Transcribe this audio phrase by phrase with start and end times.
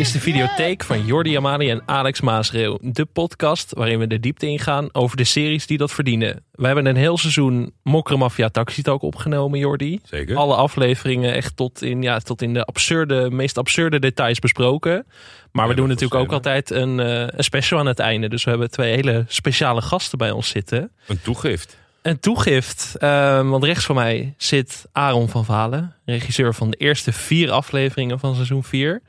[0.00, 2.78] is de videotheek van Jordi Amali en Alex Maasreel.
[2.82, 6.44] De podcast waarin we de diepte ingaan over de series die dat verdienen.
[6.52, 10.00] We hebben een heel seizoen Mokkere Mafia Taxi Talk opgenomen, Jordi.
[10.04, 10.36] Zeker.
[10.36, 15.06] Alle afleveringen echt tot in, ja, tot in de absurde, meest absurde details besproken.
[15.52, 18.28] Maar we doen natuurlijk ook altijd een, eh, een special aan het einde.
[18.28, 20.90] Dus we hebben twee hele speciale gasten bij ons zitten.
[21.06, 21.78] Een toegift.
[22.02, 27.12] Een toegift, eh, want rechts van mij zit Aaron van Valen, regisseur van de eerste
[27.12, 29.02] vier afleveringen van seizoen 4.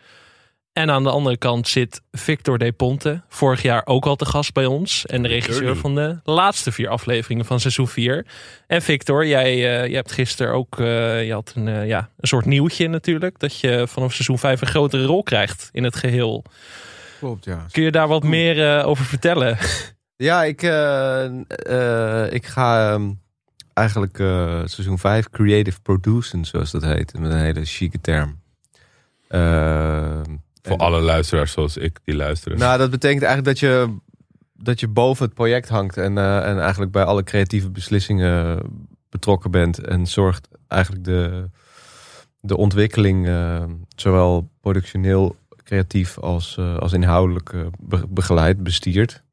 [0.74, 4.54] En aan de andere kant zit Victor De Ponte, vorig jaar ook al te gast
[4.54, 5.06] bij ons.
[5.06, 8.26] En de regisseur van de laatste vier afleveringen van seizoen 4.
[8.68, 12.28] En Victor, jij, eh, je hebt gisteren ook eh, je had een, eh, ja, een
[12.28, 13.40] soort nieuwtje natuurlijk.
[13.40, 16.44] Dat je vanaf seizoen 5 een grotere rol krijgt in het geheel.
[17.20, 17.66] Klopt, ja.
[17.72, 19.58] Kun je daar wat meer over vertellen?
[20.16, 20.62] Ja, ik,
[22.34, 23.12] ik ga ehm,
[23.74, 24.18] eigenlijk
[24.66, 27.20] seizoen 5 creative producen, zoals dat heet.
[27.20, 28.40] Met een hele chique term.
[29.28, 30.24] Ehm,
[30.62, 32.58] Voor alle luisteraars zoals ik die luisteren.
[32.58, 33.96] Nou, dat betekent eigenlijk dat je,
[34.54, 35.98] dat je boven het project hangt.
[35.98, 38.60] En, eh, en eigenlijk bij alle creatieve beslissingen
[39.10, 39.80] betrokken bent.
[39.80, 41.50] En zorgt eigenlijk de,
[42.40, 43.64] de ontwikkeling, eh,
[43.96, 49.24] zowel productioneel, creatief als, eh, als inhoudelijk, be- begeleidt, bestiert.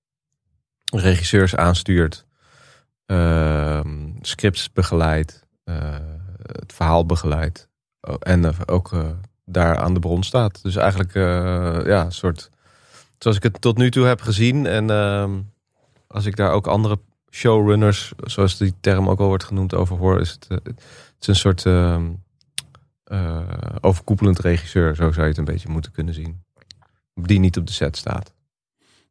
[0.94, 2.26] Regisseurs aanstuurt.
[3.06, 5.46] ehm, scripts begeleidt.
[6.52, 7.68] het verhaal begeleidt.
[8.18, 8.90] En ook
[9.48, 10.62] daar aan de bron staat.
[10.62, 12.50] Dus eigenlijk eh, ja, een soort
[13.18, 14.66] zoals ik het tot nu toe heb gezien.
[14.66, 15.40] En ehm,
[16.06, 16.98] als ik daar ook andere
[17.30, 21.26] showrunners, zoals die term ook al wordt genoemd, over hoor, is het, eh, het is
[21.26, 22.06] een soort ehm,
[23.04, 23.48] eh,
[23.80, 26.42] overkoepelend regisseur, zo zou je het een beetje moeten kunnen zien.
[27.14, 28.34] Die niet op de set staat.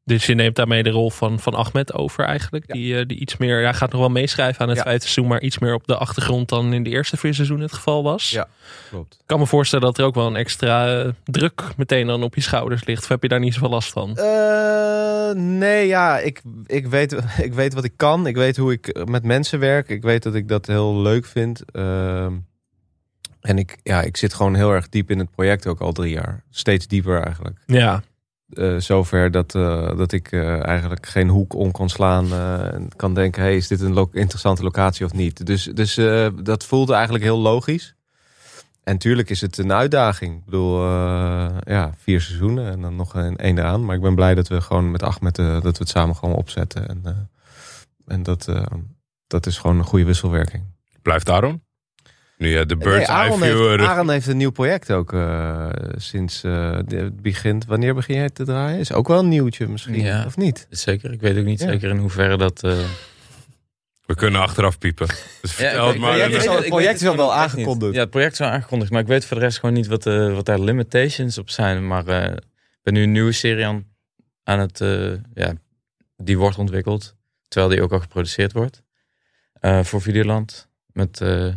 [0.07, 2.67] Dus je neemt daarmee de rol van, van Ahmed over eigenlijk.
[2.73, 4.83] Die, eh, die iets meer, hij gaat nog wel meeschrijven aan het Ja.
[4.83, 7.75] vijfde seizoen, maar iets meer op de achtergrond dan in de eerste vier seizoenen het
[7.75, 8.29] geval was.
[8.29, 8.47] Ja.
[8.89, 9.13] Klopt.
[9.13, 12.35] Ik kan me voorstellen dat er ook wel een extra eh, druk meteen dan op
[12.35, 13.01] je schouders ligt.
[13.03, 14.17] Of heb je daar niet zoveel last van?
[14.17, 17.11] Eh, nee, ja, ik, ik, weet,
[17.47, 18.27] ik weet wat ik kan.
[18.27, 19.89] Ik weet hoe ik met mensen werk.
[19.89, 21.71] Ik weet dat ik dat heel leuk vind.
[21.71, 22.33] Ehm,
[23.41, 26.13] en ik, ja, ik zit gewoon heel erg diep in het project ook al drie
[26.13, 26.43] jaar.
[26.49, 27.57] Steeds dieper eigenlijk.
[27.65, 28.03] Ja,
[28.49, 32.33] eh, zover dat, eh, dat ik eh, eigenlijk geen hoek om kan slaan
[32.73, 35.45] en kan denken, hey, is dit een interessante locatie of niet?
[35.45, 35.95] Dus, dus
[36.43, 37.95] dat voelde eigenlijk heel logisch.
[38.83, 40.37] En tuurlijk is het een uitdaging.
[40.37, 40.83] Ik bedoel,
[41.63, 43.85] ja, vier seizoenen en dan nog een één eraan.
[43.85, 45.21] Maar ik ben blij dat we gewoon met eh,
[45.61, 46.87] dat we het samen gewoon opzetten.
[46.87, 47.29] En,
[48.05, 48.49] en dat,
[49.27, 50.63] dat is gewoon een goede wisselwerking.
[51.01, 51.66] Blijft Aaron?
[52.37, 53.67] Nu ja, de Nee, Bird's Eye Aaron, View.
[53.69, 57.65] heeft, Aaron heeft een nieuw project ook eh, sinds eh, het begint.
[57.65, 58.79] Wanneer begin jij te draaien?
[58.79, 60.25] Is ook wel een nieuwtje misschien, Ja.
[60.25, 60.67] of niet?
[60.69, 61.67] Zeker, ik weet ook niet Ja.
[61.67, 62.63] zeker in hoeverre dat...
[62.63, 62.77] eh,
[64.05, 65.07] We kunnen achteraf piepen.
[65.41, 66.19] Dus vertel het maar.
[66.19, 67.93] het- project is al wel aangekondigd.
[67.93, 70.05] Ja, het project is wel aangekondigd, maar ik weet voor de rest gewoon niet wat,
[70.05, 71.87] eh, wat daar limitations op zijn.
[71.87, 72.39] Maar eh, ik
[72.83, 73.85] ben nu een nieuwe serie aan,
[74.43, 75.53] aan het, eh, ja,
[76.17, 77.15] die wordt ontwikkeld,
[77.47, 78.83] terwijl die ook al geproduceerd wordt.
[79.53, 80.67] Eh, voor Videoland.
[80.91, 81.47] Met, eh,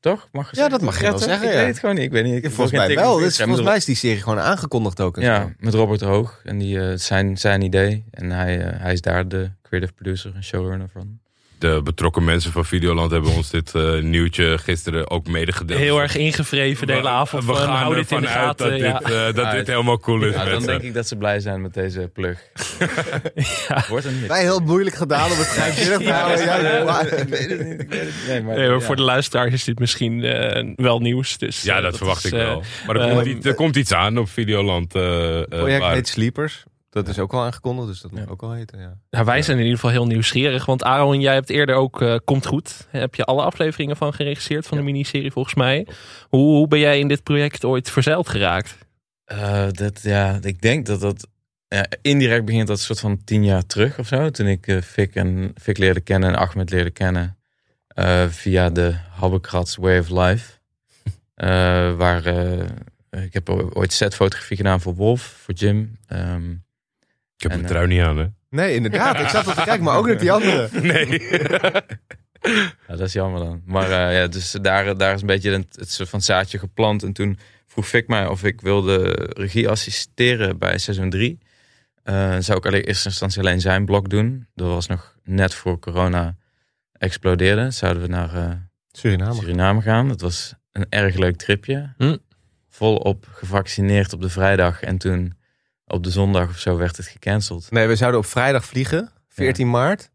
[0.00, 0.28] toch?
[0.32, 1.58] Mag je Ja, dat mag je wel zeggen, Ik ja.
[1.58, 2.04] weet het gewoon niet.
[2.04, 2.44] Ik weet niet.
[2.44, 3.18] Ik volgens mij wel.
[3.18, 5.16] Dus volgens mij is die serie gewoon aangekondigd ook.
[5.16, 5.22] zo.
[5.22, 6.40] Ja, met Robert Hoog.
[6.44, 8.04] En die, eh, zijn, zijn idee.
[8.10, 11.19] En hij, eh, hij is daar de creative producer en showrunner van.
[11.60, 15.80] De betrokken mensen van Videoland hebben ons dit eh, nieuwtje gisteren ook medegedeeld.
[15.80, 17.44] heel erg ingevreven de hele avond.
[17.44, 18.70] We van, gaan hou dit in de ervan uit gaten.
[18.70, 18.98] dat, ja.
[18.98, 20.34] dit, eh, dat Ja, dit helemaal cool is.
[20.34, 22.38] Ja, dan denk ik dat ze blij zijn met deze plug.
[23.88, 24.24] Wordt een.
[24.28, 26.44] Wij heel moeilijk gedaan om het geheimzinnig te houden.
[26.44, 27.80] Ja, ja, maar- ik weet het niet.
[27.80, 28.26] Ik weet het niet.
[28.28, 28.84] Nee, maar, Nee, maar ja.
[28.84, 31.38] voor de luisteraars is dit misschien eh, wel nieuws.
[31.38, 32.62] Dus, Ja, dat, verwacht is, ik wel.
[32.86, 34.92] Maar er, komt, iets, er komt iets aan op Videoland.
[34.92, 36.62] Het project waar- heet Sleepers.
[36.90, 38.78] Dat is ook al aangekondigd, dus dat moet ook al heten.
[38.78, 38.98] Ja.
[39.10, 40.66] Nou, wij zijn in ieder geval heel nieuwsgierig.
[40.66, 42.86] Want Aaron, jij hebt eerder ook eh, Komt Goed.
[42.88, 45.86] Heb je alle afleveringen van geregisseerd van de miniserie volgens mij.
[46.28, 48.78] Hoe, hoe ben jij in dit project ooit verzeild geraakt?
[49.24, 51.28] Eh, dat, ja, ik denk dat dat...
[51.68, 54.30] Ja, indirect begint dat soort van tien jaar terug of zo.
[54.30, 57.38] Toen ik eh Fik, en, Fik leerde kennen en Ahmed leerde kennen.
[58.28, 60.52] via de Habbekrats Way of Life.
[61.96, 62.26] Waar...
[63.10, 65.96] ik heb ooit setfotografie gedaan voor Wolf, voor Jim.
[66.06, 66.52] Ehm,
[67.40, 68.26] Ik heb En, mijn eh, trui niet aan, hè?
[68.50, 69.20] Nee, inderdaad.
[69.20, 70.68] Ik zat al te kijken, maar ook naar die andere.
[70.92, 71.20] Nee.
[72.88, 73.62] Ja, dat is jammer dan.
[73.64, 77.02] Maar eh, ja, dus daar, daar is een beetje het, het soort van zaadje geplant.
[77.02, 81.38] En toen vroeg Fik mij of ik wilde regie assisteren bij seizoen 3.
[82.38, 84.46] zou ik alleen in eerste instantie alleen zijn blok doen.
[84.54, 86.36] Dat was nog net voor corona
[86.92, 87.70] explodeerde.
[87.70, 88.50] Zouden we naar eh,
[88.92, 89.34] Suriname.
[89.34, 90.08] Suriname gaan.
[90.08, 91.94] Dat was een erg leuk tripje.
[91.96, 92.16] Hm.
[92.68, 94.82] Volop gevaccineerd op de vrijdag.
[94.82, 95.34] En toen
[95.90, 97.70] op de zondag of zo werd het gecanceld.
[97.70, 100.10] Nee, we zouden op vrijdag vliegen, 14 maart.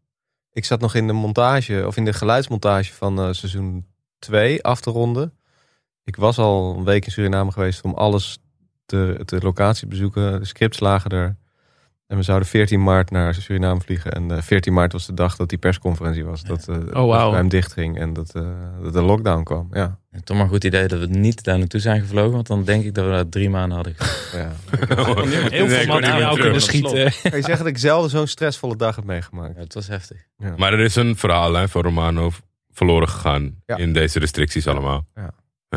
[0.52, 3.86] Ik zat nog in de montage, of in de geluidsmontage van eh, seizoen
[4.18, 5.32] 2 af te ronden.
[6.04, 8.38] Ik was al een week in Suriname geweest om alles
[8.86, 10.40] te, te locatie bezoeken.
[10.40, 11.36] De scripts lagen er.
[12.06, 14.12] En we zouden 14 maart naar Suriname vliegen.
[14.12, 16.42] En eh 14 maart was de dag dat die persconferentie was.
[16.42, 17.32] Dat eh Oh, wauw.
[17.32, 18.42] ruim dicht ging en dat, eh,
[18.82, 19.68] dat de lockdown kwam.
[19.72, 19.98] Ja.
[20.10, 22.32] En toch maar een goed idee dat we niet daar naartoe zijn gevlogen.
[22.32, 23.94] Want dan denk ik dat we daar drie maanden hadden
[24.32, 24.52] ja.
[25.50, 26.92] Heel veel materiaal kunnen schieten.
[27.22, 29.54] Kan je zeggen dat ik zelden zo'n stressvolle dag heb meegemaakt?
[29.54, 30.26] Ja, het was heftig.
[30.56, 32.30] Maar er is een verhaallijn van Romano
[32.72, 33.76] verloren gegaan Ja.
[33.76, 35.06] in deze restricties allemaal.
[35.14, 35.30] Ja,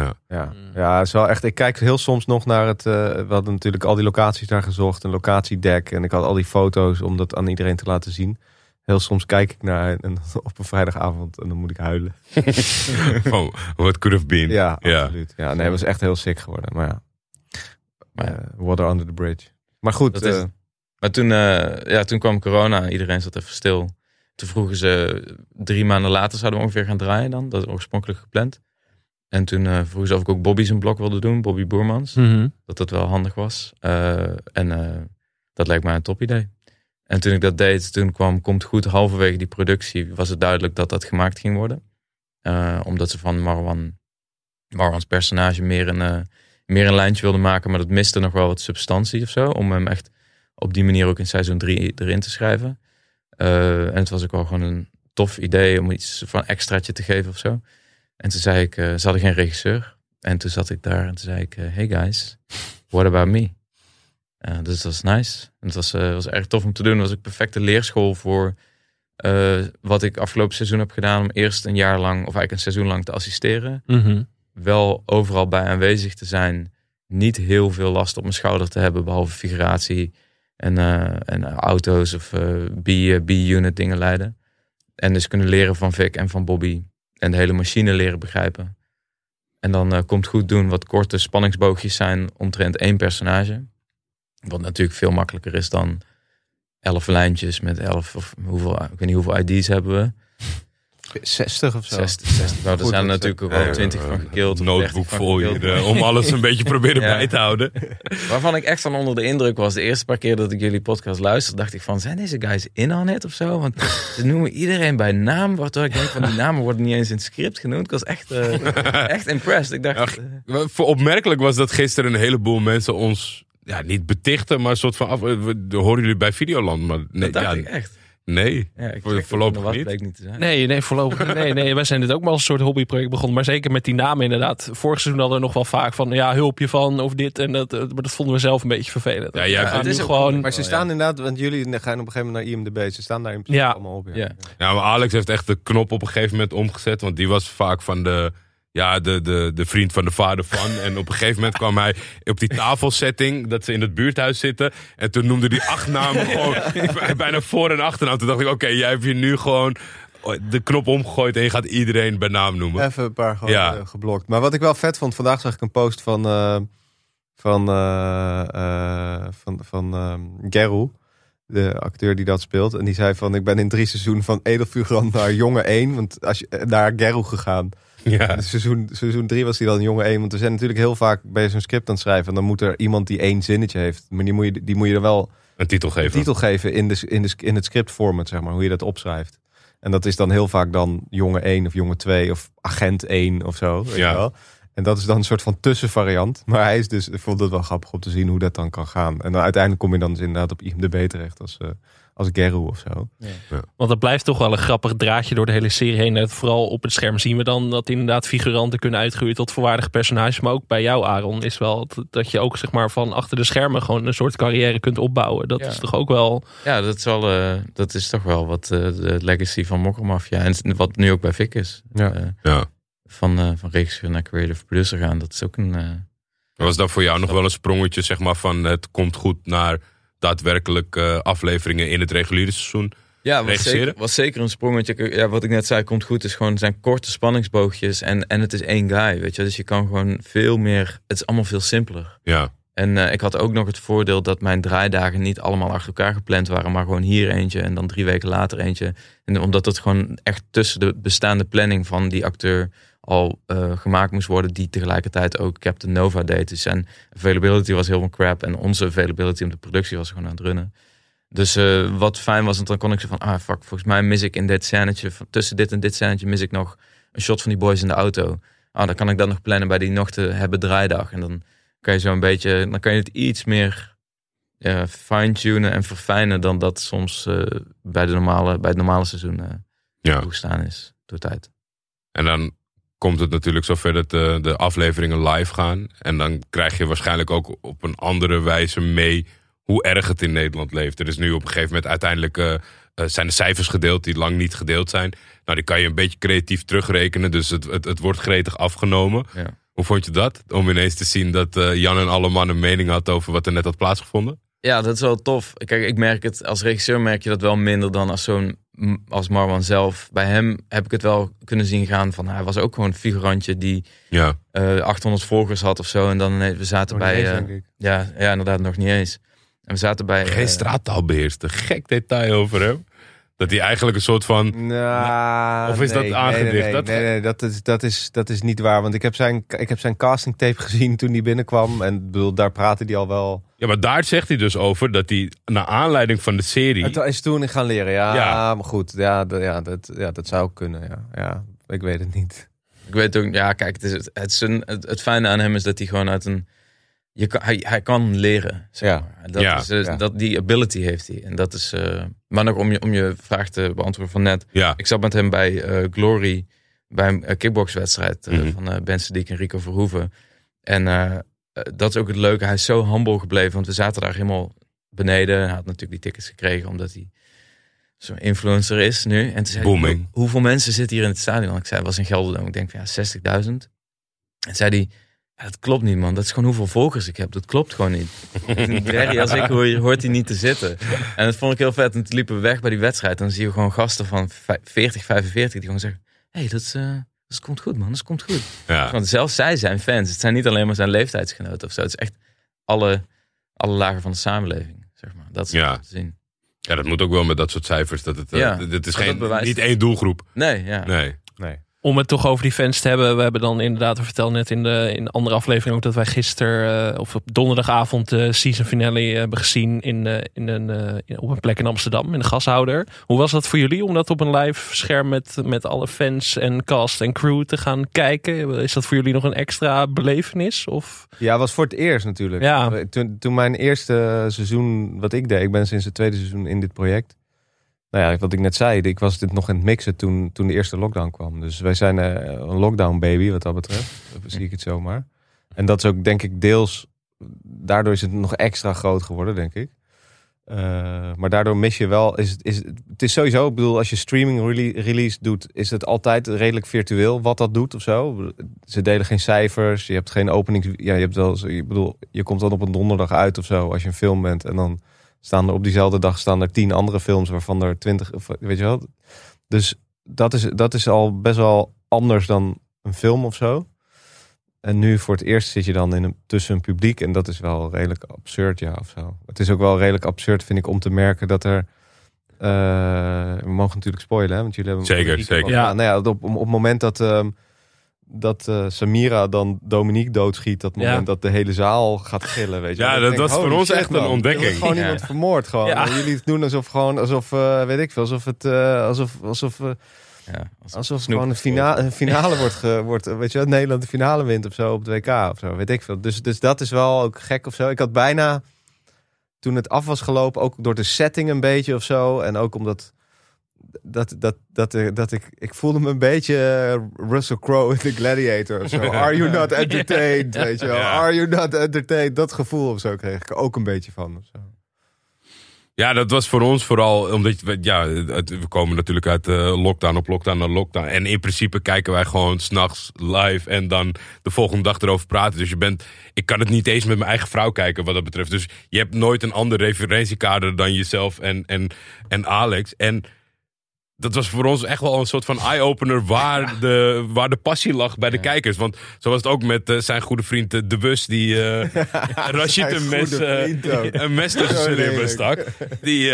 [0.03, 0.71] Mm.
[0.73, 1.43] ja het is wel echt.
[1.43, 2.85] Ik kijk heel soms nog naar het.
[2.85, 5.91] eh, we hadden natuurlijk al die locaties daar gezocht, een locatiedeck.
[5.91, 8.37] En ik had al die foto's om dat aan iedereen te laten zien.
[8.81, 12.13] Heel soms kijk ik naar en op een vrijdagavond en dan moet ik huilen.
[13.23, 14.49] Van what could have been.
[14.49, 15.01] Ja, Ja.
[15.03, 15.33] absoluut.
[15.37, 16.75] Ja, nee, het was echt heel sick geworden.
[16.75, 17.01] Maar ja,
[18.13, 19.47] Maar ja, eh, water under the bridge.
[19.79, 20.43] Maar goed, Dat is eh.
[20.99, 22.89] Maar toen, eh, ja, toen kwam corona.
[22.89, 23.89] Iedereen zat even stil.
[24.35, 25.23] Toen vroegen ze
[25.53, 27.49] drie maanden later zouden we ongeveer gaan draaien dan.
[27.49, 28.61] Dat is oorspronkelijk gepland.
[29.29, 31.41] En toen eh, vroegen ze of ik ook Bobby zijn blok wilde doen.
[31.41, 32.13] Bobby Boermans.
[32.13, 32.47] Mhm.
[32.65, 33.73] Dat dat wel handig was.
[33.79, 35.01] Eh, en eh,
[35.53, 36.47] dat leek mij een top idee.
[37.03, 40.13] En toen ik dat deed, toen kwam Komt Goed halverwege die productie.
[40.15, 41.83] Was het duidelijk dat dat gemaakt ging worden.
[42.83, 43.97] Omdat ze van Marwan,
[44.67, 46.27] Marwans personage meer een,
[46.65, 47.69] meer een lijntje wilden maken.
[47.69, 49.49] Maar dat miste nog wel wat substantie of zo.
[49.49, 50.09] Om hem echt
[50.55, 52.79] op die manier ook in seizoen 3 erin te schrijven.
[53.29, 57.31] En het was ook wel gewoon een tof idee om iets van extraatje te geven
[57.31, 57.61] of zo.
[58.19, 59.95] En toen zei ik, eh, ze hadden geen regisseur.
[60.19, 62.37] En toen zat ik daar en toen zei ik, eh, hey guys,
[62.89, 63.49] what about me?
[64.37, 65.45] Eh, dus dat was nice.
[65.59, 66.91] En het was, was erg tof om te doen.
[66.91, 68.55] Het was een perfecte leerschool voor
[69.81, 71.21] wat ik afgelopen seizoen heb gedaan.
[71.21, 73.83] Om eerst een jaar lang, of eigenlijk een seizoen lang te assisteren.
[73.85, 74.23] Mhm.
[74.53, 76.73] Wel overal bij aanwezig te zijn.
[77.07, 80.13] Niet heel veel last op mijn schouder te hebben, behalve figuratie
[80.55, 80.77] en,
[81.25, 82.29] en auto's of
[82.83, 84.37] B- B-unit dingen leiden.
[84.95, 86.83] En dus kunnen leren van Vic en van Bobby.
[87.19, 88.77] En de hele machine leren begrijpen.
[89.59, 93.65] En dan eh, komt goed doen wat korte spanningsboogjes zijn omtrent één personage.
[94.39, 96.01] Wat natuurlijk veel makkelijker is dan
[96.79, 100.11] elf lijntjes met elf, of hoeveel, ik weet niet hoeveel ID's hebben we.
[101.21, 101.95] 60 of zo.
[101.95, 102.63] 60, 60.
[102.63, 104.59] Nou, er Goed, zijn er natuurlijk ook wel ja, 20 van gekild.
[104.59, 107.15] Notebook 30 van voor je eh, om alles een beetje proberen Ja.
[107.15, 107.71] bij te houden.
[108.29, 109.73] Waarvan ik echt van onder de indruk was.
[109.73, 112.67] De eerste paar keer dat ik jullie podcast luisterde, dacht ik van, zijn deze guys
[112.73, 113.59] in on it of zo?
[113.59, 113.81] Want
[114.15, 117.15] ze noemen iedereen bij naam, waardoor ik denk van, die namen worden niet eens in
[117.15, 117.83] het script genoemd.
[117.85, 118.75] Ik was echt, eh,
[119.15, 119.73] echt impressed.
[119.75, 124.05] Ik dacht, Ach, eh, voor opmerkelijk was dat gisteren een heleboel mensen ons ja, niet
[124.05, 125.19] betichten, maar een soort van af.
[125.69, 127.97] horen jullie bij Videoland, maar nee, dat dacht ja, ik echt.
[128.33, 128.71] Nee.
[128.77, 129.83] Ja, ik voorlopig niet.
[129.83, 130.39] bleek niet te zijn.
[130.39, 131.33] Nee, nee, voorlopig.
[131.33, 133.35] Nee, nee, wij zijn dit ook maar als een soort hobbyproject begonnen.
[133.35, 134.69] Maar zeker met die namen inderdaad.
[134.71, 137.73] Vorig seizoen hadden we nog wel vaak van ja, hulpje van of dit en dat.
[137.73, 139.35] eh, Maar dat vonden we zelf een beetje vervelend.
[139.35, 140.39] Ja, jij We vindt- gaan het is gewoon.
[140.39, 140.91] Maar ze Oh, staan ja.
[140.91, 142.93] inderdaad, want jullie gaan op een gegeven moment naar IMDb.
[142.93, 143.71] Ze staan daar in principe Ja.
[143.73, 144.07] allemaal op.
[144.13, 144.29] Ja.
[144.57, 147.49] Ja, maar Alex heeft echt de knop op een gegeven moment omgezet, want die was
[147.49, 148.31] vaak van de.
[148.71, 150.71] Ja, de, de, de vriend van de vader van.
[150.83, 153.47] En op een gegeven moment kwam hij op die tafelsetting.
[153.47, 154.71] Dat ze in het buurthuis zitten.
[154.95, 156.55] En toen noemde hij acht namen gewoon.
[157.17, 158.17] bijna voor- en achternaam.
[158.17, 159.75] Toen dacht ik, oké, jij hebt hier nu gewoon
[160.49, 161.35] de knop omgegooid.
[161.35, 162.85] En je gaat iedereen bij naam noemen.
[162.85, 163.75] Even een paar gewoon Ja.
[163.75, 164.27] eh, geblokt.
[164.27, 166.55] Maar wat ik wel vet vond, vandaag zag ik een post van, eh,
[167.35, 167.65] van,
[169.43, 170.89] van, van Geru,
[171.45, 172.73] de acteur die dat speelt.
[172.73, 175.95] En die zei van, ik ben in drie seizoenen van edelfigurant naar jonge 1.
[175.95, 177.69] Want als je, naar Geru gegaan.
[178.17, 178.27] Ja.
[178.35, 180.19] En seizoen, seizoen drie was hij dan jonge 1.
[180.19, 182.27] Want er zijn natuurlijk heel vaak bij zo'n script aan het schrijven.
[182.27, 184.05] En dan moet er iemand die één zinnetje heeft.
[184.09, 186.11] Maar die moet je, die moet je er wel Een titel een geven.
[186.11, 188.53] titel geven in, de, in, de, in het scriptformat, zeg maar.
[188.53, 189.39] Hoe je dat opschrijft.
[189.79, 193.45] En dat is dan heel vaak dan jonge 1 of jonge 2 of agent 1
[193.45, 193.83] of zo.
[193.83, 194.09] Weet Ja.
[194.09, 194.33] je wel?
[194.73, 196.43] En dat is dan een soort van tussenvariant.
[196.45, 198.69] Maar hij is dus, ik vond het wel grappig om te zien hoe dat dan
[198.69, 199.19] kan gaan.
[199.21, 201.69] En dan uiteindelijk kom je dan dus inderdaad op IMDb terecht als, eh
[202.19, 203.07] als Geru of zo.
[203.77, 206.17] Want dat blijft toch wel een grappig draadje door de hele serie heen.
[206.17, 209.89] En vooral op het scherm zien we dan dat inderdaad figuranten kunnen uitgroeien tot volwaardige
[209.89, 210.39] personages.
[210.39, 213.43] Maar ook bij jou, Aaron, is wel dat- je ook zeg maar van achter de
[213.43, 215.47] schermen gewoon een soort carrière kunt opbouwen.
[215.47, 215.67] Dat Ja.
[215.67, 216.43] is toch ook wel.
[216.65, 220.39] Ja, dat is, wel, eh, dat is toch wel wat eh, de legacy van Mokkermafia.
[220.39, 221.81] En wat nu ook bij Vic is.
[221.93, 222.11] Ja.
[222.13, 222.65] Eh, Ja.
[223.05, 225.19] van, eh, van regisseur naar creative producer gaan.
[225.19, 225.75] Dat is ook een...
[225.75, 225.89] eh,
[226.55, 229.77] Was dat voor jou nog wel een sprongetje, zeg maar, van het komt goed naar
[230.19, 232.91] daadwerkelijk eh, afleveringen in het reguliere seizoen?
[233.21, 235.15] Ja, was zeker, was zeker een sprongetje.
[235.15, 236.23] Ja, wat ik net zei, komt goed.
[236.23, 238.01] is gewoon het zijn korte spanningsboogjes.
[238.01, 239.43] En, en het is één guy, weet je.
[239.43, 240.99] Dus je kan gewoon veel meer...
[241.07, 242.17] Het is allemaal veel simpeler.
[242.23, 242.53] Ja.
[242.73, 246.13] En eh, ik had ook nog het voordeel dat mijn draaidagen niet allemaal achter elkaar
[246.13, 246.71] gepland waren.
[246.71, 248.93] Maar gewoon hier eentje en dan drie weken later eentje.
[249.25, 252.69] En omdat het gewoon echt tussen de bestaande planning van die acteur
[253.09, 254.53] al eh, gemaakt moest worden.
[254.53, 256.49] Die tegelijkertijd ook Captain Nova deed.
[256.49, 258.43] Dus zijn availability was helemaal crap.
[258.43, 260.73] En onze availability om de productie was gewoon aan het runnen.
[261.29, 264.03] Dus eh, wat fijn was, want dan kon ik zo van, ah fuck, volgens mij
[264.03, 266.77] mis ik in dit scènetje, tussen dit en dit scènetje mis ik nog
[267.11, 268.39] een shot van die boys in de auto.
[268.71, 271.11] Ah, dan kan ik dat nog plannen bij die nog te hebben draaidag.
[271.11, 271.41] En dan
[271.81, 273.95] kan je zo een beetje, dan kan je het iets meer
[274.89, 277.41] fine-tunen en verfijnen dan dat soms eh,
[277.81, 279.49] bij, de normale, bij het normale seizoen eh
[279.99, 280.19] Ja.
[280.19, 281.49] toegestaan is door tijd.
[282.11, 282.51] En dan
[282.99, 285.87] komt het natuurlijk zover dat de, de afleveringen live gaan.
[285.99, 289.25] En dan krijg je waarschijnlijk ook op een andere wijze mee
[289.63, 290.99] hoe erg het in Nederland leeft.
[290.99, 292.59] Er is nu op een gegeven moment uiteindelijk eh, eh,
[293.05, 295.13] zijn de cijfers gedeeld die lang niet gedeeld zijn.
[295.45, 297.31] Nou, die kan je een beetje creatief terugrekenen.
[297.31, 299.25] Dus het, het, het wordt gretig afgenomen.
[299.35, 299.57] Ja.
[299.71, 300.43] Hoe vond je dat?
[300.47, 303.51] Om ineens te zien dat eh, Jan en Alleman een mening had over wat er
[303.51, 304.39] net had plaatsgevonden?
[304.59, 305.53] Ja, dat is wel tof.
[305.53, 308.57] Kijk, ik merk het als regisseur merk je dat wel minder dan als zo'n
[309.09, 310.09] als Marwan zelf.
[310.13, 312.95] Bij hem heb ik het wel kunnen zien gaan van hij was ook gewoon een
[312.95, 317.07] figurantje die Ja, eh 800 volgers had of zo en dan ineens- we zaten Nog
[317.07, 317.63] bij eens, eh, denk ik.
[317.77, 319.19] ja, ja, inderdaad nog niet eens.
[319.63, 321.49] En we zaten bij geen eh, straattaal beheerste.
[321.49, 322.85] Gek detail over hem.
[323.39, 324.67] Dat hij eigenlijk een soort van...
[324.67, 326.51] Nou, Of is dat aangedicht?
[326.53, 328.81] Nee, nee, Dat- nee, nee, dat, is, dat, is, dat is niet waar.
[328.81, 331.81] Want ik heb zijn, ik heb zijn castingtape gezien toen hij binnenkwam.
[331.81, 333.43] En ik bedoel, daar praatte hij al wel.
[333.55, 336.83] Ja, maar daar zegt hij dus over dat hij naar aanleiding van de serie...
[336.83, 338.15] Het is toen gaan leren, ja.
[338.15, 338.55] Ja.
[338.55, 341.05] Maar goed, ja, ja, dat, ja, dat zou kunnen, ja.
[341.21, 341.43] ja.
[341.67, 342.49] Ik weet het niet.
[342.87, 345.39] Ik weet ook, ja, kijk, het, is, het, het, is een, het, het fijne aan
[345.39, 346.47] hem is dat hij gewoon uit een.
[347.11, 348.67] Je kan, hij, hij kan leren.
[348.71, 348.99] Zeg Ja.
[348.99, 349.31] maar.
[349.31, 349.57] dat Ja.
[349.59, 349.95] is, eh, Ja.
[349.95, 351.23] dat, die ability heeft hij.
[351.23, 351.73] En dat is.
[351.73, 354.45] eh, maar nog om je, om je vraag te beantwoorden van net.
[354.51, 356.45] Ja, Ik zat met hem bij eh, Glory.
[356.87, 358.51] Bij een kickboxwedstrijd eh, Mhm.
[358.51, 360.13] van Ben Sadiq en Rico Verhoeven.
[360.63, 360.83] En
[361.75, 362.45] dat is ook het leuke.
[362.45, 363.53] Hij is zo humble gebleven.
[363.53, 364.53] Want we zaten daar helemaal
[364.89, 365.37] beneden.
[365.39, 367.09] Hij had natuurlijk die tickets gekregen omdat hij
[367.97, 369.27] zo'n influencer is nu.
[369.27, 369.97] En toen zei hij, Booming.
[370.11, 371.57] "Hoe- hoeveel mensen zitten hier in het stadion?
[371.57, 372.47] Ik zei, was in Gelderland.
[372.47, 373.69] Ik denk van ja, 60.000.
[374.47, 374.89] En zei hij,
[375.39, 376.13] ja, dat klopt niet man.
[376.15, 377.31] Dat is gewoon hoeveel volgers ik heb.
[377.31, 378.09] Dat klopt gewoon niet.
[378.47, 380.77] Een als ik hoor, je hoort hij niet te zitten.
[381.15, 381.95] En dat vond ik heel vet.
[381.95, 383.19] En toen liepen we weg bij die wedstrijd.
[383.19, 386.01] En dan zie je gewoon gasten van vij- 40, 45 die gewoon zeggen...
[386.29, 386.95] Hé, hey, dat, is, eh,
[387.27, 388.41] dat komt goed man, dat komt goed.
[388.67, 388.91] ja.
[388.91, 390.09] Want zelfs zij zijn fans.
[390.09, 391.81] Het zijn niet alleen maar zijn leeftijdsgenoten of zo.
[391.81, 392.13] Het is echt
[392.65, 393.01] alle,
[393.53, 395.27] alle lagen van de samenleving, zeg maar.
[395.31, 395.77] Dat is Ja.
[395.77, 396.17] te zien.
[396.59, 398.03] ja, dat moet ook wel met dat soort cijfers.
[398.03, 399.57] Dat het, eh, Ja, dit is geen, niet het.
[399.57, 400.21] één doelgroep.
[400.33, 400.85] Nee, ja.
[400.85, 401.15] Nee.
[401.35, 401.57] Nee.
[401.81, 403.15] Om het toch over die fans te hebben.
[403.15, 405.95] We hebben dan inderdaad, we vertelden net in de in de andere aflevering ook dat
[405.95, 410.47] wij gisteren eh, of op donderdagavond de season finale eh, hebben gezien in, eh, in
[410.47, 410.69] een,
[411.05, 412.87] in- op een plek in Amsterdam, in de gashouder.
[413.05, 416.37] Hoe was dat voor jullie om dat op een live scherm met, met alle fans
[416.37, 418.49] en cast en crew te gaan kijken?
[418.59, 420.65] Is dat voor jullie nog een extra belevenis?
[420.67, 421.07] Of?
[421.17, 422.41] Ja, was voor het eerst natuurlijk.
[422.43, 422.71] Ja.
[422.89, 426.59] Toen, toen mijn eerste seizoen, wat ik deed, ik ben sinds het tweede seizoen in
[426.59, 427.15] dit project.
[427.89, 430.47] Nou ja, wat ik net zei, ik was dit nog aan het mixen toen, toen
[430.47, 431.39] de eerste lockdown kwam.
[431.39, 434.01] Dus wij zijn eh, een lockdown baby wat dat betreft.
[434.13, 435.07] Dat zie ik het zomaar.
[435.55, 436.87] En dat is ook denk ik deels,
[437.43, 439.71] daardoor is het nog extra groot geworden, denk ik.
[440.43, 440.57] Eh,
[441.15, 442.55] maar daardoor mis je wel, is is,
[442.87, 446.65] het is sowieso, ik bedoel, als je streaming rele- release doet, is het altijd redelijk
[446.65, 448.29] virtueel wat dat doet of zo.
[448.65, 452.23] Ze delen geen cijfers, je hebt geen openings, ja, je hebt wel, ik bedoel, je
[452.23, 454.79] komt dan op een donderdag uit of zo als je een film bent en dan
[455.19, 458.57] staan er op diezelfde dag staan er tien andere films waarvan er twintig, of, weet
[458.57, 458.81] je wel.
[459.47, 463.67] Dus dat is, dat is al best wel anders dan een film of zo.
[464.59, 467.01] En nu voor het eerst zit je dan in een, tussen een publiek.
[467.01, 469.17] En dat is wel redelijk absurd, ja, of zo.
[469.25, 471.65] Het is ook wel redelijk absurd, vind ik, om te merken dat er...
[472.37, 472.47] eh,
[473.43, 474.41] we mogen natuurlijk spoilen, hè?
[474.41, 474.87] Want jullie hebben...
[474.87, 475.49] Zeker, zeker.
[475.49, 475.73] Ja.
[475.73, 476.99] Nou ja, op, op, op het moment dat...
[476.99, 477.29] ehm,
[478.11, 481.03] dat eh, Samira dan Dominique doodschiet, dat moment Ja.
[481.03, 482.83] dat de hele zaal gaat gillen, weet je.
[482.83, 484.45] Ja, dat denk, was voor ons echt een ontdekking.
[484.45, 484.81] Er gewoon Ja.
[484.81, 485.67] iemand vermoord, gewoon.
[485.67, 485.87] Ja.
[485.97, 489.69] Jullie doen alsof gewoon, alsof, eh, weet ik veel, alsof het, eh, alsof, alsof, eh,
[490.33, 493.47] Ja, als Alsof Snoep gewoon een finale, een finale wordt, ge, wordt, weet je wel,
[493.47, 496.01] Nederland de finale wint of zo op het WK of zo, weet ik veel.
[496.01, 497.69] Dus, dus dat is wel ook gek of zo.
[497.69, 498.41] Ik had bijna,
[499.39, 502.19] toen het af was gelopen, ook door de setting een beetje of zo.
[502.19, 502.93] En ook omdat,
[503.81, 507.79] dat, dat, dat, dat, dat ik, ik voelde me een beetje eh, Russell Crowe in
[507.79, 508.79] The Gladiator of zo.
[508.91, 510.77] Are you not entertained, weet je wel.
[510.77, 512.15] Are you not entertained?
[512.15, 514.17] Dat gevoel of zo kreeg ik ook een beetje van.
[514.17, 514.39] Of zo.
[515.73, 519.95] Ja, dat was voor ons vooral omdat we- ja, we komen natuurlijk uit eh, lockdown
[519.95, 520.87] op lockdown naar lockdown.
[520.87, 525.39] En in principe kijken wij gewoon s'nachts live en dan de volgende dag erover praten.
[525.39, 528.03] Dus je bent, ik kan het niet eens met mijn eigen vrouw kijken wat dat
[528.03, 528.31] betreft.
[528.31, 531.67] Dus je hebt nooit een ander referentiekader dan jezelf en, en,
[532.07, 532.75] en Alex.
[532.75, 533.03] En
[533.99, 537.73] dat was voor ons echt wel een soort van eye-opener waar, de, waar de passie
[537.73, 538.21] lag bij de Ja.
[538.21, 538.57] kijkers.
[538.57, 541.83] Want zo was het ook met eh, zijn goede vriend eh, De Bus, die eh
[542.39, 543.11] Rashid een mes,
[544.03, 545.45] een mes tussen zijn ribben stak.
[545.81, 546.09] Die,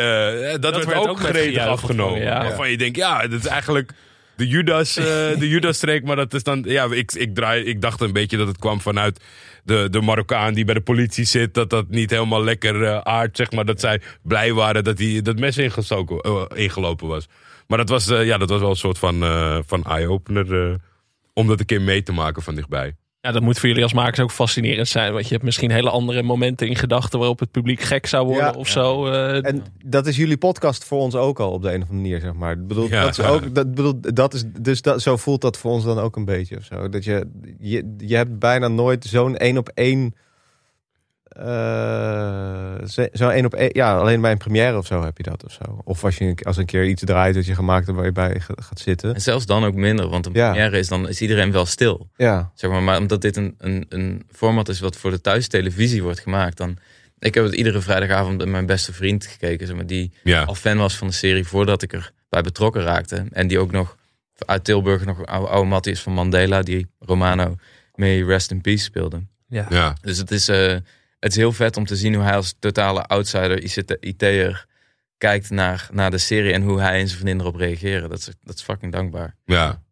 [0.59, 2.21] dat, werd, werd ook, gretig afgenomen.
[2.21, 2.41] ja.
[2.43, 3.91] Waarvan je denkt, ja, dat is eigenlijk
[4.35, 5.05] de Judas, eh,
[5.39, 6.03] de Judas-streek.
[6.03, 8.81] Maar dat is dan, ja, ik, ik, draai, ik dacht een beetje dat het kwam
[8.81, 9.19] vanuit
[9.63, 11.53] de, de Marokkaan die bij de politie zit.
[11.53, 13.65] Dat dat niet helemaal lekker aard, zeg maar.
[13.65, 17.27] Dat zij blij waren dat hij dat mes ingestoken, ingelopen was.
[17.67, 20.69] Maar dat was, eh, ja, dat was wel een soort van, eh, van eye-opener.
[20.69, 20.75] eh,
[21.33, 22.95] om dat een keer mee te maken van dichtbij.
[23.21, 25.13] Ja, dat moet voor jullie als makers ook fascinerend zijn.
[25.13, 28.43] Want je hebt misschien hele andere momenten in gedachten waarop het publiek gek zou worden
[28.45, 28.51] Ja.
[28.51, 29.05] of zo.
[29.07, 32.01] eh, En dat is jullie podcast voor ons ook al op de een of andere
[32.01, 32.65] manier, zeg maar.
[32.65, 33.01] Bedoel, Ja.
[33.01, 35.99] dat is ook, dat, bedoel, dat is, dus dat, zo voelt dat voor ons dan
[35.99, 36.89] ook een beetje of zo.
[36.89, 37.27] Dat je,
[37.59, 40.15] je, je hebt bijna nooit zo'n één op één.
[41.35, 43.69] Eh, zo- één op één.
[43.73, 45.81] Ja, alleen bij een première of zo heb je dat of zo.
[45.83, 48.39] Of als je als een keer iets draait dat je gemaakt hebt waar je bij
[48.39, 49.13] ga- gaat zitten.
[49.13, 50.49] En zelfs dan ook minder, want een Ja.
[50.51, 52.09] première is dan is iedereen wel stil.
[52.15, 56.03] Ja, Zeg maar, maar omdat dit een, een, een format is wat voor de thuistelevisie
[56.03, 56.77] wordt gemaakt, dan.
[57.19, 60.55] Ik heb het iedere vrijdagavond met mijn beste vriend gekeken, zeg maar, die Ja, al
[60.55, 63.25] fan was van de serie voordat ik erbij betrokken raakte.
[63.31, 63.95] En die ook nog
[64.45, 67.55] uit Tilburg nog een oude, oude mattie is van Mandela, die Romano
[67.95, 69.23] mee Rest in Peace speelde.
[69.47, 69.65] ja.
[69.69, 69.95] ja.
[70.01, 70.75] Dus het is, eh,
[71.25, 73.63] het is heel vet om te zien hoe hij als totale outsider,
[73.99, 74.65] IT'er,
[75.17, 78.09] kijkt naar, naar de serie en hoe hij en zijn vriendin erop reageren.
[78.09, 79.35] Dat is, dat is fucking dankbaar.
[79.45, 79.83] ja.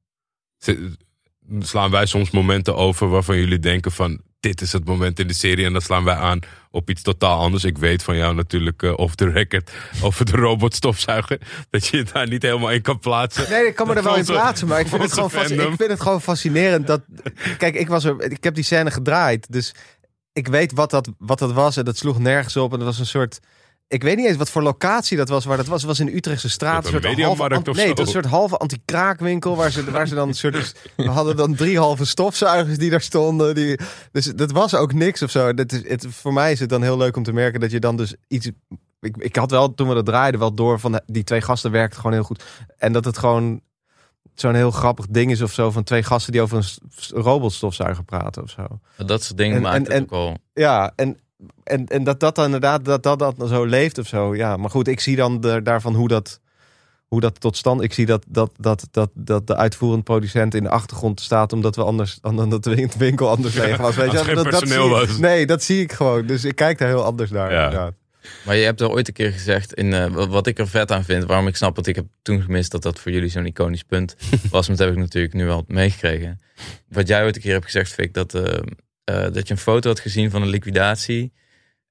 [1.60, 4.22] Slaan wij soms momenten over waarvan jullie denken van...
[4.40, 6.40] dit is het moment in de serie en dan slaan wij aan
[6.72, 7.64] op iets totaal anders.
[7.64, 9.72] Ik weet van jou natuurlijk eh off the record
[10.06, 11.40] over de robotstofzuiger.
[11.70, 13.50] Dat je het daar niet helemaal in kan plaatsen.
[13.50, 15.90] Nee, ik kan me er wel in plaatsen, maar ik vind, het gewoon ik vind
[15.90, 17.02] het gewoon fascinerend dat.
[17.58, 19.74] Kijk, ik, was er, ik heb die scène gedraaid, dus
[20.34, 22.72] ik weet wat dat, wat dat was en dat sloeg nergens op.
[22.72, 23.40] En dat was een soort.
[23.88, 25.82] Ik weet niet eens wat voor locatie dat was, waar dat was.
[25.82, 26.86] Het was in Utrechtse straat.
[26.86, 27.90] Een soort halve, nee, zo?
[27.90, 30.76] het was een soort halve anti-kraakwinkel waar ze, waar ze dan een soort.
[30.96, 33.56] We hadden dan drie halve stofzuigers die daar stonden.
[33.56, 33.80] Die,
[34.12, 35.54] dus dat was ook niks of zo.
[35.54, 37.80] Dat is, het, voor mij is het dan heel leuk om te merken dat je
[37.80, 38.50] dan dus iets.
[39.00, 42.00] Ik, ik had wel toen we dat draaiden wel door van die twee gasten werkten
[42.00, 42.44] gewoon heel goed.
[42.78, 43.62] En dat het gewoon
[44.36, 48.44] zo'n heel grappig ding is of zo van twee gasten die over een robotstofzuiger praten
[48.44, 48.66] of zo.
[49.06, 50.38] Dat soort dingen En- maakt en- het en- ook al.
[50.54, 51.18] Ja, en,
[51.64, 54.36] en, en dat dat dan inderdaad dat dat, dat zo leeft of zo.
[54.36, 56.40] Ja, maar goed, ik zie dan de, daarvan hoe dat,
[57.08, 57.82] hoe dat tot stand.
[57.82, 61.76] Ik zie dat, dat, dat, dat, dat de uitvoerend producent in de achtergrond staat omdat
[61.76, 63.96] we anders, omdat de winkel anders leeg was.
[63.96, 64.34] Weet je?
[64.36, 65.18] Dat, dat zie was.
[65.18, 66.26] Nee, dat zie ik gewoon.
[66.26, 67.52] Dus ik kijk daar heel anders naar.
[67.52, 67.64] Ja.
[67.64, 67.94] inderdaad.
[68.46, 71.04] Maar je hebt er ooit een keer gezegd, in, eh, wat- ik er vet aan
[71.04, 73.84] vind, waarom ik snap dat ik heb toen gemist dat dat voor jullie zo'n iconisch
[73.84, 74.16] punt
[74.52, 76.40] was, maar dat heb ik natuurlijk nu al meegekregen.
[76.90, 78.44] Wat jij ooit een keer hebt gezegd, Fik, dat, eh,
[79.04, 81.32] eh, dat je een foto had gezien van een liquidatie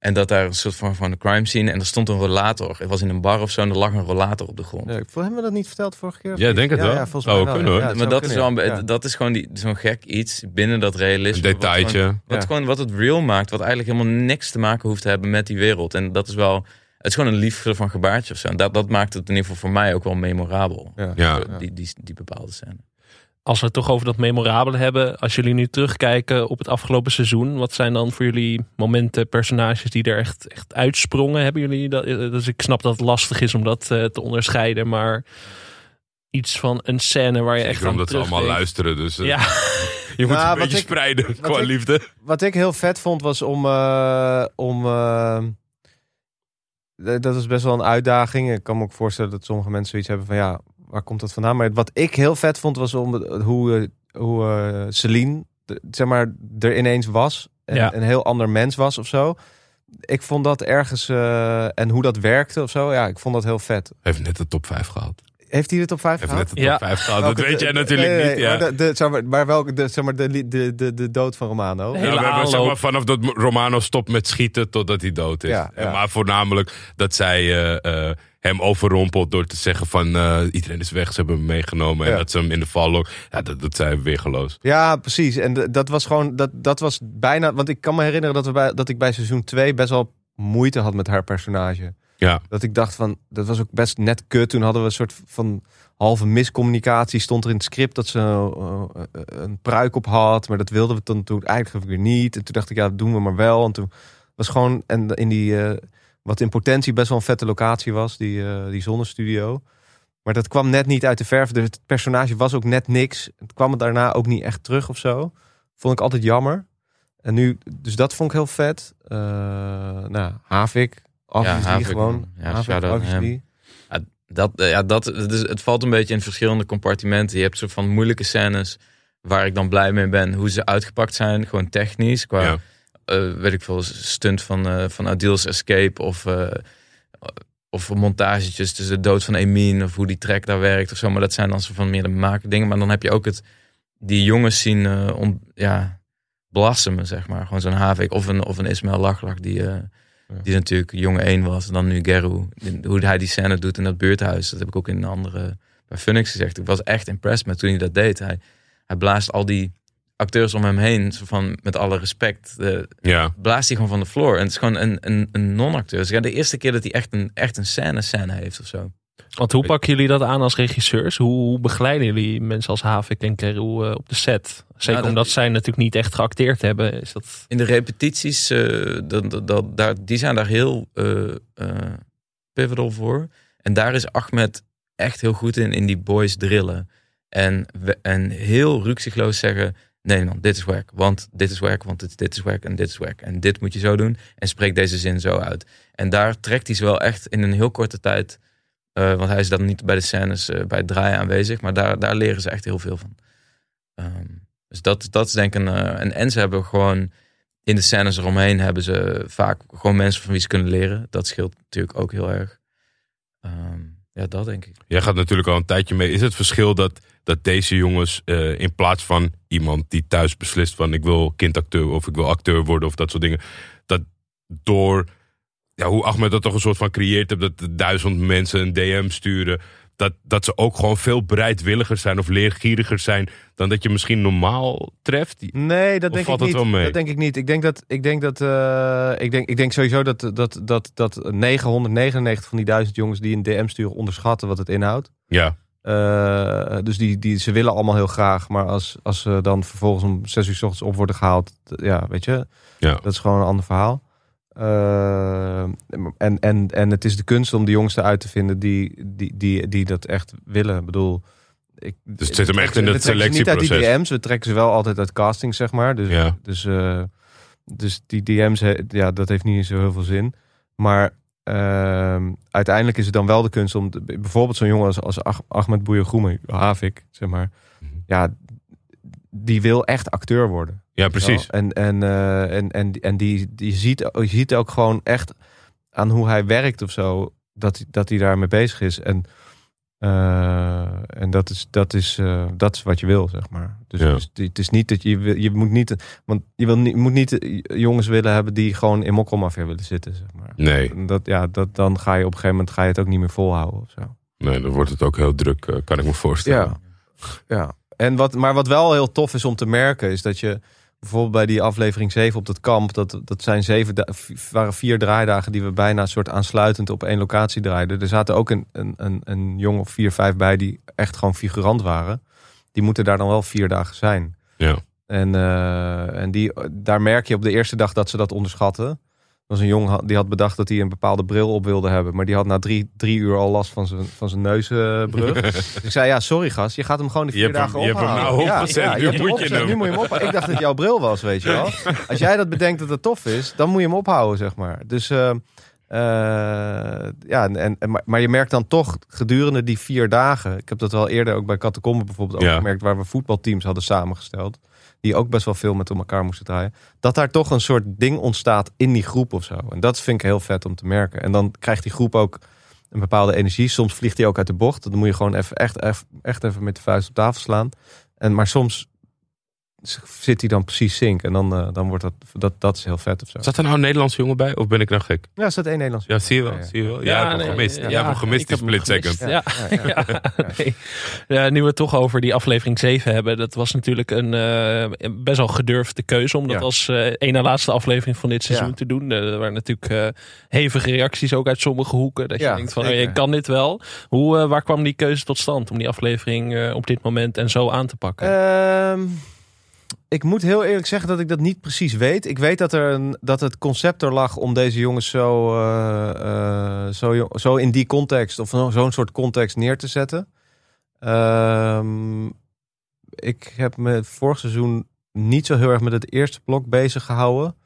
[0.03, 2.77] en dat daar een soort van, van een crime scene en er stond een rollator.
[2.79, 4.91] Het was in een bar of zo en er lag een rollator op de grond.
[4.91, 6.39] Ja, ik- hebben we dat niet verteld vorige keer?
[6.39, 6.91] Ja, denk het wel.
[6.93, 7.55] Ja, volgens mij wel wel.
[7.55, 7.81] kunnen, hoor.
[7.81, 8.83] Ja, maar dat is, wel, ja.
[8.83, 11.49] dat is gewoon die- zo'n gek iets binnen dat realisme.
[11.49, 12.21] Een wat gewoon- detailtje.
[12.27, 12.47] Wat, Ja.
[12.47, 15.47] gewoon, wat het real maakt, wat eigenlijk helemaal niks te maken hoeft te hebben met
[15.47, 15.95] die wereld.
[15.95, 16.55] En dat is wel,
[16.99, 18.49] het is gewoon een lief van gebaartje of zo.
[18.49, 20.93] En dat, dat maakt het in ieder geval voor mij ook wel memorabel.
[21.17, 21.39] Ja.
[21.59, 22.77] Die, die, die bepaalde scène.
[23.45, 25.17] Als we het toch over dat memorabele hebben.
[25.19, 27.57] Als jullie nu terugkijken op het afgelopen seizoen.
[27.59, 31.43] Wat zijn dan voor jullie momenten, personages die er echt, echt uitsprongen?
[31.43, 32.05] Hebben jullie dat?
[32.05, 34.89] eh, Dus ik snap dat het lastig is om dat eh, te onderscheiden.
[34.89, 35.25] Maar
[36.31, 38.97] iets van een scène waar je echt aan omdat ze allemaal luisteren.
[38.97, 39.39] Dus eh, Ja,
[40.17, 42.01] je moet Nou, een beetje ik- spreiden qua ik- liefde.
[42.21, 43.65] Wat ik heel vet vond was om.
[43.67, 45.43] eh, om eh,
[47.21, 48.53] dat is best wel een uitdaging.
[48.53, 50.61] Ik kan me ook voorstellen dat sommige mensen zoiets hebben van ja,
[50.93, 51.57] waar komt dat vandaan?
[51.57, 56.07] Maar wat ik heel vet vond was om hoe, eh, hoe eh, Celine, de- zeg
[56.07, 57.49] maar, er ineens was.
[57.65, 57.95] En Ja.
[57.95, 59.35] een heel ander mens was of zo.
[60.01, 61.09] Ik vond dat ergens.
[61.09, 62.93] eh, en hoe dat werkte of zo.
[62.93, 63.93] Ja, ik vond dat heel vet.
[64.01, 65.23] Heeft net de top 5 gehad.
[65.49, 66.49] Heeft hij het op vijf Heeft gehaald?
[66.49, 66.87] net de top Ja.
[66.89, 67.23] 5 gehad.
[67.37, 68.39] Dat weet jij de- natuurlijk nee, nee, niet.
[68.39, 68.49] Ja.
[68.49, 71.37] Maar, de, de, zeg maar, maar welke, de, zeg maar, de, de, de, de dood
[71.37, 71.93] van Romano.
[71.93, 75.51] We hebben zeg maar, vanaf dat Romano stopt met schieten totdat hij dood is.
[75.51, 75.93] Ja, En ja.
[75.93, 80.91] Maar voornamelijk dat zij eh, eh, hem overrompelt door te zeggen van eh, iedereen is
[80.91, 82.07] weg, ze hebben hem meegenomen.
[82.07, 82.19] En Ja.
[82.19, 83.07] dat ze hem in de val.
[83.31, 84.59] Ja, dat, dat zijn weergeloos.
[84.61, 85.37] Ja, precies.
[85.37, 88.53] En dat was gewoon, dat, dat was bijna, want ik kan me herinneren dat, we
[88.53, 91.95] bij, dat ik bij seizoen 2 best wel moeite had met haar personage.
[92.17, 92.41] Ja.
[92.49, 94.49] Dat ik dacht van, dat was ook best net kut.
[94.49, 95.63] Toen hadden we een soort van
[95.97, 97.21] halve miscommunicatie.
[97.21, 99.11] Stond er in het script dat ze eh,
[99.43, 102.37] een pruik op had, maar dat wilden we dan toen eigenlijk weer niet.
[102.37, 103.65] En toen dacht ik, ja, dat doen we maar wel.
[103.65, 103.91] En toen
[104.35, 105.77] was gewoon, en in die, eh,
[106.23, 109.63] wat in potentie best wel een vette locatie was, die, eh die zonnestudio.
[110.23, 111.51] Maar dat kwam net niet uit de verf.
[111.51, 113.31] Dus het personage was ook net niks.
[113.39, 115.33] Het kwam daarna ook niet echt terug of zo.
[115.77, 116.67] Vond ik altijd jammer.
[117.21, 118.95] En nu, dus dat vond ik heel vet.
[119.05, 119.19] Eh
[120.05, 121.03] nou, Havik.
[121.27, 122.29] Obviously Havik, gewoon.
[122.39, 123.43] Ja, Havik, obviously.
[124.33, 127.37] Dat, eh, ja, dat, het, is, het valt een beetje in verschillende compartimenten.
[127.37, 128.79] Je hebt soort van moeilijke scènes
[129.21, 130.33] waar ik dan blij mee ben.
[130.33, 132.27] Hoe ze uitgepakt zijn, gewoon technisch.
[132.27, 132.59] Qua, Ja.
[133.05, 136.03] Eh, weet ik veel, stunt van, eh van Adil's Escape.
[136.03, 136.51] Of, eh,
[137.71, 139.83] of montagetjes tussen de dood van Emin.
[139.83, 141.11] Of hoe die track daar werkt of zo.
[141.11, 142.69] Maar dat zijn dan soort van meer de maken dingen.
[142.69, 143.43] Maar dan heb je ook het,
[143.99, 146.01] die jongens zien on, ja,
[146.49, 147.47] blassemen, zeg maar.
[147.47, 149.63] Gewoon zo'n Havik of een, of een Ismail Lachlach die...
[150.43, 151.67] die natuurlijk jonge 1 was.
[151.67, 152.49] En dan nu Geru.
[152.83, 154.51] Hoe hij die scène doet in dat buurthuis.
[154.51, 155.57] Dat heb ik ook in een andere
[155.93, 156.59] bij Phoenix gezegd.
[156.59, 158.19] Ik was echt impressed met toen hij dat deed.
[158.19, 158.39] Hij,
[158.87, 159.73] hij blaast al die
[160.23, 163.35] acteurs om hem heen, zo van met alle respect, eh, Ja.
[163.43, 164.35] blaast hij gewoon van de floor.
[164.37, 166.01] En het is gewoon een, een, een non-acteur.
[166.01, 168.67] Dus ja, de eerste keer dat hij echt een, echt een scène scène heeft of
[168.67, 168.91] zo.
[169.33, 171.17] Want hoe pakken jullie dat aan als regisseurs?
[171.17, 174.65] Hoe, hoe begeleiden jullie mensen als Havik en Keroe eh, op de set?
[174.77, 177.01] Zeker dat- omdat zij natuurlijk niet echt geacteerd hebben.
[177.01, 177.45] Is dat...
[177.49, 181.25] In de repetities, eh, dat, dat, daar, die zijn daar heel eh
[182.53, 183.29] pivotal voor.
[183.57, 184.63] En daar is Ahmed
[184.95, 186.89] echt heel goed in, in die boys drillen.
[187.29, 190.91] En, we- en heel rukzichtloos zeggen, nee man, dit is werk.
[190.95, 193.21] Want dit is werk, want dit, dit is werk en dit is werk.
[193.23, 194.17] En dit moet je zo doen.
[194.37, 195.67] En spreek deze zin zo uit.
[195.95, 198.39] En daar trekt hij ze wel echt in een heel korte tijd.
[198.93, 201.61] eh, want hij is dan niet bij de scènes, eh, bij het draaien aanwezig.
[201.61, 203.15] Maar daar, daar leren ze echt heel veel van.
[203.95, 204.27] Ehm,
[204.69, 205.69] dus dat, dat is denk ik een...
[205.69, 207.11] eh, en, en ze hebben gewoon
[207.65, 211.07] in de scènes eromheen hebben ze vaak gewoon mensen van wie ze kunnen leren.
[211.11, 212.59] Dat scheelt natuurlijk ook heel erg.
[213.41, 213.81] Ehm,
[214.13, 214.77] ja, dat denk ik.
[214.87, 216.11] Jij gaat natuurlijk al een tijdje mee.
[216.11, 220.75] Is het verschil dat, dat deze jongens eh, in plaats van iemand die thuis beslist
[220.75, 223.41] van ik wil kindacteur of ik wil acteur worden of dat soort dingen.
[223.87, 224.01] Dat
[224.63, 225.05] door
[225.75, 229.09] ja, hoe Ahmed dat toch een soort van creëert hebt dat duizend mensen een DM
[229.09, 229.61] sturen.
[229.97, 234.21] Dat, dat ze ook gewoon veel bereidwilliger zijn of leergieriger zijn dan dat je misschien
[234.21, 235.53] normaal treft.
[235.53, 236.55] Nee, dat Of denk valt ik niet.
[236.55, 236.85] wel mee?
[236.85, 237.37] Dat denk ik niet.
[237.37, 240.91] Ik denk dat ik denk dat eh, ik denk ik denk sowieso dat dat dat
[240.95, 245.11] dat 999 van die duizend jongens die een DM sturen onderschatten wat het inhoudt.
[245.27, 249.65] Ja, Eh, dus die, die ze willen allemaal heel graag, maar als als ze dan
[249.65, 252.47] vervolgens om zes uur 's ochtends op worden gehaald, ja, weet je,
[252.79, 252.95] Ja.
[253.03, 254.03] dat is gewoon een ander verhaal.
[254.49, 255.63] Eh,
[256.17, 259.37] en, en, en het is de kunst om de jongsten uit te vinden die, die,
[259.37, 260.79] die, die dat echt willen.
[260.79, 261.23] Ik bedoel,
[261.79, 263.97] ik, Dus het zit hem echt in het ze Niet uit die selectieproces.
[263.97, 265.95] DM's, we trekken ze wel altijd uit casting, zeg maar.
[265.95, 266.37] Dus, Ja.
[266.43, 267.03] dus, eh,
[267.65, 270.35] dus die DM's, ja, dat heeft niet zo heel veel zin.
[270.77, 275.23] Maar ehm, uiteindelijk is het dan wel de kunst om, bijvoorbeeld zo'n jongen als, als
[275.25, 275.89] Ach- Ahmed
[276.47, 277.51] Havik, zeg maar.
[277.79, 277.91] Mhm.
[278.07, 278.35] Ja,
[279.31, 280.83] die wil echt acteur worden.
[280.95, 281.47] ja precies.
[281.47, 281.61] Wel.
[281.61, 285.35] En, en, eh, en, en, en die, die ziet, je ziet ook gewoon echt
[285.91, 289.01] aan hoe hij werkt of zo, dat, hij- dat hij daarmee bezig is.
[289.01, 289.23] En,
[290.03, 290.83] eh,
[291.23, 293.77] en dat, is, dat, is, eh, dat is wat je wil, zeg maar.
[293.89, 294.13] Dus, Ja.
[294.13, 297.13] dus het is niet dat je, je moet niet, want je, wil niet, je moet
[297.13, 300.53] niet eh, jongens willen hebben die gewoon in mokkelmafia willen zitten, zeg maar.
[300.57, 303.07] Nee, Dat, ja, dat, dan ga je op een gegeven moment ga je het ook
[303.07, 304.17] niet meer volhouden of zo.
[304.39, 306.77] nee, dan wordt het ook heel druk, kan ik me voorstellen.
[307.49, 307.57] Ja.
[307.57, 307.73] ja.
[307.97, 310.61] En wat, maar wat wel heel tof is om te merken, is dat je
[311.03, 313.95] bijvoorbeeld bij die aflevering 7 op dat kamp, dat, dat zijn zeven
[314.51, 318.01] waren vier draaidagen die we bijna soort aansluitend op één locatie draaiden.
[318.01, 321.35] Er zaten ook een, een, een, een jong of vier, vijf bij die echt gewoon
[321.35, 322.23] figurant waren.
[322.73, 324.37] Die moeten daar dan wel vier dagen zijn.
[324.57, 324.79] Ja.
[325.07, 329.01] En, eh, en die, daar merk je op de eerste dag dat ze dat onderschatten.
[329.53, 332.15] Was een jongen die had bedacht dat hij een bepaalde bril op wilde hebben.
[332.15, 335.41] Maar die had na drie, drie uur al last van zijn, van zijn neusbrug.
[335.41, 337.67] dus ik zei, ja, sorry gast, je gaat hem gewoon de Je vier hebt hem-
[337.73, 338.33] dagen je hebt hem ophalen.
[338.37, 339.67] nou Ja, opgezet, ja, nu moet je hem.
[339.67, 340.27] Nu moet je hem ophalen.
[340.27, 341.65] Ik dacht dat jouw bril was, weet je wel.
[342.09, 344.83] Als jij dat bedenkt dat het tof is, dan moet je hem ophouden, zeg maar.
[344.87, 345.11] Dus...
[345.11, 350.59] eh, eh, ja, en, en, maar, maar je merkt dan toch gedurende die vier dagen.
[350.59, 352.57] Ik heb dat wel eerder ook bij Catacombe bijvoorbeeld ook Ja.
[352.57, 354.59] gemerkt, waar we voetbalteams hadden samengesteld.
[355.03, 356.75] Die ook best wel veel met elkaar moesten draaien.
[357.01, 359.59] Dat daar toch een soort ding ontstaat in die groep of zo.
[359.71, 361.23] En dat vind ik heel vet om te merken.
[361.23, 362.39] En dan krijgt die groep ook
[362.91, 363.69] een bepaalde energie.
[363.69, 364.83] Soms vliegt hij ook uit de bocht.
[364.83, 367.69] Dan moet je gewoon even, echt, echt, echt even met de vuist op tafel slaan.
[368.19, 368.89] En, maar soms
[370.21, 371.23] zit hij dan precies sync.
[371.23, 373.39] En dan, eh, dan wordt dat, dat, dat is heel vet of zo.
[373.43, 375.27] Zat er nou een Nederlandse jongen bij of ben ik nou gek?
[375.35, 376.07] Ja, er staat één Nederlands.
[376.07, 376.53] Ja, zie je wel.
[376.53, 376.65] Ja, ja.
[376.65, 377.03] Zie je wel.
[377.05, 377.77] Ja, nee, gemist.
[377.77, 379.19] ja, hebt hem gemist ik die split second.
[379.19, 380.21] Ja, Ja, ja, ja,
[380.57, 380.75] nee.
[381.29, 383.37] Ja, nu we het toch over die aflevering 7 hebben.
[383.37, 386.39] Dat was natuurlijk een eh, best wel gedurfde keuze.
[386.39, 386.63] Om dat Ja.
[386.63, 388.75] als eh een na laatste aflevering van dit seizoen Ja.
[388.75, 389.11] te doen.
[389.11, 390.07] Er waren natuurlijk eh,
[390.49, 392.29] hevige reacties ook uit sommige hoeken.
[392.29, 393.81] Dat je Ja, denkt van, oh, je kan dit wel.
[394.09, 395.71] Hoe, eh, waar kwam die keuze tot stand?
[395.71, 398.27] Om die aflevering eh, op dit moment en zo aan te pakken?
[398.27, 399.01] Ehm,
[400.13, 402.27] ik moet heel eerlijk zeggen dat ik dat niet precies weet.
[402.27, 406.87] Ik weet dat, er een, dat het concept er lag om deze jongens zo, eh,
[406.87, 410.29] eh, zo, zo in die context of zo- zo'n soort context neer te zetten.
[410.99, 412.27] Ehm,
[413.09, 417.57] ik heb me vorig seizoen niet zo heel erg met het eerste blok bezig gehouden.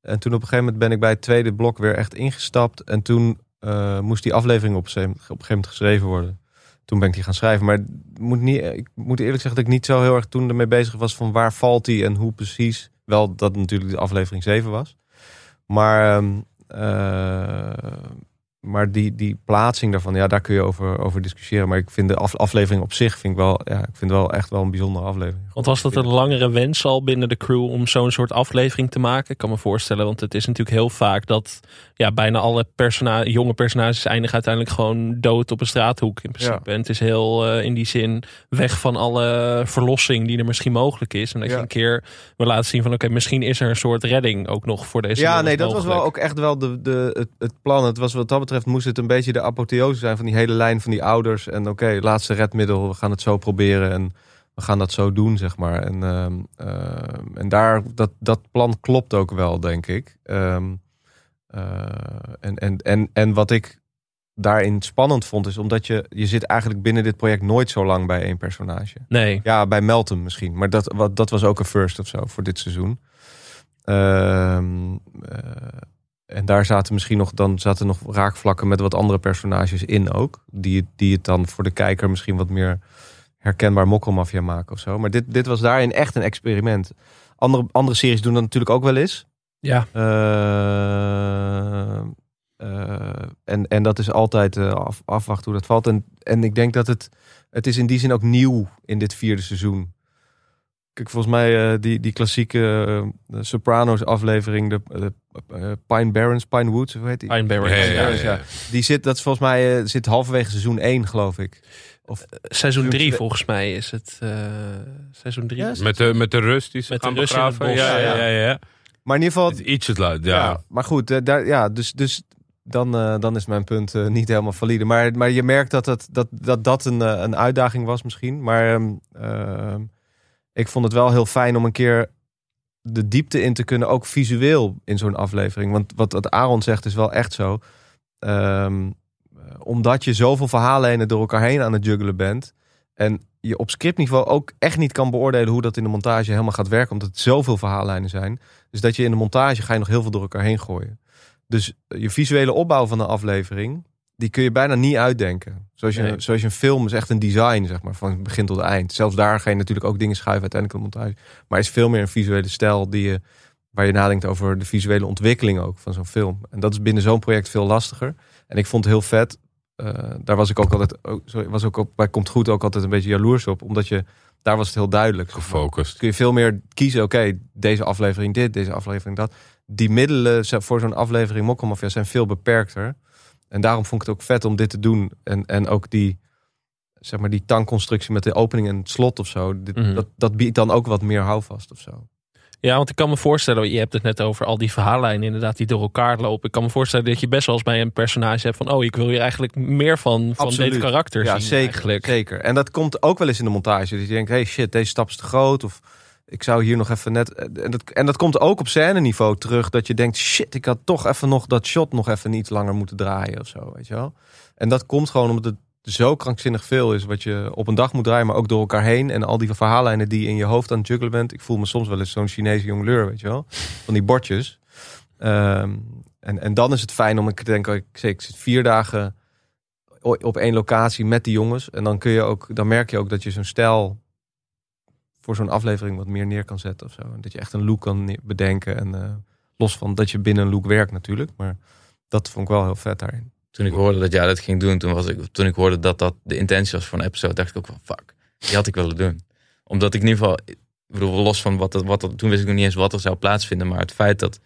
[0.00, 2.82] En toen op een gegeven moment ben ik bij het tweede blok weer echt ingestapt.
[2.82, 6.40] En toen eh, moest die aflevering op, op een gegeven moment geschreven worden.
[6.84, 7.66] Toen ben ik die gaan schrijven.
[7.66, 7.84] Maar
[8.18, 10.94] moet niet, ik moet eerlijk zeggen dat ik niet zo heel erg toen ermee bezig
[10.94, 12.90] was van waar valt die en hoe precies.
[13.04, 14.96] Wel dat natuurlijk de aflevering 7 was.
[15.66, 17.92] Maar ehm, eh,
[18.62, 21.68] maar die, die plaatsing daarvan, ja, daar kun je over, over discussiëren.
[21.68, 24.32] Maar ik vind de af- aflevering op zich vind ik wel, ja, ik vind wel
[24.32, 25.52] echt wel een bijzondere aflevering.
[25.52, 28.98] Want was dat een langere wens al binnen de crew om zo'n soort aflevering te
[28.98, 29.30] maken?
[29.30, 31.60] Ik kan me voorstellen, want het is natuurlijk heel vaak dat
[32.02, 36.70] ja, bijna alle persona jonge personages eindigen uiteindelijk gewoon dood op een straathoek in principe.
[36.70, 40.72] En het is heel eh, in die zin weg van alle verlossing die er misschien
[40.72, 41.32] mogelijk is.
[41.32, 41.54] En dat Ja.
[41.56, 42.04] je een keer
[42.36, 45.20] wil laten zien van oké, misschien is er een soort redding ook nog voor deze
[45.20, 47.84] Ja, nee, dat was wel ook echt wel de, de, het, het plan.
[47.84, 50.52] Het was wat dat betreft moest het een beetje de apotheose zijn van die hele
[50.52, 51.48] lijn van die ouders.
[51.48, 54.12] En oké, laatste redmiddel, we gaan het zo proberen en
[54.54, 55.82] we gaan dat zo doen, zeg maar.
[55.82, 60.16] En, ehm, ehm, en daar, dat, dat plan klopt ook wel, denk ik.
[60.24, 60.64] Ehm,
[61.52, 61.86] eh,
[62.40, 63.80] en, en, en, en wat ik
[64.34, 68.06] daarin spannend vond, is omdat je, je zit eigenlijk binnen dit project nooit zo lang
[68.06, 68.96] bij één personage.
[69.08, 70.56] Nee, Ja, bij Meltem misschien.
[70.56, 73.00] Maar dat, wat, dat was ook een first of zo voor dit seizoen.
[73.84, 75.38] Ehm, eh,
[76.26, 80.44] en daar zaten misschien nog, dan zaten nog raakvlakken met wat andere personages in ook.
[80.46, 82.78] Die, die het dan voor de kijker misschien wat meer
[83.38, 84.98] herkenbaar mokkelmafia maken of zo.
[84.98, 86.92] Maar dit, dit was daarin echt een experiment.
[87.36, 89.26] Andere, andere series doen dat natuurlijk ook wel eens.
[89.62, 90.02] Ja, Eh,
[92.56, 93.10] eh,
[93.44, 95.86] en, en dat is altijd eh, af, afwachten hoe dat valt.
[95.86, 97.08] En, en ik denk dat het,
[97.50, 99.92] het is in die zin ook nieuw in dit vierde seizoen.
[100.92, 105.12] Kijk, volgens mij eh, die, die klassieke Sopranos aflevering, de, de
[105.54, 107.28] eh, Pine Barrens, Pine Woods, hoe heet die?
[107.28, 107.70] Pine Barrens.
[107.76, 108.40] Ja, ja, ja, Barrens, ja.
[108.70, 111.60] Die zit, dat is volgens mij, eh, zit halverwege seizoen 1, geloof ik.
[112.42, 114.16] Seizoen 3 twee- volgens mij is het.
[114.20, 114.30] eh,
[115.10, 115.60] seizoen 3.
[115.60, 117.74] Ja, Met de, met de rust die ze Met de rust begraven.
[117.74, 118.58] ja, ja, ja.
[119.02, 120.36] Maar in ieder geval, Het is ietsjes laat, ja.
[120.36, 122.22] Ja, maar goed, eh, daar, ja, dus, dus
[122.62, 124.84] dan, eh, dan is mijn punt eh, niet helemaal valide.
[124.84, 128.42] Maar, maar je merkt dat dat, dat, dat, dat een, een uitdaging was misschien.
[128.42, 129.82] Maar ehm, ehm,
[130.52, 132.10] ik vond het wel heel fijn om een keer
[132.82, 135.72] de diepte in te kunnen, ook visueel in zo'n aflevering.
[135.72, 137.58] Want wat, wat Aaron zegt is wel echt zo.
[138.18, 138.90] Ehm,
[139.36, 142.54] eh, omdat je zoveel verhaallijnen door elkaar heen aan het juggelen bent.
[142.94, 146.52] En je op scriptniveau ook echt niet kan beoordelen hoe dat in de montage helemaal
[146.52, 146.92] gaat werken.
[146.92, 148.40] Omdat het zoveel verhaallijnen zijn.
[148.70, 151.00] Dus dat je in de montage ga je nog heel veel door elkaar heen gooien.
[151.46, 155.68] Dus je visuele opbouw van een aflevering, die kun je bijna niet uitdenken.
[155.74, 156.20] Zoals je, Nee.
[156.20, 158.92] zoals je een film is echt een design, zeg maar, van begin tot eind.
[158.92, 161.44] Zelfs daar ga je natuurlijk ook dingen schuiven uiteindelijk in de montage.
[161.48, 163.20] Maar is veel meer een visuele stijl die je,
[163.70, 166.40] waar je nadenkt over de visuele ontwikkeling ook van zo'n film.
[166.50, 168.14] En dat is binnen zo'n project veel lastiger.
[168.46, 169.38] En ik vond het heel vet.
[169.76, 172.62] Eh, daar was ik ook altijd, ook, sorry, was ook op, bij Komt Goed ook
[172.62, 173.62] altijd een beetje jaloers op.
[173.62, 174.04] Omdat je,
[174.42, 175.30] daar was het heel duidelijk.
[175.30, 175.98] Gefocust.
[175.98, 177.02] kun je veel meer kiezen.
[177.02, 179.34] Oké, deze aflevering dit, deze aflevering dat.
[179.66, 182.94] Die middelen voor zo'n aflevering Mokkelmafia zijn veel beperkter.
[183.48, 185.12] En daarom vond ik het ook vet om dit te doen.
[185.22, 186.18] En, en ook die,
[187.00, 189.62] zeg maar, die tankconstructie met de opening en het slot of zo.
[189.62, 189.94] Dit, Mhm.
[189.94, 192.06] dat, dat biedt dan ook wat meer houvast of zo.
[192.64, 195.56] Ja, want ik kan me voorstellen, je hebt het net over al die verhaallijnen inderdaad
[195.56, 196.46] die door elkaar lopen.
[196.46, 198.84] Ik kan me voorstellen dat je best wel eens bij een personage hebt van, oh,
[198.84, 200.72] ik wil hier eigenlijk meer van, van Absoluut.
[200.72, 202.06] dit karakter Ja, zien zeker, eigenlijk.
[202.06, 202.40] zeker.
[202.40, 203.96] En dat komt ook wel eens in de montage.
[203.96, 205.64] Dat je denkt, hey shit, deze stap is te groot.
[205.64, 205.80] Of
[206.26, 207.32] ik zou hier nog even net...
[207.34, 209.70] En dat, en dat komt ook op scène niveau terug.
[209.70, 212.74] Dat je denkt, shit, ik had toch even nog dat shot nog even iets langer
[212.74, 214.14] moeten draaien of zo, weet je wel.
[214.54, 217.92] En dat komt gewoon omdat het zo krankzinnig veel is wat je op een dag
[217.92, 219.10] moet draaien, maar ook door elkaar heen.
[219.10, 221.32] En al die verhaallijnen die in je hoofd aan het juggelen bent.
[221.32, 223.44] Ik voel me soms wel eens zo'n Chinese jongleur, weet je wel.
[223.84, 224.58] Van die bordjes.
[225.18, 225.76] Ehm,
[226.20, 229.16] en, en dan is het fijn om, ik denk, ik, ik zit vier dagen
[230.00, 231.70] op één locatie met die jongens.
[231.70, 234.00] En dan kun je ook, dan merk je ook dat je zo'n stijl
[235.20, 237.02] voor zo'n aflevering wat meer neer kan zetten of zo.
[237.02, 238.78] En dat je echt een look kan bedenken.
[238.78, 239.14] En eh,
[239.56, 241.30] los van dat je binnen een look werkt natuurlijk.
[241.36, 241.56] Maar
[242.08, 243.31] dat vond ik wel heel vet daarin.
[243.52, 245.98] Toen ik hoorde dat jij dat ging doen, toen, was ik, toen ik hoorde dat
[245.98, 248.74] dat de intentie was van een episode, dacht ik ook van fuck, die had ik
[248.74, 249.20] willen doen.
[249.64, 252.40] Omdat ik in ieder geval, ik bedoel, los van wat, er- wat er, toen wist
[252.40, 254.40] ik nog niet eens wat er zou plaatsvinden, maar het feit dat,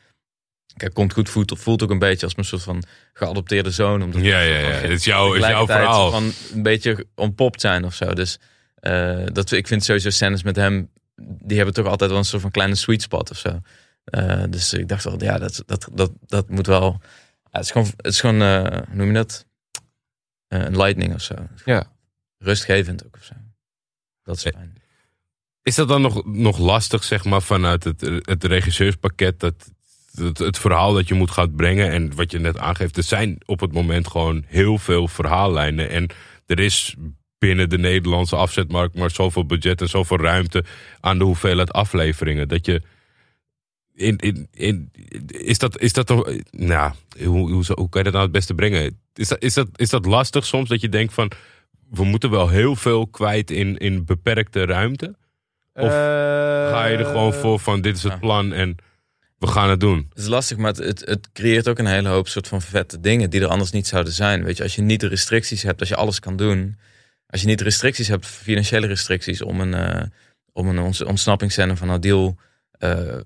[0.76, 4.02] kijk, komt goed voelt, voelt ook een beetje als mijn soort van geadopteerde zoon.
[4.02, 4.72] Omdat Ja, ja, ja.
[4.80, 6.10] van Het is jouw, is jouw verhaal.
[6.10, 8.12] Van een beetje ontpopt zijn of zo.
[8.14, 8.38] Dus
[8.74, 12.42] eh, dat, ik vind sowieso scènes met hem, die hebben toch altijd wel een soort
[12.42, 13.60] van kleine sweet spot of zo.
[14.04, 17.00] Eh, dus ik dacht wel, ja, dat, dat, dat, dat moet wel.
[17.56, 19.46] Ja, het is gewoon, het is gewoon eh, hoe noem je dat?
[20.46, 21.34] Eh, een lightning of zo.
[21.64, 21.92] Ja.
[22.38, 23.34] Rustgevend ook of zo.
[24.22, 24.74] Dat is Eh, fijn.
[25.62, 29.40] Is dat dan nog, nog lastig, zeg maar, vanuit het, het regisseurspakket?
[29.40, 29.70] Dat,
[30.14, 31.90] het, het verhaal dat je moet gaan brengen.
[31.90, 35.90] En wat je net aangeeft, er zijn op het moment gewoon heel veel verhaallijnen.
[35.90, 36.10] En
[36.46, 36.94] er is
[37.38, 40.64] binnen de Nederlandse afzetmarkt maar zoveel budget en zoveel ruimte
[41.00, 42.48] aan de hoeveelheid afleveringen.
[42.48, 42.82] Dat je.
[43.96, 44.90] In, in, in,
[45.26, 46.30] is dat, is dat toch.
[46.50, 46.92] Nou,
[47.24, 49.00] hoe, hoe, hoe kan je dat nou het beste brengen?
[49.14, 51.30] Is dat, is, dat, is dat lastig soms dat je denkt van.
[51.90, 55.16] We moeten wel heel veel kwijt in, in beperkte ruimte?
[55.74, 55.90] Of Eh,
[56.70, 58.18] Ga je er gewoon voor van dit is het Ja.
[58.18, 58.76] plan en
[59.38, 60.06] we gaan het doen.
[60.09, 63.00] Het is lastig, maar het, het, het creëert ook een hele hoop soort van vette
[63.00, 64.44] dingen die er anders niet zouden zijn.
[64.44, 66.78] Weet je, als je niet de restricties hebt, als je alles kan doen.
[67.26, 70.02] Als je niet de restricties hebt, financiële restricties om een, eh
[70.52, 72.37] om een ontsnappingszender van Adil,
[72.70, 73.16] eh,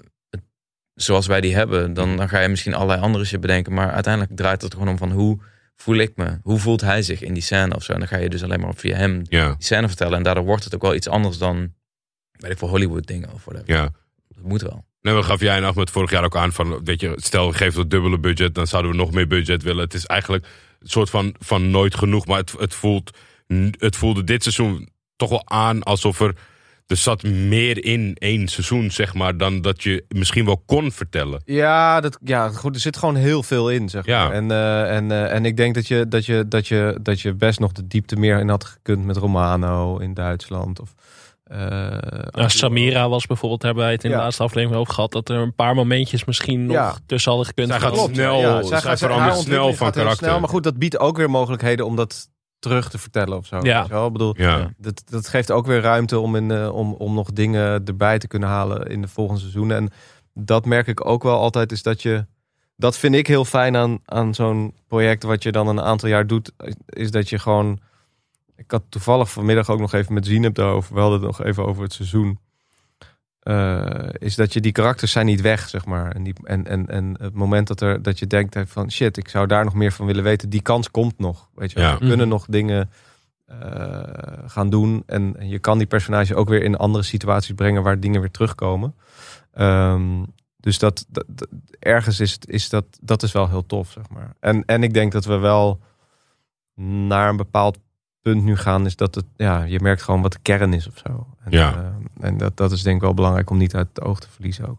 [1.03, 3.73] zoals wij die hebben, dan, dan ga je misschien allerlei andere shit bedenken.
[3.73, 5.39] Maar uiteindelijk draait het er gewoon om van hoe
[5.77, 6.39] voel ik me?
[6.43, 7.93] Hoe voelt hij zich in die scène of zo?
[7.93, 10.17] En dan ga je dus alleen maar via hem Ja, die scène vertellen.
[10.17, 11.73] En daardoor wordt het ook wel iets anders dan,
[12.33, 13.75] weet ik voor Hollywood dingen of whatever.
[13.75, 13.91] ja.
[14.29, 14.85] Dat moet wel.
[15.01, 17.81] Nee, we gaf jij en Ahmed vorig jaar ook aan van, weet je, stel geven
[17.81, 19.85] het dubbele budget, dan zouden we nog meer budget willen.
[19.85, 20.47] Het is eigenlijk
[20.81, 23.11] een soort van, van nooit genoeg, maar het, het, voelt,
[23.79, 26.35] het voelde dit seizoen toch wel aan alsof er,
[26.91, 31.43] er zat meer in één seizoen, zeg maar, dan dat je misschien wel kon vertellen.
[31.45, 34.25] Ja, dat, ja, goed, er zit gewoon heel veel in, zeg Ja.
[34.25, 34.33] maar.
[34.33, 37.35] En, eh, en, eh, en ik denk dat je, dat, je, dat, je, dat je
[37.35, 40.81] best nog de diepte meer in had gekund met Romano in Duitsland.
[40.81, 40.95] Of,
[41.45, 41.59] eh,
[42.31, 45.37] Nou, Samira was bijvoorbeeld, hebben wij het in de laatste aflevering over gehad, dat er
[45.37, 46.95] een paar momentjes misschien nog Ja.
[47.07, 47.69] tussen hadden gekund.
[47.69, 48.15] Zij gaat Klopt.
[48.15, 50.27] snel, Ja, zij, gaat- verandert snel van karakter.
[50.27, 52.29] Snel, maar goed, dat biedt ook weer mogelijkheden om dat
[52.61, 53.57] terug te vertellen of zo.
[53.57, 53.79] Ja.
[53.79, 54.07] weet je wel?
[54.07, 57.33] Ik bedoel, Ja, dat, dat geeft ook weer ruimte om, in, eh, om, om nog
[57.33, 59.77] dingen erbij te kunnen halen in de volgende seizoenen.
[59.77, 59.91] En
[60.35, 62.27] dat merk ik ook wel altijd, is dat je...
[62.77, 66.27] Dat vind ik heel fijn aan, aan zo'n project wat je dan een aantal jaar
[66.27, 66.53] doet.
[66.87, 67.81] Is dat je gewoon...
[68.57, 70.95] Ik had toevallig vanmiddag ook nog even met Zineb daarover.
[70.95, 72.39] We hadden het nog even over het seizoen.
[73.41, 76.13] Eh, is dat je die karakters zijn niet weg, zeg maar.
[76.15, 79.17] En, die, en, en, en het moment dat, er, dat je denkt eh, van shit,
[79.17, 80.51] ik zou daar nog meer van willen weten.
[80.51, 81.49] Die kans komt nog.
[81.55, 81.81] Weet je.
[81.81, 81.93] Ja.
[81.93, 82.29] We kunnen Mhm.
[82.29, 82.91] nog dingen
[83.47, 84.03] eh,
[84.47, 85.03] gaan doen.
[85.07, 88.95] En je kan die personage ook weer in andere situaties brengen waar dingen weer terugkomen.
[89.53, 90.23] Ehm,
[90.57, 91.49] dus dat, dat, dat-
[91.79, 94.35] ergens is, het, is dat, dat is wel heel tof, zeg maar.
[94.41, 95.81] En, en ik denk dat we wel
[97.07, 97.79] naar een bepaald
[98.23, 100.99] punt nu gaan, is dat het, ja, je merkt gewoon wat de kern is of
[101.07, 101.27] zo.
[101.45, 101.75] En, Ja.
[101.75, 104.29] eh, en dat, dat is denk ik wel belangrijk om niet uit het oog te
[104.31, 104.79] verliezen ook.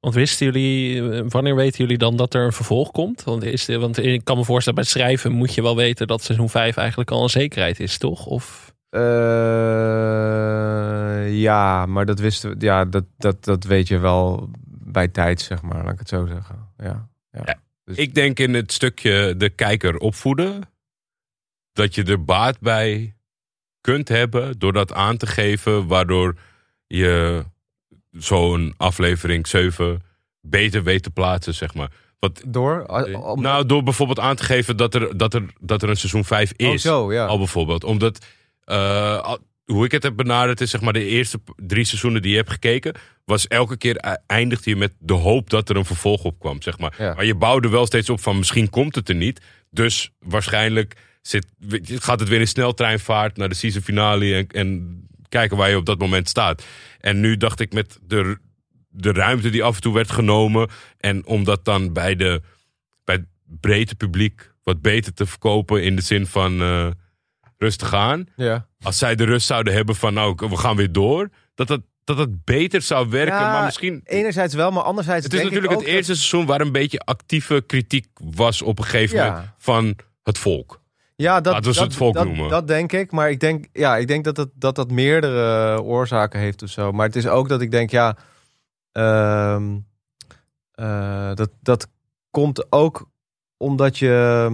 [0.00, 3.24] Want wisten jullie, eh, wanneer weten jullie dan dat er een vervolg komt?
[3.24, 6.06] Want, is de, want ik kan me voorstellen, bij het schrijven moet je wel weten
[6.06, 8.26] dat seizoen 5 eigenlijk al een zekerheid is, toch?
[8.26, 9.00] Of Eh,
[11.40, 15.62] ja, maar dat wisten we, ja, dat, dat, dat weet je wel bij tijd, zeg
[15.62, 16.68] maar, laat ik het zo zeggen.
[16.78, 17.42] Ja, ja.
[17.44, 17.58] Ja.
[17.84, 20.60] Dus- Ik denk in het stukje de kijker opvoeden,
[21.72, 23.14] dat je er baat bij
[23.80, 26.34] kunt hebben door dat aan te geven, waardoor
[26.86, 27.44] je
[28.12, 30.02] zo'n aflevering 7
[30.40, 31.90] beter weet te plaatsen, zeg maar.
[32.18, 32.84] Wat, Door?
[33.22, 36.24] Om- nou, door bijvoorbeeld aan te geven dat er, dat er, dat er een seizoen
[36.24, 36.66] 5 is.
[36.68, 37.26] oh, zo, ja.
[37.26, 37.84] Al bijvoorbeeld.
[37.84, 38.26] Omdat,
[38.64, 42.36] eh, hoe ik het heb benaderd, is zeg maar de eerste drie seizoenen die je
[42.36, 46.24] hebt gekeken, was elke keer e- eindigde je met de hoop dat er een vervolg
[46.24, 46.94] op kwam, zeg maar.
[46.98, 47.14] Ja.
[47.14, 49.40] Maar je bouwde wel steeds op van misschien komt het er niet.
[49.70, 51.46] Dus waarschijnlijk zit,
[51.84, 55.86] gaat het weer in sneltreinvaart naar de season finale en, en kijken waar je op
[55.86, 56.64] dat moment staat.
[57.00, 58.38] En nu dacht ik met de,
[58.88, 62.42] de ruimte die af en toe werd genomen en om dat dan bij, de,
[63.04, 63.26] bij het
[63.60, 66.86] brede publiek wat beter te verkopen in de zin van eh,
[67.58, 68.26] rustig aan.
[68.36, 68.68] ja.
[68.82, 71.28] Als zij de rust zouden hebben van nou, we gaan weer door.
[71.54, 73.34] Dat dat, dat het beter zou werken.
[73.34, 74.00] Ja, maar misschien...
[74.04, 76.60] Enerzijds wel, maar anderzijds Het is denk ik natuurlijk het ook dat- eerste seizoen waar
[76.60, 79.30] een beetje actieve kritiek was op een gegeven Ja.
[79.30, 80.79] moment van het volk.
[81.20, 82.48] Ja, dat, dat, het volk dat, noemen.
[82.48, 83.12] Dat denk ik.
[83.12, 86.92] Maar ik denk, ja, ik denk dat, het, dat dat meerdere oorzaken heeft of zo.
[86.92, 88.16] Maar het is ook dat ik denk, ja,
[88.92, 89.78] ehm,
[90.74, 91.88] eh, dat, dat
[92.30, 93.10] komt ook
[93.56, 94.48] omdat je,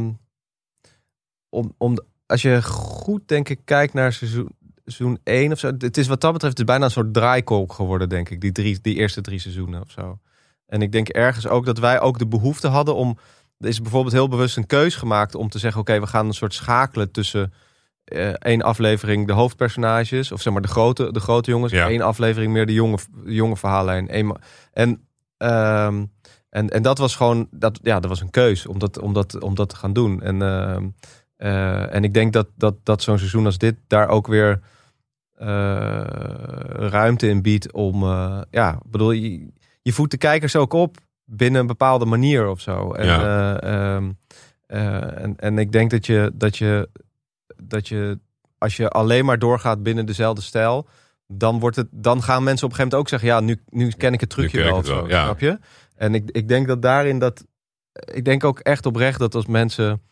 [1.49, 4.49] om, om, als je goed denk ik kijkt naar seizoen,
[4.85, 5.73] seizoen 1 of zo.
[5.79, 8.41] Het is wat dat betreft het is bijna een soort draaikolk geworden, denk ik.
[8.41, 10.19] Die, drie, die eerste drie seizoenen of zo.
[10.67, 13.19] En ik denk ergens ook dat wij ook de behoefte hadden om
[13.59, 16.55] is bijvoorbeeld heel bewust een keus gemaakt om te zeggen: oké, we gaan een soort
[16.55, 17.53] schakelen tussen
[18.05, 21.89] eh, één aflevering de hoofdpersonages, of zeg maar de grote, de grote jongens, Ja.
[21.89, 24.09] één aflevering meer de jonge, de jonge verhaallijn.
[24.73, 26.05] En, ehm,
[26.51, 29.41] en, en dat was gewoon, dat, ja, dat was een keus om dat, om dat,
[29.43, 30.23] om dat te gaan doen.
[30.23, 30.89] En, ehm,
[31.37, 34.61] eh, en ik denk dat, dat, dat zo'n seizoen als dit daar ook weer
[35.33, 36.05] eh,
[36.71, 38.05] ruimte in biedt om,
[38.51, 39.53] ja, bedoel, je,
[39.83, 40.97] je voedt de kijkers ook op
[41.27, 42.93] binnen een bepaalde manier of zo.
[42.93, 43.59] En, Ja.
[43.61, 44.11] eh, ehm,
[44.67, 46.89] eh, en, en ik denk dat je, dat je,
[47.63, 48.19] dat je,
[48.59, 50.89] als je alleen maar doorgaat binnen dezelfde stijl,
[51.27, 53.91] dan, wordt het, dan gaan mensen op een gegeven moment ook zeggen, ja, nu, nu
[53.91, 54.77] ken ik het trucje wel.
[54.77, 55.25] het zo, ja.
[55.25, 55.59] Snap je?
[55.97, 57.45] En ik, ik denk dat daarin dat,
[57.93, 60.03] ik denk ook echt oprecht dat als mensen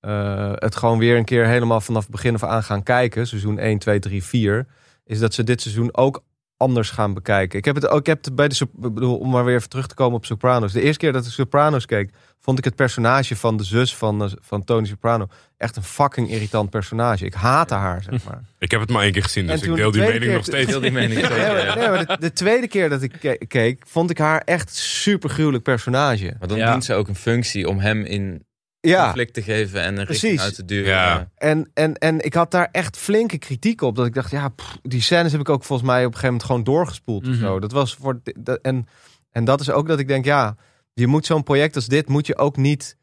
[0.00, 3.58] eh, het gewoon weer een keer helemaal vanaf het begin af aan gaan kijken, seizoen
[3.58, 4.66] 1, 2, 3, 4,
[5.04, 6.22] is dat ze dit seizoen ook
[6.56, 7.58] anders gaan bekijken.
[7.58, 9.86] Ik heb het ook ik heb het bij de bedoel, om maar weer even terug
[9.86, 10.72] te komen op Sopranos.
[10.72, 14.22] De eerste keer dat ik Sopranos keek, vond ik het personage van de zus van,
[14.24, 15.26] eh, van Tony Soprano
[15.56, 17.24] echt een fucking irritant personage.
[17.24, 18.40] Ik haatte haar, zeg maar.
[18.58, 20.44] Ik heb het maar één keer gezien, En dus toen ik deel die mening nog
[20.44, 20.80] steeds.
[20.80, 21.20] Die mening.
[21.28, 21.74] Ja.
[21.74, 25.30] nee, maar de, de tweede keer dat ik ke- keek, vond ik haar echt super
[25.30, 26.34] gruwelijk personage.
[26.38, 26.70] Maar dan Ja.
[26.70, 28.44] dient ze ook een functie om hem in
[28.80, 30.40] Ja, conflict te geven en een richting Precies.
[30.40, 30.90] uit te duwen.
[30.90, 31.28] Ja.
[31.34, 33.96] en, en, en ik had daar echt flinke kritiek op.
[33.96, 36.28] Dat ik dacht, ja, pff, die scènes heb ik ook volgens mij op een gegeven
[36.28, 37.22] moment gewoon doorgespoeld.
[37.26, 37.40] of Mhm.
[37.40, 37.58] zo.
[37.60, 38.86] Dat was voor, dat, en,
[39.30, 40.56] en dat is ook dat ik denk, ja,
[40.92, 42.96] je moet zo'n project als dit, moet je ook niet...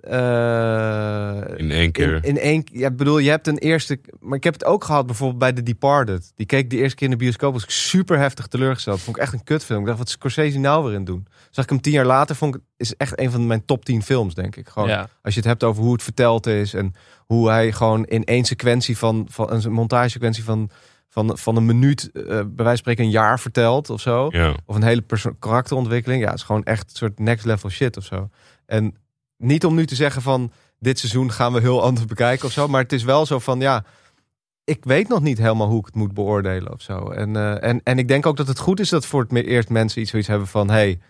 [0.00, 2.14] eh, In één keer.
[2.14, 4.00] In, in één, ja, ik bedoel, je hebt een eerste.
[4.20, 6.32] Maar ik heb het ook gehad bijvoorbeeld bij The Departed.
[6.36, 7.52] Die keek de eerste keer in de bioscoop.
[7.52, 9.00] Was ik super heftig teleurgesteld.
[9.00, 9.80] Vond ik echt een kutfilm.
[9.80, 11.26] Ik dacht, wat is Scorsese nou weer in doen?
[11.50, 12.36] Zag ik hem tien jaar later.
[12.36, 14.68] Vond ik is echt een van mijn top 10 films, denk ik.
[14.68, 15.08] Gewoon Ja.
[15.22, 16.92] als je het hebt over hoe het verteld is en
[17.26, 20.70] hoe hij gewoon in één sequentie van, van een montagesequentie van,
[21.08, 24.26] van, van een minuut, eh, bij wijze van spreken een jaar vertelt of zo.
[24.30, 24.54] Ja.
[24.66, 25.02] Of een hele
[25.38, 26.22] karakterontwikkeling.
[26.22, 28.28] Ja, het is gewoon echt een soort next level shit of zo.
[28.66, 28.94] En
[29.38, 32.68] niet om nu te zeggen van dit seizoen gaan we heel anders bekijken of zo.
[32.68, 33.84] Maar het is wel zo van ja,
[34.64, 37.10] ik weet nog niet helemaal hoe ik het moet beoordelen of zo.
[37.10, 39.68] En, eh, en, en ik denk ook dat het goed is dat voor het eerst
[39.68, 41.00] mensen iets zoiets hebben van hey,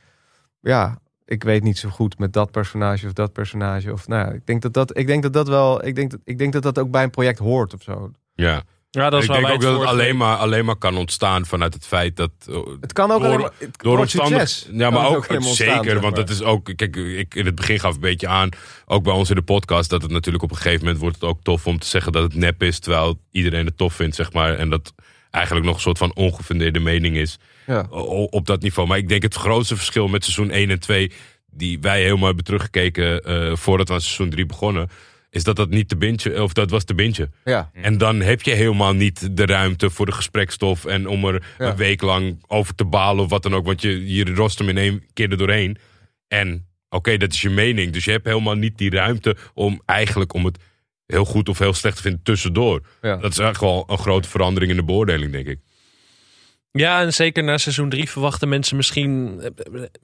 [0.60, 3.92] ja, ik weet niet zo goed met dat personage of dat personage.
[3.92, 6.20] Of nou ja, ik denk dat dat, ik denk dat dat wel, ik denk dat,
[6.24, 8.10] ik denk dat dat ook bij een project hoort of zo.
[8.34, 8.62] ja.
[8.90, 11.46] Ja, dat is ik waar denk ook dat het alleen maar, alleen maar kan ontstaan
[11.46, 12.30] vanuit het feit dat...
[12.48, 14.68] eh, Het kan ook Door- alleen maar, het- door succes.
[14.72, 16.00] Ja, maar ook, helemaal ontstaan, zeker.
[16.00, 16.24] want maar.
[16.26, 16.70] dat is ook.
[16.76, 18.48] Kijk, ik in het begin gaf een beetje aan.
[18.86, 19.90] Ook bij ons in de podcast.
[19.90, 22.22] Dat het natuurlijk op een gegeven moment wordt het ook tof om te zeggen dat
[22.22, 22.78] het nep is.
[22.78, 24.54] Terwijl iedereen het tof vindt, zeg maar.
[24.54, 24.94] En dat
[25.30, 27.38] eigenlijk nog een soort van ongefundeerde mening is.
[27.66, 27.86] Ja.
[28.30, 28.88] op dat niveau.
[28.88, 31.12] Maar ik denk het grootste verschil met seizoen 1 en 2.
[31.50, 33.24] Die wij helemaal hebben teruggekeken.
[33.24, 34.88] eh, voordat we aan seizoen 3 begonnen.
[35.30, 36.42] Is dat dat niet te bintje.
[36.42, 37.28] Of dat was te bintje.
[37.44, 37.70] Ja.
[37.72, 40.84] En dan heb je helemaal niet de ruimte voor de gesprekstof.
[40.84, 41.70] En om er Ja.
[41.70, 43.66] een week lang over te balen of wat dan ook.
[43.66, 45.76] Want je, je rost hem in één keer er doorheen.
[46.28, 47.92] En oké, dat is je mening.
[47.92, 50.58] Dus je hebt helemaal niet die ruimte om eigenlijk om het
[51.06, 52.80] heel goed of heel slecht te vinden tussendoor.
[53.02, 53.16] Ja.
[53.16, 55.58] Dat is echt wel een grote verandering in de beoordeling, denk ik.
[56.78, 59.40] Ja, en zeker na seizoen 3 verwachten mensen misschien.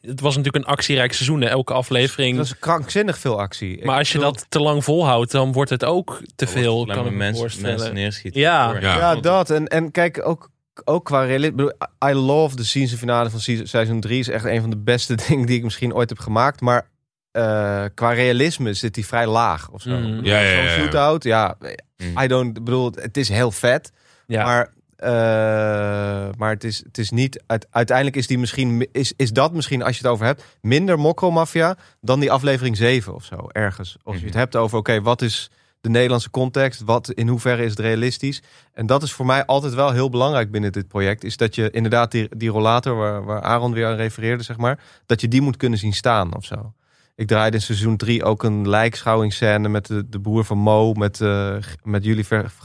[0.00, 2.36] Het was natuurlijk een actierijk seizoen, hè, elke aflevering.
[2.36, 3.84] Dat is krankzinnig veel actie.
[3.84, 6.86] Maar als je dat te lang volhoudt, dan wordt het ook te veel.
[6.86, 7.74] Kan ik me mensen, voorstellen.
[7.76, 8.40] mensen neerschieten.
[8.40, 8.78] Ja.
[8.80, 8.96] Ja.
[8.96, 9.50] Ja, dat.
[9.50, 10.50] En, en kijk, ook,
[10.84, 11.74] ook qua realisme.
[12.08, 14.18] I love de season finale van se- seizoen 3.
[14.18, 16.60] Is echt een van de beste dingen die ik misschien ooit heb gemaakt.
[16.60, 16.88] Maar
[17.30, 19.90] eh, qua realisme zit die vrij laag of zo.
[19.90, 20.02] Mm.
[20.02, 20.70] Bedoel, Ja, ja, ja, Zo'n ja.
[20.82, 21.56] shootout, ja.
[21.96, 22.18] Mm.
[22.22, 23.92] I don't, ik bedoel, het is heel vet.
[24.26, 24.44] Ja.
[24.44, 24.72] Maar,
[25.04, 27.42] eh, maar het, is, het is niet.
[27.46, 30.44] uit- uiteindelijk is, die misschien, mi- is, is dat misschien, als je het over hebt,
[30.60, 33.36] minder Mokro Mafia dan die aflevering 7 of zo.
[33.52, 33.96] Ergens.
[34.02, 34.38] Als je het Mhm.
[34.38, 35.50] hebt over, oké, wat is
[35.80, 36.80] de Nederlandse context?
[36.84, 38.42] Wat, in hoeverre is het realistisch?
[38.72, 41.24] En dat is voor mij altijd wel heel belangrijk binnen dit project.
[41.24, 44.78] Is dat je inderdaad die, die rollator waar, waar Aaron weer aan refereerde, zeg maar.
[45.06, 46.72] Dat je die moet kunnen zien staan of zo.
[47.16, 50.92] Ik draaide in seizoen 3 ook een lijkschouwingsscène met de, de broer van Mo.
[50.92, 52.24] Met, eh, met jullie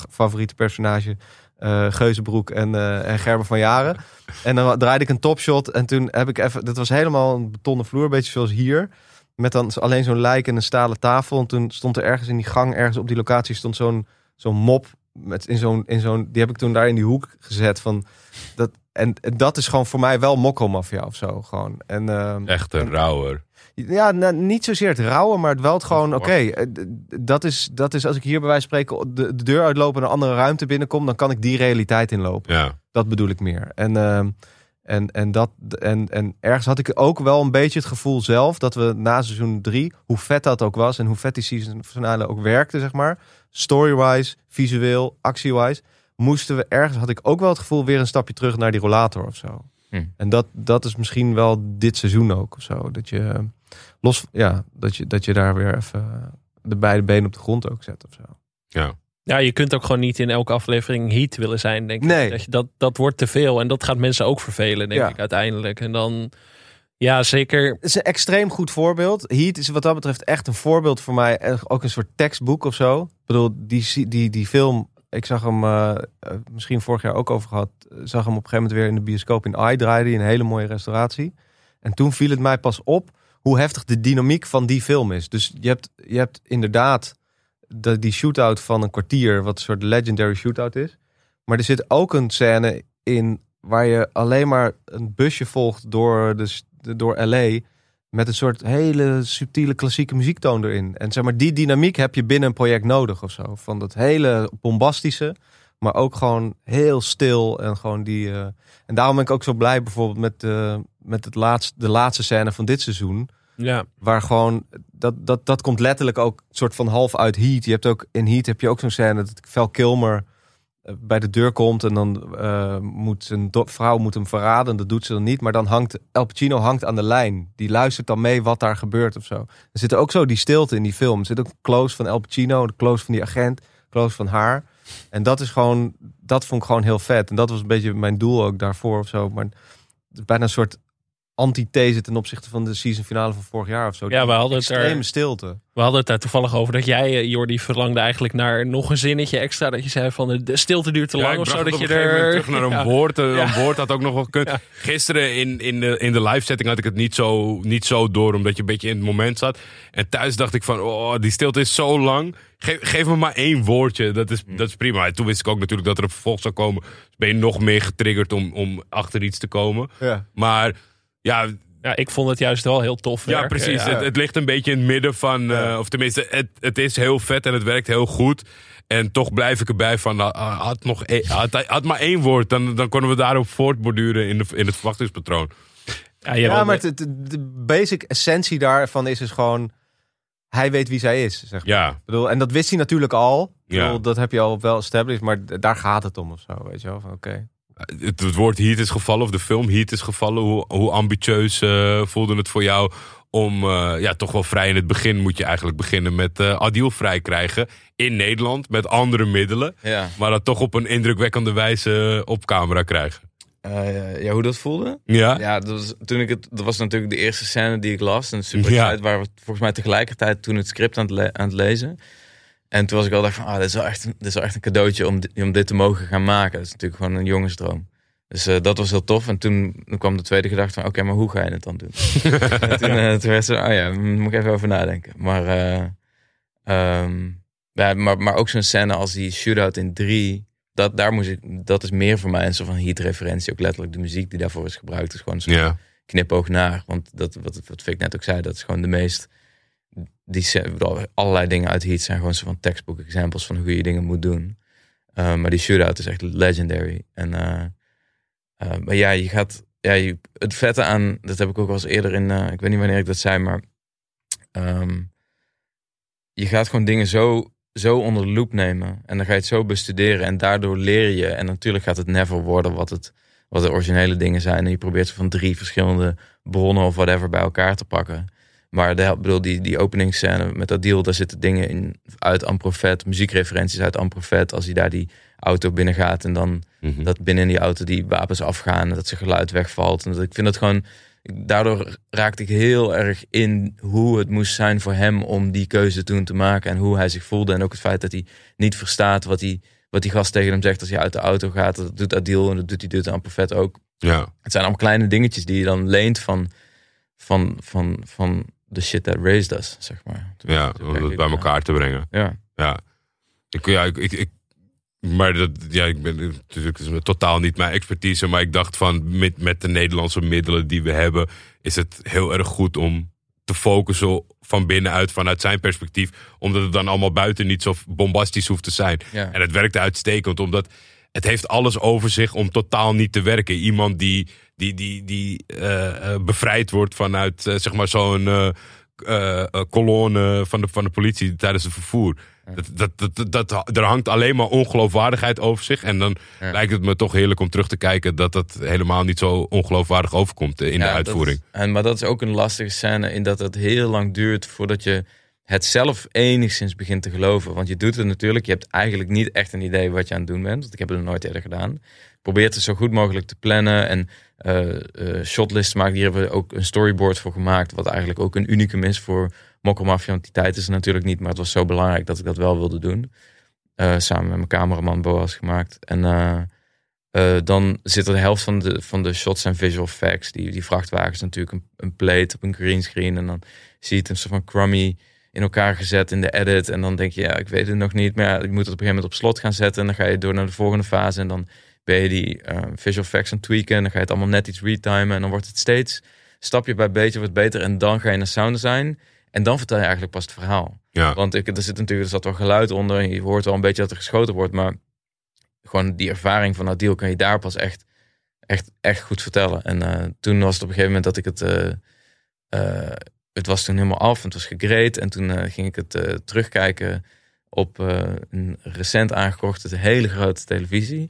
[0.09, 1.17] favoriete personage.
[1.59, 3.97] Eh Geuzenbroek en, eh, en Gerber van Jaren.
[4.43, 5.71] En dan draaide ik een topshot.
[5.71, 6.65] En toen heb ik even...
[6.65, 8.03] Dat was helemaal een betonnen vloer.
[8.03, 8.89] Een beetje zoals hier.
[9.35, 11.39] Met dan alleen zo'n lijk en een stalen tafel.
[11.39, 14.55] En toen stond er ergens in die gang, ergens op die locatie, stond zo'n zo'n
[14.55, 14.87] mop.
[15.13, 17.79] Met in zo'n, in zo'n, die heb ik toen daar in die hoek gezet.
[17.81, 18.05] Van
[18.55, 21.41] dat, en, en dat is gewoon voor mij wel mokko-mafia of zo.
[21.41, 21.81] Gewoon.
[21.85, 23.43] En, ehm, Echt een rauwer.
[23.87, 26.65] Ja, nou, niet zozeer het rauwen, maar het wel het gewoon, oké, eh,
[27.19, 29.95] dat, is, dat is als ik hier bij wijze van spreken de, de deur uitloop
[29.95, 32.53] en een andere ruimte binnenkom, dan kan ik die realiteit inlopen.
[32.53, 32.79] Ja.
[32.91, 33.71] Dat bedoel ik meer.
[33.75, 34.29] En, ehm,
[34.83, 35.49] en, en, dat,
[35.79, 39.21] en, en ergens had ik ook wel een beetje het gevoel zelf dat we na
[39.21, 42.79] seizoen drie, hoe vet dat ook was en hoe vet die season finale ook werkte,
[42.79, 43.19] zeg maar,
[43.49, 45.81] story-wise, visueel, actie-wise,
[46.15, 48.79] moesten we ergens, had ik ook wel het gevoel, weer een stapje terug naar die
[48.79, 49.61] rollator of zo.
[49.89, 50.03] Hm.
[50.17, 52.91] En dat, dat is misschien wel dit seizoen ook of zo.
[52.91, 53.47] Dat je
[54.01, 57.69] los, ja, dat je, dat je daar weer even de beide benen op de grond
[57.69, 58.21] ook zet of zo.
[58.67, 58.91] Ja.
[59.23, 62.07] Ja, je kunt ook gewoon niet in elke aflevering heat willen zijn, denk ik.
[62.07, 62.29] Nee.
[62.29, 65.09] Dat, je, dat, dat wordt te veel en dat gaat mensen ook vervelen, denk Ja.
[65.09, 65.79] ik, uiteindelijk.
[65.79, 66.31] En dan,
[66.97, 67.71] ja, zeker.
[67.73, 69.23] Het is een extreem goed voorbeeld.
[69.31, 71.37] Heat is wat dat betreft echt een voorbeeld voor mij.
[71.37, 73.01] eh, Ook een soort tekstboek of zo.
[73.01, 75.89] Ik bedoel, die, die, die, film, ik zag hem eh,
[76.19, 77.69] eh, misschien vorig jaar ook over gehad.
[77.89, 80.13] eh, Zag hem op een gegeven moment weer in de bioscoop in Eye draaide.
[80.13, 81.33] Een hele mooie restauratie.
[81.79, 83.09] En toen viel het mij pas op
[83.41, 85.29] hoe heftig de dynamiek van die film is.
[85.29, 87.13] Dus je hebt, je hebt inderdaad
[87.67, 90.97] de, die shootout van een kwartier, wat een soort legendary shootout is.
[91.45, 96.35] Maar er zit ook een scène in waar je alleen maar een busje volgt door,
[96.35, 97.59] de, door LA.
[98.09, 100.97] Met een soort hele subtiele klassieke muziektoon erin.
[100.97, 103.55] En zeg maar, die dynamiek heb je binnen een project nodig of zo.
[103.55, 105.35] Van dat hele bombastische,
[105.79, 108.31] Maar ook gewoon heel stil en gewoon die.
[108.31, 108.47] eh,
[108.85, 110.77] en daarom ben ik ook zo blij bijvoorbeeld met, eh,
[111.09, 113.29] met het laatste, de laatste scène van dit seizoen.
[113.55, 113.83] Ja.
[113.97, 117.65] Waar gewoon, dat, dat, dat komt letterlijk ook soort van half uit Heat.
[117.65, 120.23] Je hebt ook, in Heat heb je ook zo'n scène dat Val Kilmer
[120.81, 124.75] eh, bij de deur komt en dan eh, moet zijn vrouw moet hem verraden.
[124.75, 127.51] Dat doet ze dan niet, maar dan hangt El Pacino hangt aan de lijn.
[127.55, 129.35] Die luistert dan mee wat daar gebeurt of zo.
[129.71, 131.19] Er zit ook zo die stilte in die film.
[131.19, 134.27] Er zit ook een close van El Pacino, de close van die agent, close van
[134.27, 134.63] haar.
[135.09, 137.29] En dat is gewoon, dat vond ik gewoon heel vet.
[137.29, 139.29] En dat was een beetje mijn doel ook daarvoor of zo.
[139.29, 140.77] Maar het is bijna een soort
[141.39, 144.09] antithese ten opzichte van de season finale van vorig jaar of zo.
[144.09, 145.57] Ja, we hadden het extreme er- stilte.
[145.73, 148.97] We hadden het daar toevallig over dat jij, eh, Jordi, verlangde eigenlijk naar nog een
[148.97, 149.69] zinnetje extra.
[149.69, 151.63] Dat je zei van de- de stilte duurt te Ja, lang of zo.
[151.63, 152.13] Dat je op een gegeven er.
[152.15, 152.83] moment terug naar een Ja.
[152.83, 153.19] woord.
[153.19, 153.43] Eh, Ja.
[153.55, 154.47] Een woord had ook nog wel gekund.
[154.49, 154.59] Ja.
[154.71, 158.07] Gisteren in, in, de, in de live setting had ik het niet zo, niet zo
[158.11, 159.59] door, omdat je een beetje in het moment zat.
[159.91, 162.35] En thuis dacht ik van, oh, die stilte is zo lang.
[162.57, 165.05] Geef, geef me maar één woordje, dat is, dat is prima.
[165.05, 166.81] En toen wist ik ook natuurlijk dat er een vervolg zou komen.
[166.81, 169.89] Dus ben je nog meer getriggerd om, om achter iets te komen.
[169.99, 170.25] Ja.
[170.33, 170.75] Maar
[171.21, 171.47] ja,
[171.81, 173.25] Ja, ik vond het juist wel heel tof.
[173.25, 173.47] ja, werken.
[173.49, 173.83] precies.
[173.83, 173.89] Ja.
[173.89, 175.41] Het, het ligt een beetje in het midden van.
[175.41, 175.71] Ja.
[175.71, 178.43] eh, of tenminste, het, het is heel vet en het werkt heel goed.
[178.87, 180.19] En toch blijf ik erbij van.
[180.33, 184.27] ah, had, nog één- had, had maar één woord, dan, dan konden we daarop voortborduren
[184.27, 185.49] in, de, in het verwachtingspatroon.
[186.19, 189.71] Ja, maar de basic essentie daarvan is dus gewoon...
[190.49, 191.75] Hij weet wie zij is, zeg maar.
[191.75, 193.53] Ja, Ik bedoel, en dat wist hij natuurlijk al.
[193.67, 193.83] Ik Ja.
[193.85, 196.81] bedoel, dat heb je al wel established, maar daar gaat het om of zo, weet
[196.81, 196.99] je wel.
[196.99, 197.47] Van, Oké.
[197.99, 200.43] Het, het woord Heat is gevallen, of de film Heat is gevallen.
[200.43, 202.91] Hoe, hoe ambitieus eh, voelde het voor jou
[203.29, 206.55] om, eh, ja, toch wel vrij in het begin moet je eigenlijk beginnen met eh
[206.55, 209.75] Adil vrij krijgen in Nederland met andere middelen.
[209.81, 210.09] Ja.
[210.17, 213.27] Maar dat toch op een indrukwekkende wijze op camera krijgen.
[214.21, 214.99] Ja, hoe dat voelde?
[215.05, 215.37] Ja?
[215.39, 218.31] Ja, dat was, toen ik het, dat was natuurlijk de eerste scène die ik las.
[218.31, 218.97] En super Ja.
[218.97, 221.99] waren we volgens mij tegelijkertijd toen het script aan het, aan het lezen.
[222.69, 224.33] En toen was ik al dacht van, ah, dit is wel echt, een- dit is
[224.33, 226.57] wel echt een cadeautje om, om dit te mogen gaan maken.
[226.57, 227.87] Dat is natuurlijk gewoon een jongensdroom.
[228.27, 229.27] Dus eh, dat was heel tof.
[229.27, 231.89] En toen, kwam de tweede gedachte van, oké, maar hoe ga je het dan doen?
[232.69, 235.13] en toen, eh, toen werd ze, oh ja, moet ik even over nadenken.
[235.17, 235.85] Maar, eh,
[236.63, 237.27] ehm,
[237.73, 240.47] ja, maar, maar ook zo'n scène als die shootout in drie.
[240.73, 243.51] Dat, daar moest ik, dat is meer voor mij een soort van heat-referentie.
[243.53, 245.13] Ook letterlijk de muziek die daarvoor is gebruikt.
[245.13, 245.77] is gewoon Ja.
[246.05, 246.83] knipoog naar.
[246.85, 249.27] Want dat, wat, wat Vic net ook zei, dat is gewoon de meest...
[250.25, 250.45] Die,
[251.13, 254.21] allerlei dingen uit Heat zijn gewoon soort van textbook examples van hoe je dingen moet
[254.21, 254.57] doen.
[255.15, 257.01] Uh, maar die shootout is echt legendary.
[257.13, 257.63] En, uh,
[258.63, 259.63] uh, maar ja, je gaat...
[259.81, 262.31] Ja, je, het vette aan, dat heb ik ook wel eens eerder in...
[262.31, 263.61] Ik weet niet wanneer ik dat zei, maar...
[264.51, 265.11] Um,
[266.39, 269.01] je gaat gewoon dingen zo, zo onder de loep nemen.
[269.05, 270.25] En dan ga je het zo bestuderen.
[270.25, 271.27] En daardoor leer je.
[271.27, 273.13] En natuurlijk gaat het never worden wat, het,
[273.49, 274.65] wat de originele dingen zijn.
[274.65, 278.27] En je probeert van drie verschillende bronnen of whatever bij elkaar te pakken.
[278.69, 283.05] Maar de, bedoel, die, die openingsscène met dat deal, daar zitten dingen in uit Amprofet,
[283.05, 284.53] muziekreferenties uit Amprofet.
[284.53, 285.09] Als hij daar die
[285.39, 287.03] auto binnen gaat en dan Mhm.
[287.03, 290.05] dat binnen in die auto die wapens afgaan en dat zijn geluid wegvalt.
[290.05, 290.83] En dat, ik vind dat gewoon,
[291.33, 296.03] daardoor raakte ik heel erg in hoe het moest zijn voor hem om die keuze
[296.03, 297.53] toen te maken en hoe hij zich voelde.
[297.53, 298.25] En ook het feit dat hij
[298.57, 301.49] niet verstaat wat die, wat die gast tegen hem zegt als hij uit de auto
[301.49, 301.75] gaat.
[301.75, 303.79] Dat doet Adil en dat doet hij doet Amprofet ook.
[303.97, 304.19] Ja.
[304.19, 306.49] Het zijn allemaal kleine dingetjes die je dan leent van,
[307.17, 310.35] van, van, van de shit that raised us, zeg maar.
[310.37, 312.07] Ja, om het bij elkaar te brengen.
[312.11, 312.37] Ja.
[312.55, 312.79] Ja.
[313.49, 314.29] Ik, ja, ik, ik, ik
[314.99, 319.17] maar dat, ja, ik ben natuurlijk is totaal niet mijn expertise, maar ik dacht van
[319.17, 321.27] met, met de Nederlandse middelen die we hebben,
[321.61, 323.11] is het heel erg goed om
[323.43, 326.09] te focussen van binnenuit, vanuit zijn perspectief,
[326.39, 328.99] omdat het dan allemaal buiten niet zo bombastisch hoeft te zijn.
[329.11, 329.31] Ja.
[329.31, 330.73] En het werkte uitstekend, omdat
[331.11, 333.55] het heeft alles over zich om totaal niet te werken.
[333.55, 340.43] Iemand die, die, die, die uh, bevrijd wordt vanuit uh, zeg maar zo'n uh, kolonne
[340.47, 342.15] van de, van de politie tijdens het vervoer.
[342.73, 345.83] Dat, dat, dat, dat, er hangt alleen maar ongeloofwaardigheid over zich.
[345.83, 346.51] En dan Ja.
[346.51, 350.13] lijkt het me toch heerlijk om terug te kijken dat dat helemaal niet zo ongeloofwaardig
[350.13, 351.37] overkomt eh, in de uitvoering.
[351.37, 354.45] is- en, maar dat is ook een lastige scène in dat het heel lang duurt
[354.45, 355.03] voordat je
[355.49, 357.53] het zelf enigszins begint te geloven.
[357.53, 360.19] Want je doet het natuurlijk, je hebt eigenlijk niet echt een idee wat je aan
[360.19, 360.61] het doen bent.
[360.61, 361.81] Want ik heb het nooit eerder gedaan.
[362.21, 365.93] Probeert het zo goed mogelijk te plannen en eh eh, shotlists maken.
[365.93, 369.31] Hier hebben we ook een storyboard voor gemaakt, wat eigenlijk ook een unicum is voor
[369.61, 370.11] Mokkelmafia.
[370.11, 372.37] Want die tijd is er natuurlijk niet, maar het was zo belangrijk dat ik dat
[372.37, 373.11] wel wilde doen.
[373.75, 375.85] Eh, samen met mijn cameraman Boas gemaakt.
[375.85, 376.01] En
[377.43, 380.31] dan zit er de helft van de, van de shots en visual effects.
[380.31, 383.17] Die, die vrachtwagens natuurlijk een, een plate op een greenscreen.
[383.17, 383.41] En dan
[383.79, 384.97] zie je het een soort van crummy
[385.31, 386.69] in elkaar gezet in de edit.
[386.69, 388.15] En dan denk je, ja, ik weet het nog niet.
[388.15, 389.81] Maar ja, je moet het op een gegeven moment op slot gaan zetten.
[389.81, 391.21] En dan ga je door naar de volgende fase.
[391.21, 391.47] En dan
[391.83, 393.75] ben je die eh, visual effects aan het tweaken.
[393.75, 395.15] En dan ga je het allemaal net iets retimen.
[395.15, 396.03] En dan wordt het steeds
[396.39, 397.61] stapje bij beetje wat beter.
[397.61, 398.99] En dan ga je naar sound design.
[399.31, 400.81] En dan vertel je eigenlijk pas het verhaal.
[400.91, 401.13] Ja.
[401.13, 402.99] Want ik, er zit natuurlijk er zat wel geluid onder.
[402.99, 404.53] En je hoort wel een beetje dat er geschoten wordt.
[404.53, 404.75] Maar
[405.63, 407.85] gewoon die ervaring van Adil kan je daar pas echt,
[408.39, 409.61] echt, echt goed vertellen.
[409.61, 411.41] En eh, toen was het op een gegeven moment dat ik het...
[411.41, 411.71] eh,
[412.49, 412.95] eh,
[413.39, 414.97] het was toen helemaal af en het was gegreed.
[414.97, 417.05] En toen eh, ging ik het eh, terugkijken
[417.49, 421.09] op eh, een recent aangekochte hele grote televisie.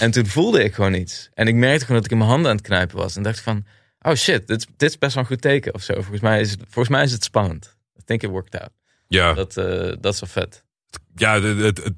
[0.00, 1.28] En toen voelde ik gewoon iets.
[1.34, 3.16] En ik merkte gewoon dat ik in mijn handen aan het knijpen was.
[3.16, 3.64] En dacht van,
[4.00, 5.94] oh shit, dit, is- dit is best wel een goed teken of zo.
[5.94, 7.76] Volgens mij is het, volgens mij is het spannend.
[7.98, 8.70] I think it worked out.
[9.08, 9.54] Ja, Dat,
[10.02, 10.64] dat is wel vet.
[11.14, 11.94] ja het, het,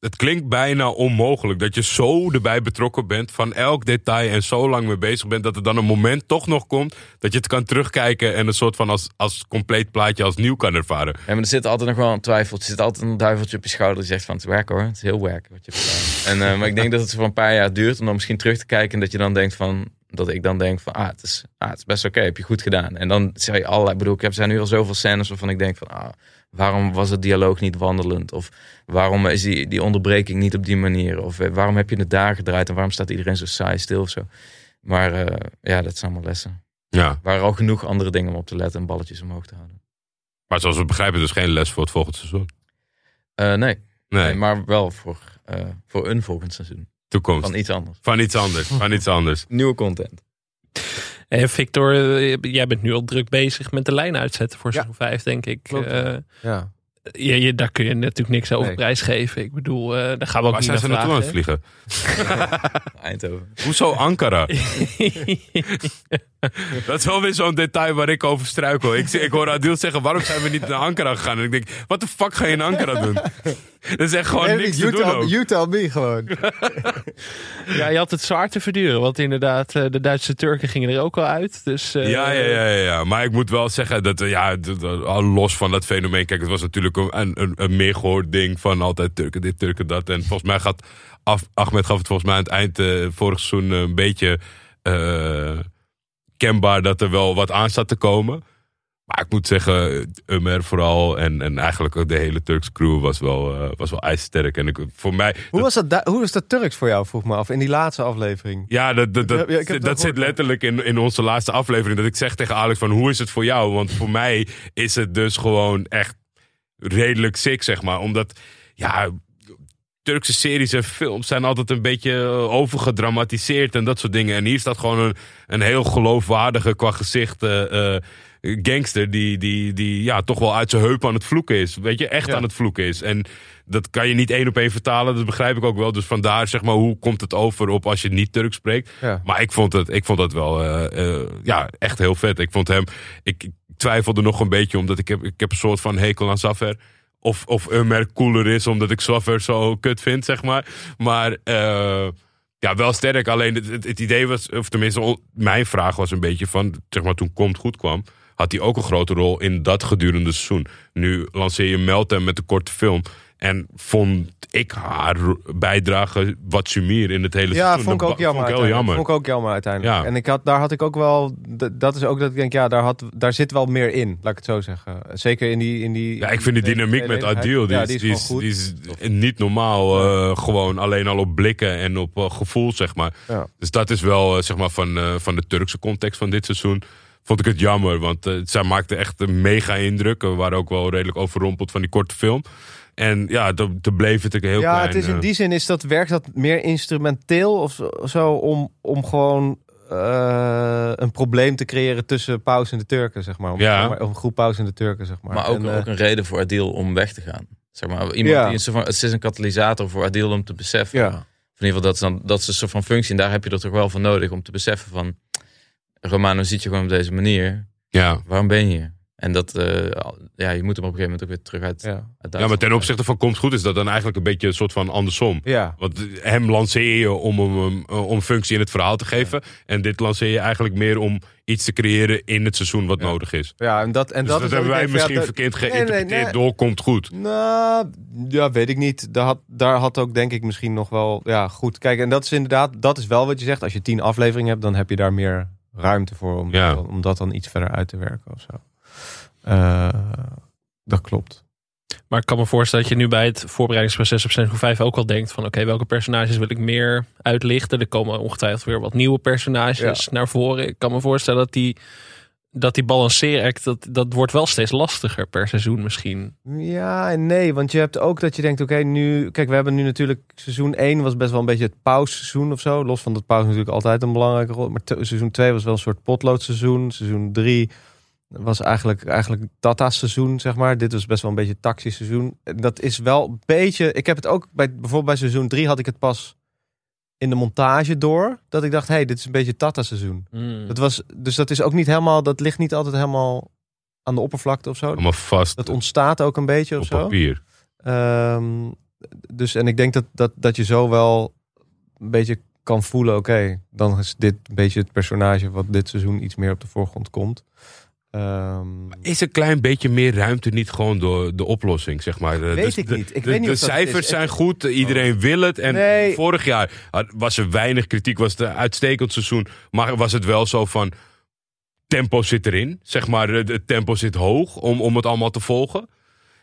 [0.00, 4.68] het, klinkt bijna onmogelijk dat je zo erbij betrokken bent van elk detail en zo
[4.68, 7.46] lang mee bezig bent dat er dan een moment toch nog komt dat je het
[7.46, 11.14] kan terugkijken en een soort van als, als compleet plaatje als nieuw kan ervaren.
[11.18, 12.58] Ja, maar er zit altijd nog wel een twijfel.
[12.58, 14.82] Er zit altijd een duiveltje op je schouder die zegt van het is hoor.
[14.82, 16.34] Het is heel werk wat je hebt gedaan.
[16.34, 18.36] En, eh, maar ik denk dat het voor een paar jaar duurt om dan misschien
[18.36, 18.94] terug te kijken.
[18.94, 21.68] En dat je dan denkt van, dat ik dan denk van ah, het is, ah,
[21.68, 22.96] het is best oké, heb je goed gedaan.
[22.96, 25.58] En dan zeg je allerlei, bedoel, ik heb zijn nu al zoveel scènes waarvan ik
[25.58, 26.08] denk van ah,
[26.50, 28.32] waarom was het dialoog niet wandelend?
[28.32, 28.48] Of
[28.86, 31.22] waarom is die, die onderbreking niet op die manier?
[31.22, 34.00] Of eh, waarom heb je het daar gedraaid en waarom staat iedereen zo saai stil
[34.00, 34.26] of zo?
[34.80, 36.62] Maar eh, ja, dat zijn allemaal lessen.
[36.88, 39.54] Ja, Er waren al genoeg andere dingen om op te letten en balletjes omhoog te
[39.54, 39.80] houden.
[40.46, 42.48] maar zoals we begrijpen dus geen les voor het volgende seizoen.
[43.34, 43.78] Eh, nee,
[44.08, 45.18] Nee, Nee, maar wel voor,
[45.86, 46.88] voor een volgend seizoen.
[47.08, 47.46] toekomst.
[47.46, 47.98] Van iets anders.
[48.02, 49.44] Van iets anders, van iets anders.
[49.48, 50.22] Nieuwe content.
[51.30, 54.76] En Victor, eh, jij bent nu al druk bezig met de lijn uitzetten voor Ja.
[54.76, 55.68] seizoen 5, denk ik.
[55.72, 56.70] Eh, Ja.
[57.12, 58.74] je, je, daar kun je natuurlijk niks over Nee.
[58.74, 59.42] prijsgeven.
[59.42, 61.30] Ik bedoel, eh, daar gaan we ook Waar niet zijn naar ze naartoe aan het
[61.30, 61.62] vliegen?
[63.10, 63.52] Eindhoven.
[63.64, 64.46] Hoezo Ankara?
[66.86, 68.96] Dat is wel weer zo'n detail waar ik over struikel.
[68.96, 71.38] Ik, ik hoor Adil zeggen, waarom zijn we niet naar Ankara gegaan?
[71.38, 73.18] En ik denk, wat de fuck ga je in Ankara doen?
[73.80, 76.28] Dat is echt gewoon Nee, niks you, te doen tell, you tell me gewoon.
[77.78, 79.00] ja, je had het zwaar te verduren.
[79.00, 81.60] Want inderdaad, eh, de Duitse Turken gingen er ook al uit.
[81.64, 83.04] Dus, eh, Ja, ja, ja, ja, ja.
[83.04, 84.56] Maar ik moet wel zeggen dat, ja,
[85.22, 86.26] los van dat fenomeen.
[86.26, 89.86] Kijk, het was natuurlijk een, een, een meer gehoord ding van altijd Turken dit, Turken
[89.86, 90.08] dat.
[90.08, 90.82] En volgens mij gaat,
[91.22, 94.38] Af, Ahmed gaf het volgens mij aan het eind eh, vorig seizoen een beetje
[94.82, 95.58] eh,
[96.46, 98.42] kenbaar dat er wel wat aan zat te komen.
[99.04, 103.18] Maar ik moet zeggen, Umer vooral en, en eigenlijk ook de hele Turks crew was
[103.18, 104.56] wel, eh, was wel ijzersterk.
[104.56, 107.24] En ik, voor mij, Hoe was dat, da- hoe was dat Turks voor jou, vroeg
[107.24, 108.64] me af, in die laatste aflevering?
[108.68, 111.96] Ja, dat, dat, dat, Ja, dat zit letterlijk in, in onze laatste aflevering.
[111.96, 113.72] Dat ik zeg tegen Alex van hoe is het voor jou?
[113.72, 116.16] Want voor mij is het dus gewoon echt
[116.76, 117.98] redelijk sick, zeg maar.
[117.98, 118.40] Omdat,
[118.74, 119.10] ja,
[120.10, 124.36] Turkse series en films zijn altijd een beetje eh, overgedramatiseerd en dat soort dingen.
[124.36, 125.14] En hier staat gewoon een,
[125.46, 128.02] een heel geloofwaardige qua gezicht eh, eh,
[128.40, 131.76] gangster die, die, die ja, toch wel uit zijn heup aan het vloeken is.
[131.76, 132.34] Weet je, echt Ja.
[132.34, 133.02] aan het vloeken is.
[133.02, 133.24] En
[133.64, 135.92] dat kan je niet één op één vertalen, dat begrijp ik ook wel.
[135.92, 138.90] Dus vandaar, zeg maar, hoe komt het over op als je niet Turks spreekt?
[139.00, 139.22] Ja.
[139.24, 140.62] Maar ik vond het, ik vond het wel
[141.42, 142.38] ja, echt heel vet.
[142.38, 142.84] Ik vond hem,
[143.22, 146.30] ik, ik twijfelde nog een beetje omdat ik heb, ik heb een soort van hekel
[146.30, 146.76] aan Zafer.
[147.20, 150.66] Of, of Ömer cooler is omdat ik Zafer zo kut vind, zeg maar.
[150.98, 152.08] Maar eh,
[152.58, 153.28] ja, wel sterk.
[153.28, 157.14] Alleen het, het, idee was, of tenminste mijn vraag was een beetje van, zeg maar
[157.14, 158.04] toen Komt goed kwam,
[158.34, 160.66] had hij ook een grote rol in dat gedurende seizoen.
[160.92, 163.02] Nu lanceer je Meltem met een korte film.
[163.40, 165.16] En vond ik haar
[165.54, 167.84] bijdrage wat sumier in het hele Ja, seizoen.
[167.84, 168.42] vond ik ook jammer.
[168.42, 168.74] Vond ik heel uiteindelijk.
[168.74, 168.94] jammer.
[168.94, 169.94] Vond ik ook jammer uiteindelijk.
[169.94, 170.04] Ja.
[170.04, 171.34] En ik had, daar had ik ook wel,
[171.72, 174.30] dat is ook dat ik denk, ja, daar, had, daar zit wel meer in, laat
[174.32, 175.00] ik het zo zeggen.
[175.12, 175.82] Zeker in die...
[175.82, 177.24] In die Ja, ik vind de dynamiek met.
[177.24, 178.98] Adil, die, ja, is, die is, die, gewoon is, goed.
[178.98, 180.04] die is niet normaal.
[180.04, 183.12] eh, gewoon alleen al op blikken en op eh, gevoel, zeg maar.
[183.28, 183.46] Ja.
[183.58, 186.44] Dus dat is wel, eh, zeg maar, van, eh, van de Turkse context van dit
[186.44, 186.82] seizoen.
[187.22, 190.22] Vond ik het jammer, want eh, zij maakte echt een mega indruk.
[190.22, 192.42] We waren ook wel redelijk overrompeld van die korte film.
[192.94, 194.86] En ja, toen bleef het ook heel ja, klein.
[194.86, 198.32] het is in eh, die zin is dat, werkt dat meer instrumenteel of zo, zo
[198.32, 199.58] om, om gewoon
[199.90, 203.52] eh, een probleem te creëren tussen Paus en de Turken, zeg maar.
[203.52, 203.86] Om, Ja.
[203.98, 205.34] om een groep Paus en de Turken, zeg maar.
[205.34, 207.46] Maar ook, En, eh, ook een reden voor Adil om weg te gaan.
[207.70, 208.44] Zeg maar, iemand Ja.
[208.44, 210.98] die een soort van, het is een katalysator voor Adil om te beseffen.
[210.98, 211.06] ja.
[211.08, 213.10] Of in ieder geval, dat is, dan, dat is een soort van functie.
[213.10, 215.14] En daar heb je er toch wel voor nodig om te beseffen van...
[216.00, 217.66] Romano ziet je gewoon op deze manier.
[217.88, 218.20] ja.
[218.26, 218.92] Waarom ben je hier?
[219.20, 219.90] En dat, eh,
[220.36, 222.06] ja, je moet hem op een gegeven moment ook weer terug uit, Ja.
[222.20, 224.54] uit ja, maar ten opzichte van Komt Goed is dat dan eigenlijk een beetje een
[224.54, 225.40] soort van andersom.
[225.44, 225.74] Ja.
[225.78, 229.42] Want hem lanceer je om hem eh, om functie in het verhaal te geven.
[229.66, 233.06] En dit lanceer je eigenlijk meer om iets te creëren in het seizoen wat Ja.
[233.06, 233.52] nodig is.
[233.56, 235.70] ja, en dat, en Dus dat, dat, is hebben wij misschien dat- verkeerd nee, nee,
[235.70, 236.32] geïnterpreteerd nee.
[236.32, 237.10] door Komt Goed.
[237.12, 237.90] Nou,
[238.28, 239.14] ja, weet ik niet.
[239.14, 241.20] Daar had, daar had ook denk ik misschien nog wel...
[241.24, 241.78] Ja, goed.
[241.78, 242.72] Kijk, en dat is inderdaad...
[242.78, 243.62] Dat is wel wat je zegt.
[243.62, 246.38] Als je tien afleveringen hebt, dan heb je daar meer ruimte voor...
[246.38, 246.76] om, Ja.
[246.76, 248.60] om dat dan iets verder uit te werken of zo.
[249.42, 249.88] Eh,
[250.84, 251.44] dat klopt.
[252.08, 254.96] Maar ik kan me voorstellen dat je nu bij het voorbereidingsproces op seizoen 5 ook
[254.96, 257.80] al denkt van oké, welke personages wil ik meer uitlichten?
[257.80, 260.66] Er komen ongetwijfeld weer wat nieuwe personages naar voren.
[260.66, 261.76] Ik kan me voorstellen dat die
[262.52, 266.36] dat die balanceeract, dat, dat wordt wel steeds lastiger per seizoen misschien.
[266.56, 269.30] Ja en nee, want je hebt ook dat je denkt, oké, nu...
[269.30, 270.20] Kijk, we hebben nu natuurlijk...
[270.34, 272.84] Seizoen 1 was best wel een beetje het pausseizoen of zo.
[272.84, 274.68] Los van dat pauze natuurlijk altijd een belangrijke rol.
[274.68, 276.90] Maar seizoen 2 was wel een soort potloodseizoen.
[276.90, 277.70] Seizoen 3
[278.30, 280.78] was eigenlijk, eigenlijk Tata's seizoen, zeg maar.
[280.78, 282.38] Dit was best wel een beetje taxi seizoen.
[282.42, 283.92] Dat is wel een beetje...
[283.92, 284.70] Ik heb het ook bij...
[284.70, 286.36] Bijvoorbeeld bij seizoen 3 had ik het pas
[287.18, 288.40] in de montage door.
[288.48, 290.26] Dat ik dacht, hé, hey, dit is een beetje Tata seizoen.
[290.66, 292.22] Dat was, dus dat is ook niet helemaal...
[292.22, 293.50] Dat ligt niet altijd helemaal
[294.02, 294.86] aan de oppervlakte of zo.
[294.86, 297.02] Allemaal vast Dat ontstaat ook een beetje of op zo.
[297.02, 297.42] papier.
[297.76, 298.70] Ehm,
[299.34, 301.34] dus en ik denk dat, dat, dat je zo wel
[301.98, 306.24] een beetje kan voelen, oké, dan is dit een beetje het personage wat dit seizoen
[306.24, 307.44] iets meer op de voorgrond komt.
[308.10, 308.66] Ehm,
[309.02, 312.40] Is een klein beetje meer ruimte niet gewoon door de oplossing, zeg maar?
[312.40, 313.16] Weet Dus ik de, niet.
[313.16, 315.58] Ik de, weet niet de cijfers zijn goed, iedereen wil het.
[315.58, 316.14] En Nee.
[316.14, 316.70] vorig jaar
[317.16, 319.46] was er weinig kritiek, was het een uitstekend seizoen.
[319.70, 320.92] Maar was het wel zo van,
[321.86, 322.80] tempo zit erin.
[322.82, 325.88] Zeg maar, het het tempo zit hoog om, om het allemaal te volgen.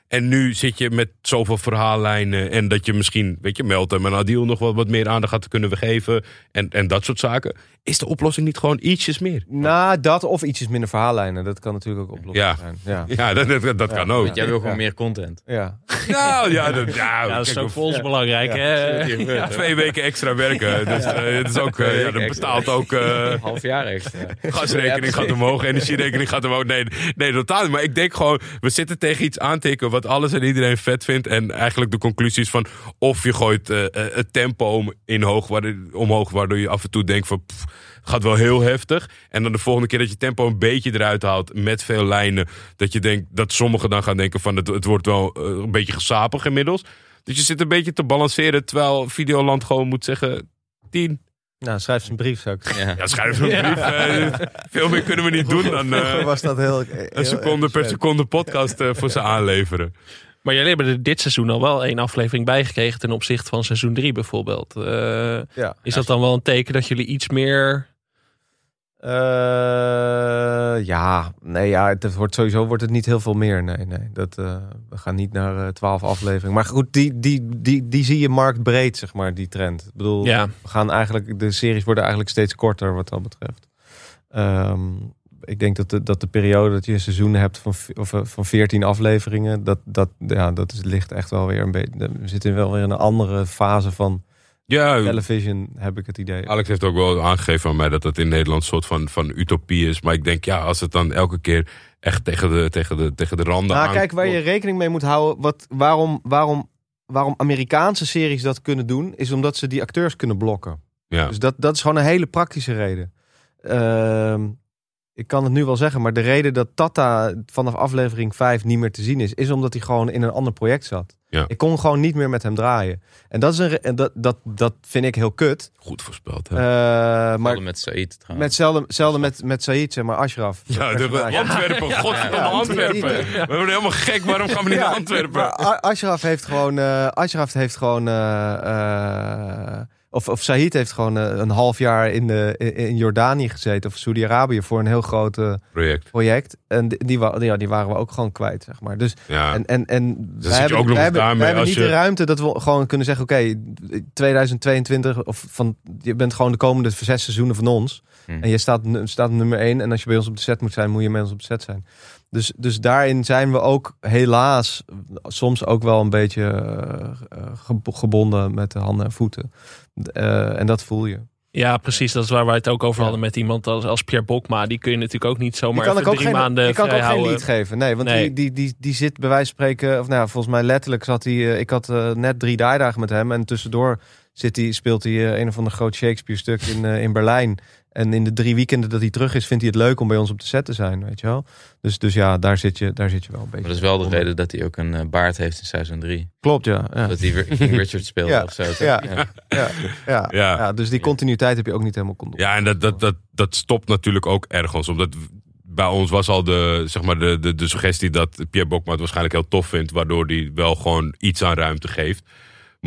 [0.07, 4.13] En nu zit je met zoveel verhaallijnen en dat je misschien, weet je, Meltem en
[4.13, 6.23] Adil nog wat, wat meer aandacht gaat kunnen geven.
[6.51, 7.55] En, en dat soort zaken.
[7.83, 9.43] Is de oplossing niet gewoon ietsjes meer?
[9.47, 12.55] nou, dat of ietsjes minder verhaallijnen, dat kan natuurlijk ook oplossing Ja.
[12.55, 12.77] zijn.
[12.85, 13.05] Ja.
[13.07, 13.95] Ja, dat, dat, dat Ja.
[13.95, 14.23] kan ook.
[14.23, 14.77] Want jij wil gewoon Ja.
[14.77, 15.41] meer content.
[15.45, 15.77] Ja.
[16.07, 18.01] Nou, ja, dat, ja, Ja, dat is ook voor ons ja.
[18.01, 18.55] belangrijk.
[18.55, 18.61] Ja.
[18.61, 19.03] Hè?
[19.33, 20.85] Ja, twee weken extra werken.
[20.85, 22.91] Dus eh, het is ook, ja, dat betaalt ook.
[22.91, 24.19] eh, Half jaar extra.
[24.41, 26.63] gasrekening gaat omhoog, energierekening gaat omhoog.
[26.65, 26.85] Nee,
[27.15, 27.71] nee, totaal niet.
[27.71, 31.27] Maar ik denk gewoon, we zitten tegen iets aantikken wat alles en iedereen vet vindt.
[31.27, 32.65] En eigenlijk de conclusie is van,
[32.97, 35.25] of je gooit eh, eh, het tempo in
[35.93, 37.43] omhoog, waardoor je af en toe denkt van,
[38.01, 39.09] gaat wel heel heftig.
[39.29, 42.47] En dan de volgende keer dat je tempo een beetje eruit haalt met veel lijnen.
[42.75, 45.71] Dat je denkt, dat sommigen dan gaan denken van, het, het wordt wel eh, een
[45.71, 46.83] beetje gesapig inmiddels.
[47.23, 50.49] Dus je zit een beetje te balanceren, terwijl Videoland gewoon moet zeggen,
[50.89, 51.21] 10.
[51.59, 52.87] Nou, schrijf eens een brief, zou ik zeggen.
[52.87, 52.95] Ja.
[52.97, 54.47] Ja, schrijf een brief.
[54.69, 58.25] veel meer kunnen we niet doen dan eh, was dat heel, een seconde per seconde
[58.25, 59.93] podcast eh, voor ze aanleveren.
[60.41, 63.93] Maar jullie hebben er dit seizoen al wel één aflevering bijgekregen ten opzichte van seizoen
[63.93, 64.75] 3 bijvoorbeeld.
[64.75, 64.83] Eh,
[65.55, 65.75] Ja.
[65.83, 67.87] is dat dan wel een teken dat jullie iets meer...
[68.97, 73.63] Eh, ja, nee, ja, het wordt sowieso wordt het niet heel veel meer.
[73.63, 74.55] Nee, nee, dat, eh,
[74.89, 76.53] we gaan niet naar eh, twaalf afleveringen.
[76.53, 79.81] Maar goed, die, die, die, die zie je marktbreed, zeg maar, die trend.
[79.81, 83.67] Ik bedoel, Ja, we gaan eigenlijk, de series worden eigenlijk steeds korter wat dat betreft.
[84.29, 84.91] Ehm,
[85.41, 88.45] ik denk dat de, dat de periode dat je een seizoen hebt van, of, van
[88.45, 92.09] 14 afleveringen, dat, dat, ja, dat is, ligt echt wel weer een beetje.
[92.19, 94.23] We zitten wel weer in een andere fase van
[94.69, 96.49] Ja, television, heb ik het idee.
[96.49, 99.31] Alex heeft ook wel aangegeven aan mij dat het in Nederland een soort van, van
[99.35, 100.01] utopie is.
[100.01, 101.67] Maar ik denk, ja, als het dan elke keer
[101.99, 104.89] echt tegen de, tegen de, tegen de randen Nou, aan- kijk, waar je rekening mee
[104.89, 106.69] moet houden, wat, waarom, waarom,
[107.05, 110.79] waarom Amerikaanse series dat kunnen doen, is omdat ze die acteurs kunnen blokken.
[111.07, 111.27] Ja.
[111.27, 113.13] Dus dat, dat is gewoon een hele praktische reden.
[113.61, 114.47] Ehm,
[115.17, 118.77] ik kan het nu wel zeggen, maar de reden dat Tata vanaf aflevering 5 niet
[118.79, 121.15] meer te zien is, is omdat hij gewoon in een ander project zat.
[121.29, 121.43] Ja.
[121.47, 123.01] Ik kon gewoon niet meer met hem draaien.
[123.29, 125.71] En dat, is een, re- en dat, dat, dat vind ik heel kut.
[125.75, 126.49] Goed voorspeld.
[126.49, 126.55] Hè?
[126.55, 128.47] Eh, Maar met Said met trouwens.
[128.47, 130.61] hetzelfde, hetzelfde met, met Said, zeg maar, Ashraf.
[130.65, 131.03] ja, de.
[131.23, 131.91] Antwerpen.
[131.93, 132.51] Godverdomme Ja.
[132.51, 133.15] Antwerpen.
[133.29, 133.45] Ja.
[133.45, 134.25] We worden helemaal gek.
[134.25, 135.31] Waarom gaan we niet Ja, naar Antwerpen?
[135.41, 136.77] Maar Ashraf heeft gewoon.
[136.79, 138.07] eh Ashraf heeft gewoon.
[138.07, 143.49] eh, eh, of, of Said heeft gewoon eh, een half jaar in, de, in, Jordanië
[143.49, 143.89] gezeten.
[143.89, 146.09] Of Saudi-Arabië voor een heel groot eh, Project.
[146.11, 146.57] project.
[146.67, 148.97] En die, die, ja, die waren we ook gewoon kwijt, zeg maar.
[148.97, 149.53] Dus, Ja.
[149.53, 152.25] en, en, en zit wij hebben, ook nog wij hebben, wij niet je- de ruimte
[152.25, 153.53] dat we gewoon kunnen zeggen: oké,
[154.13, 158.03] 2022 of van je bent gewoon de komende zes seizoenen van ons.
[158.25, 158.31] Hm.
[158.41, 159.81] En je staat, staat nummer één.
[159.81, 161.39] En als je bij ons op de set moet zijn, moet je met ons op
[161.39, 161.85] de set zijn.
[162.29, 164.83] Dus, dus daarin zijn we ook helaas
[165.23, 169.51] soms ook wel een beetje eh, eh, gebo- gebonden met de handen en voeten.
[170.13, 171.19] Eh, en dat voel je.
[171.51, 172.11] ja, precies.
[172.11, 173.01] Dat is waar wij het ook over Ja.
[173.03, 174.65] hadden met iemand als, als Pierre Bokma.
[174.65, 176.65] Die kun je natuurlijk ook niet Die zomaar kan even ik ook drie geen, maanden
[176.65, 177.77] die kan ik ook geen lied geven.
[177.77, 178.33] Nee, want Nee.
[178.33, 179.99] Die, die, die, die zit bij wijze van spreken...
[179.99, 181.59] Of nou, volgens mij letterlijk zat hij...
[181.59, 183.31] ik had net drie draaidagen met hem.
[183.31, 183.99] En tussendoor
[184.33, 187.57] zit hij, speelt hij een of ander groot Shakespeare stuk in, in Berlijn.
[187.97, 189.45] En in de drie weekenden dat hij terug is...
[189.45, 191.45] vindt hij het leuk om bij ons op de set te zijn, weet je wel.
[191.81, 193.61] Dus, dus ja, daar zit, je, daar zit je wel een beetje...
[193.67, 194.19] Maar dat is wel de onder.
[194.19, 196.29] reden dat hij ook een eh, baard heeft in seizoen 3.
[196.39, 196.87] Klopt, ja.
[196.93, 197.07] ja.
[197.07, 198.43] Dat hij Richard speelde Ja.
[198.43, 198.63] of zo.
[198.63, 199.03] Ja.
[199.05, 199.69] Ja, ja,
[200.05, 200.27] Ja.
[200.31, 200.73] ja.
[200.73, 202.39] dus die continuïteit heb je ook niet helemaal kon doen.
[202.39, 204.89] Ja, en dat, dat, dat, dat stopt natuurlijk ook ergens.
[204.89, 205.15] Omdat
[205.63, 208.99] bij ons was al de, zeg maar de, de, de suggestie dat Pierre Bokma het
[208.99, 209.91] waarschijnlijk heel tof vindt.
[209.91, 212.23] Waardoor hij wel gewoon iets aan ruimte geeft.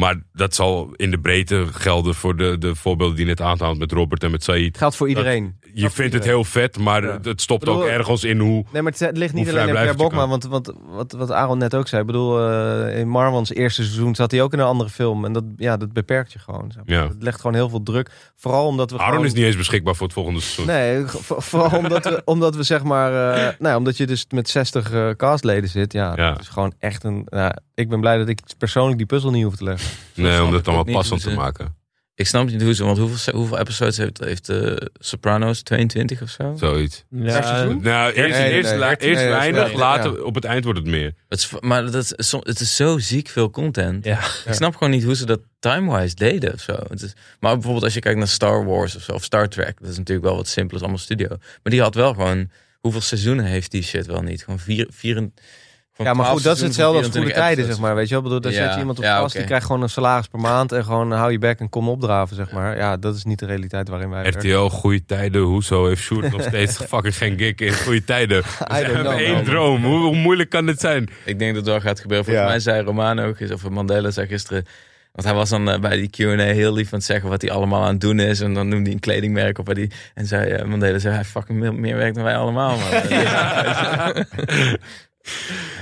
[0.00, 3.78] Maar dat zal in de breedte gelden voor de, de voorbeelden die je net aanhaalt
[3.78, 4.64] met Robert en met Said.
[4.64, 5.56] Het geldt voor iedereen.
[5.74, 7.18] Je vindt het heel vet, maar Ja.
[7.22, 8.64] het stopt Bedoel- ook ergens in hoe...
[8.72, 10.26] Nee, maar het, ligt niet alleen in Per Bokma.
[10.28, 12.00] Want, want wat, wat Aaron net ook zei.
[12.00, 15.24] Ik bedoel, eh, in Marwans eerste seizoen zat hij ook in een andere film.
[15.24, 16.72] En dat, ja, dat beperkt je gewoon.
[16.72, 16.96] Zeg maar.
[16.96, 17.08] Ja.
[17.08, 18.10] Het legt gewoon heel veel druk.
[18.36, 19.26] Vooral omdat we Aaron gewoon...
[19.26, 20.66] is niet eens beschikbaar voor het volgende seizoen.
[20.74, 23.10] Nee, vo- vooral omdat we, omdat we zeg maar...
[23.34, 25.92] eh, nou, ja, omdat je dus met 60 eh, castleden zit.
[25.92, 26.32] Ja, Ja.
[26.32, 27.26] het is gewoon echt een...
[27.28, 29.90] nou, ik ben blij dat ik persoonlijk die puzzel niet hoef te leggen.
[30.14, 31.74] nee, om het allemaal passend te ze- maken.
[32.20, 35.62] Ik snap niet hoe ze, want hoeveel, hoeveel episodes heeft, heeft eh, Sopranos?
[35.62, 36.54] 22 of zo?
[36.56, 37.04] Zoiets.
[37.10, 37.64] Ja?
[37.64, 39.78] Nou, eerst, Nee, eerst, nee, la- dertien, eerst nee, weinig, ja.
[39.78, 41.12] later op het eind wordt het meer.
[41.28, 44.04] Het is, maar dat is, het is zo ziek veel content.
[44.04, 44.18] ja.
[44.46, 46.76] Ik snap gewoon niet hoe ze dat time-wise deden of zo.
[46.88, 49.76] Het is, maar bijvoorbeeld als je kijkt naar Star Wars of zo, of Star Trek,
[49.80, 51.28] dat is natuurlijk wel wat simpel, is allemaal studio.
[51.28, 52.50] Maar die had wel gewoon,
[52.80, 54.44] hoeveel seizoenen heeft die shit wel niet?
[54.44, 55.28] Gewoon vier, vier,
[56.04, 57.94] Ja, maar 12 goed, dat is hetzelfde van als goede 24 tijden, zeg maar.
[57.94, 58.22] Weet je wel?
[58.22, 60.40] Bedoel, daar Ja, zet je iemand op ja, vast, die krijgt gewoon een salaris per
[60.40, 62.76] maand en gewoon hou je bek en kom opdraven, zeg maar.
[62.76, 64.40] Ja, dat is niet de realiteit waarin wij werken.
[64.50, 65.42] RTL, goede tijden.
[65.42, 68.42] Hoezo heeft Sjoerd nog steeds fucking geen gig in goede tijden?
[68.42, 69.84] We don't hebben know, één droom.
[69.84, 71.08] Hoe, hoe moeilijk kan dit zijn?
[71.24, 72.24] Ik denk dat het wel gaat gebeuren.
[72.26, 72.50] Volgens Ja.
[72.52, 74.64] mij zei Romano ook eens, of Mandela zei gisteren.
[75.12, 77.50] Want hij was dan eh, bij die Q&A heel lief aan het zeggen wat hij
[77.50, 78.40] allemaal aan het doen is.
[78.40, 79.66] En dan noemde hij een kledingmerk op.
[79.66, 82.76] Waar die, en zei eh, Mandela, zei hij fucking meer, meer werk dan wij allemaal.
[82.76, 82.86] Man.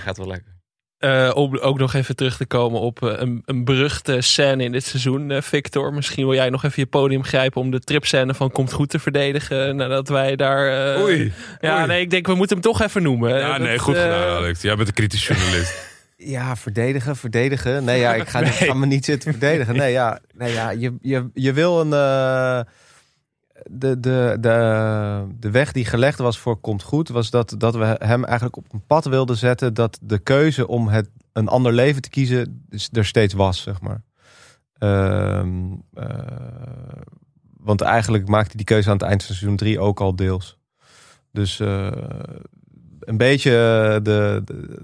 [0.04, 0.56] Gaat wel lekker.
[0.98, 4.72] Eh, om ook nog even terug te komen op eh, een, een beruchte scène in
[4.72, 5.94] dit seizoen, eh, Victor.
[5.94, 8.98] Misschien wil jij nog even je podium grijpen om de tripscène van Komt Goed te
[8.98, 9.76] verdedigen.
[9.76, 10.96] Nadat wij daar...
[11.00, 11.32] Oei.
[11.60, 11.86] Ja, Oei.
[11.86, 13.38] nee, ik denk we moeten hem toch even noemen.
[13.38, 14.62] Ja, Dat, nee, goed gedaan, Alex.
[14.62, 15.74] Jij bent een kritisch journalist.
[16.20, 17.84] Ja, verdedigen, verdedigen.
[17.84, 19.76] Nee, ja, ik ga, ik ga me niet zitten verdedigen.
[19.76, 21.90] Nee, ja, nee, ja je, je, je wil een.
[23.68, 27.74] Eh, de, de, de, de weg die gelegd was voor Komt Goed, was dat, dat
[27.74, 29.74] we hem eigenlijk op een pad wilden zetten.
[29.74, 33.80] Dat de keuze om het, een ander leven te kiezen dus er steeds was, zeg
[33.80, 34.02] maar.
[34.78, 36.08] Ehm, eh,
[37.60, 40.58] want eigenlijk maakte die keuze aan het eind van seizoen 3 ook al deels.
[41.32, 41.88] Dus eh,
[43.00, 43.50] een beetje
[44.02, 44.78] de, de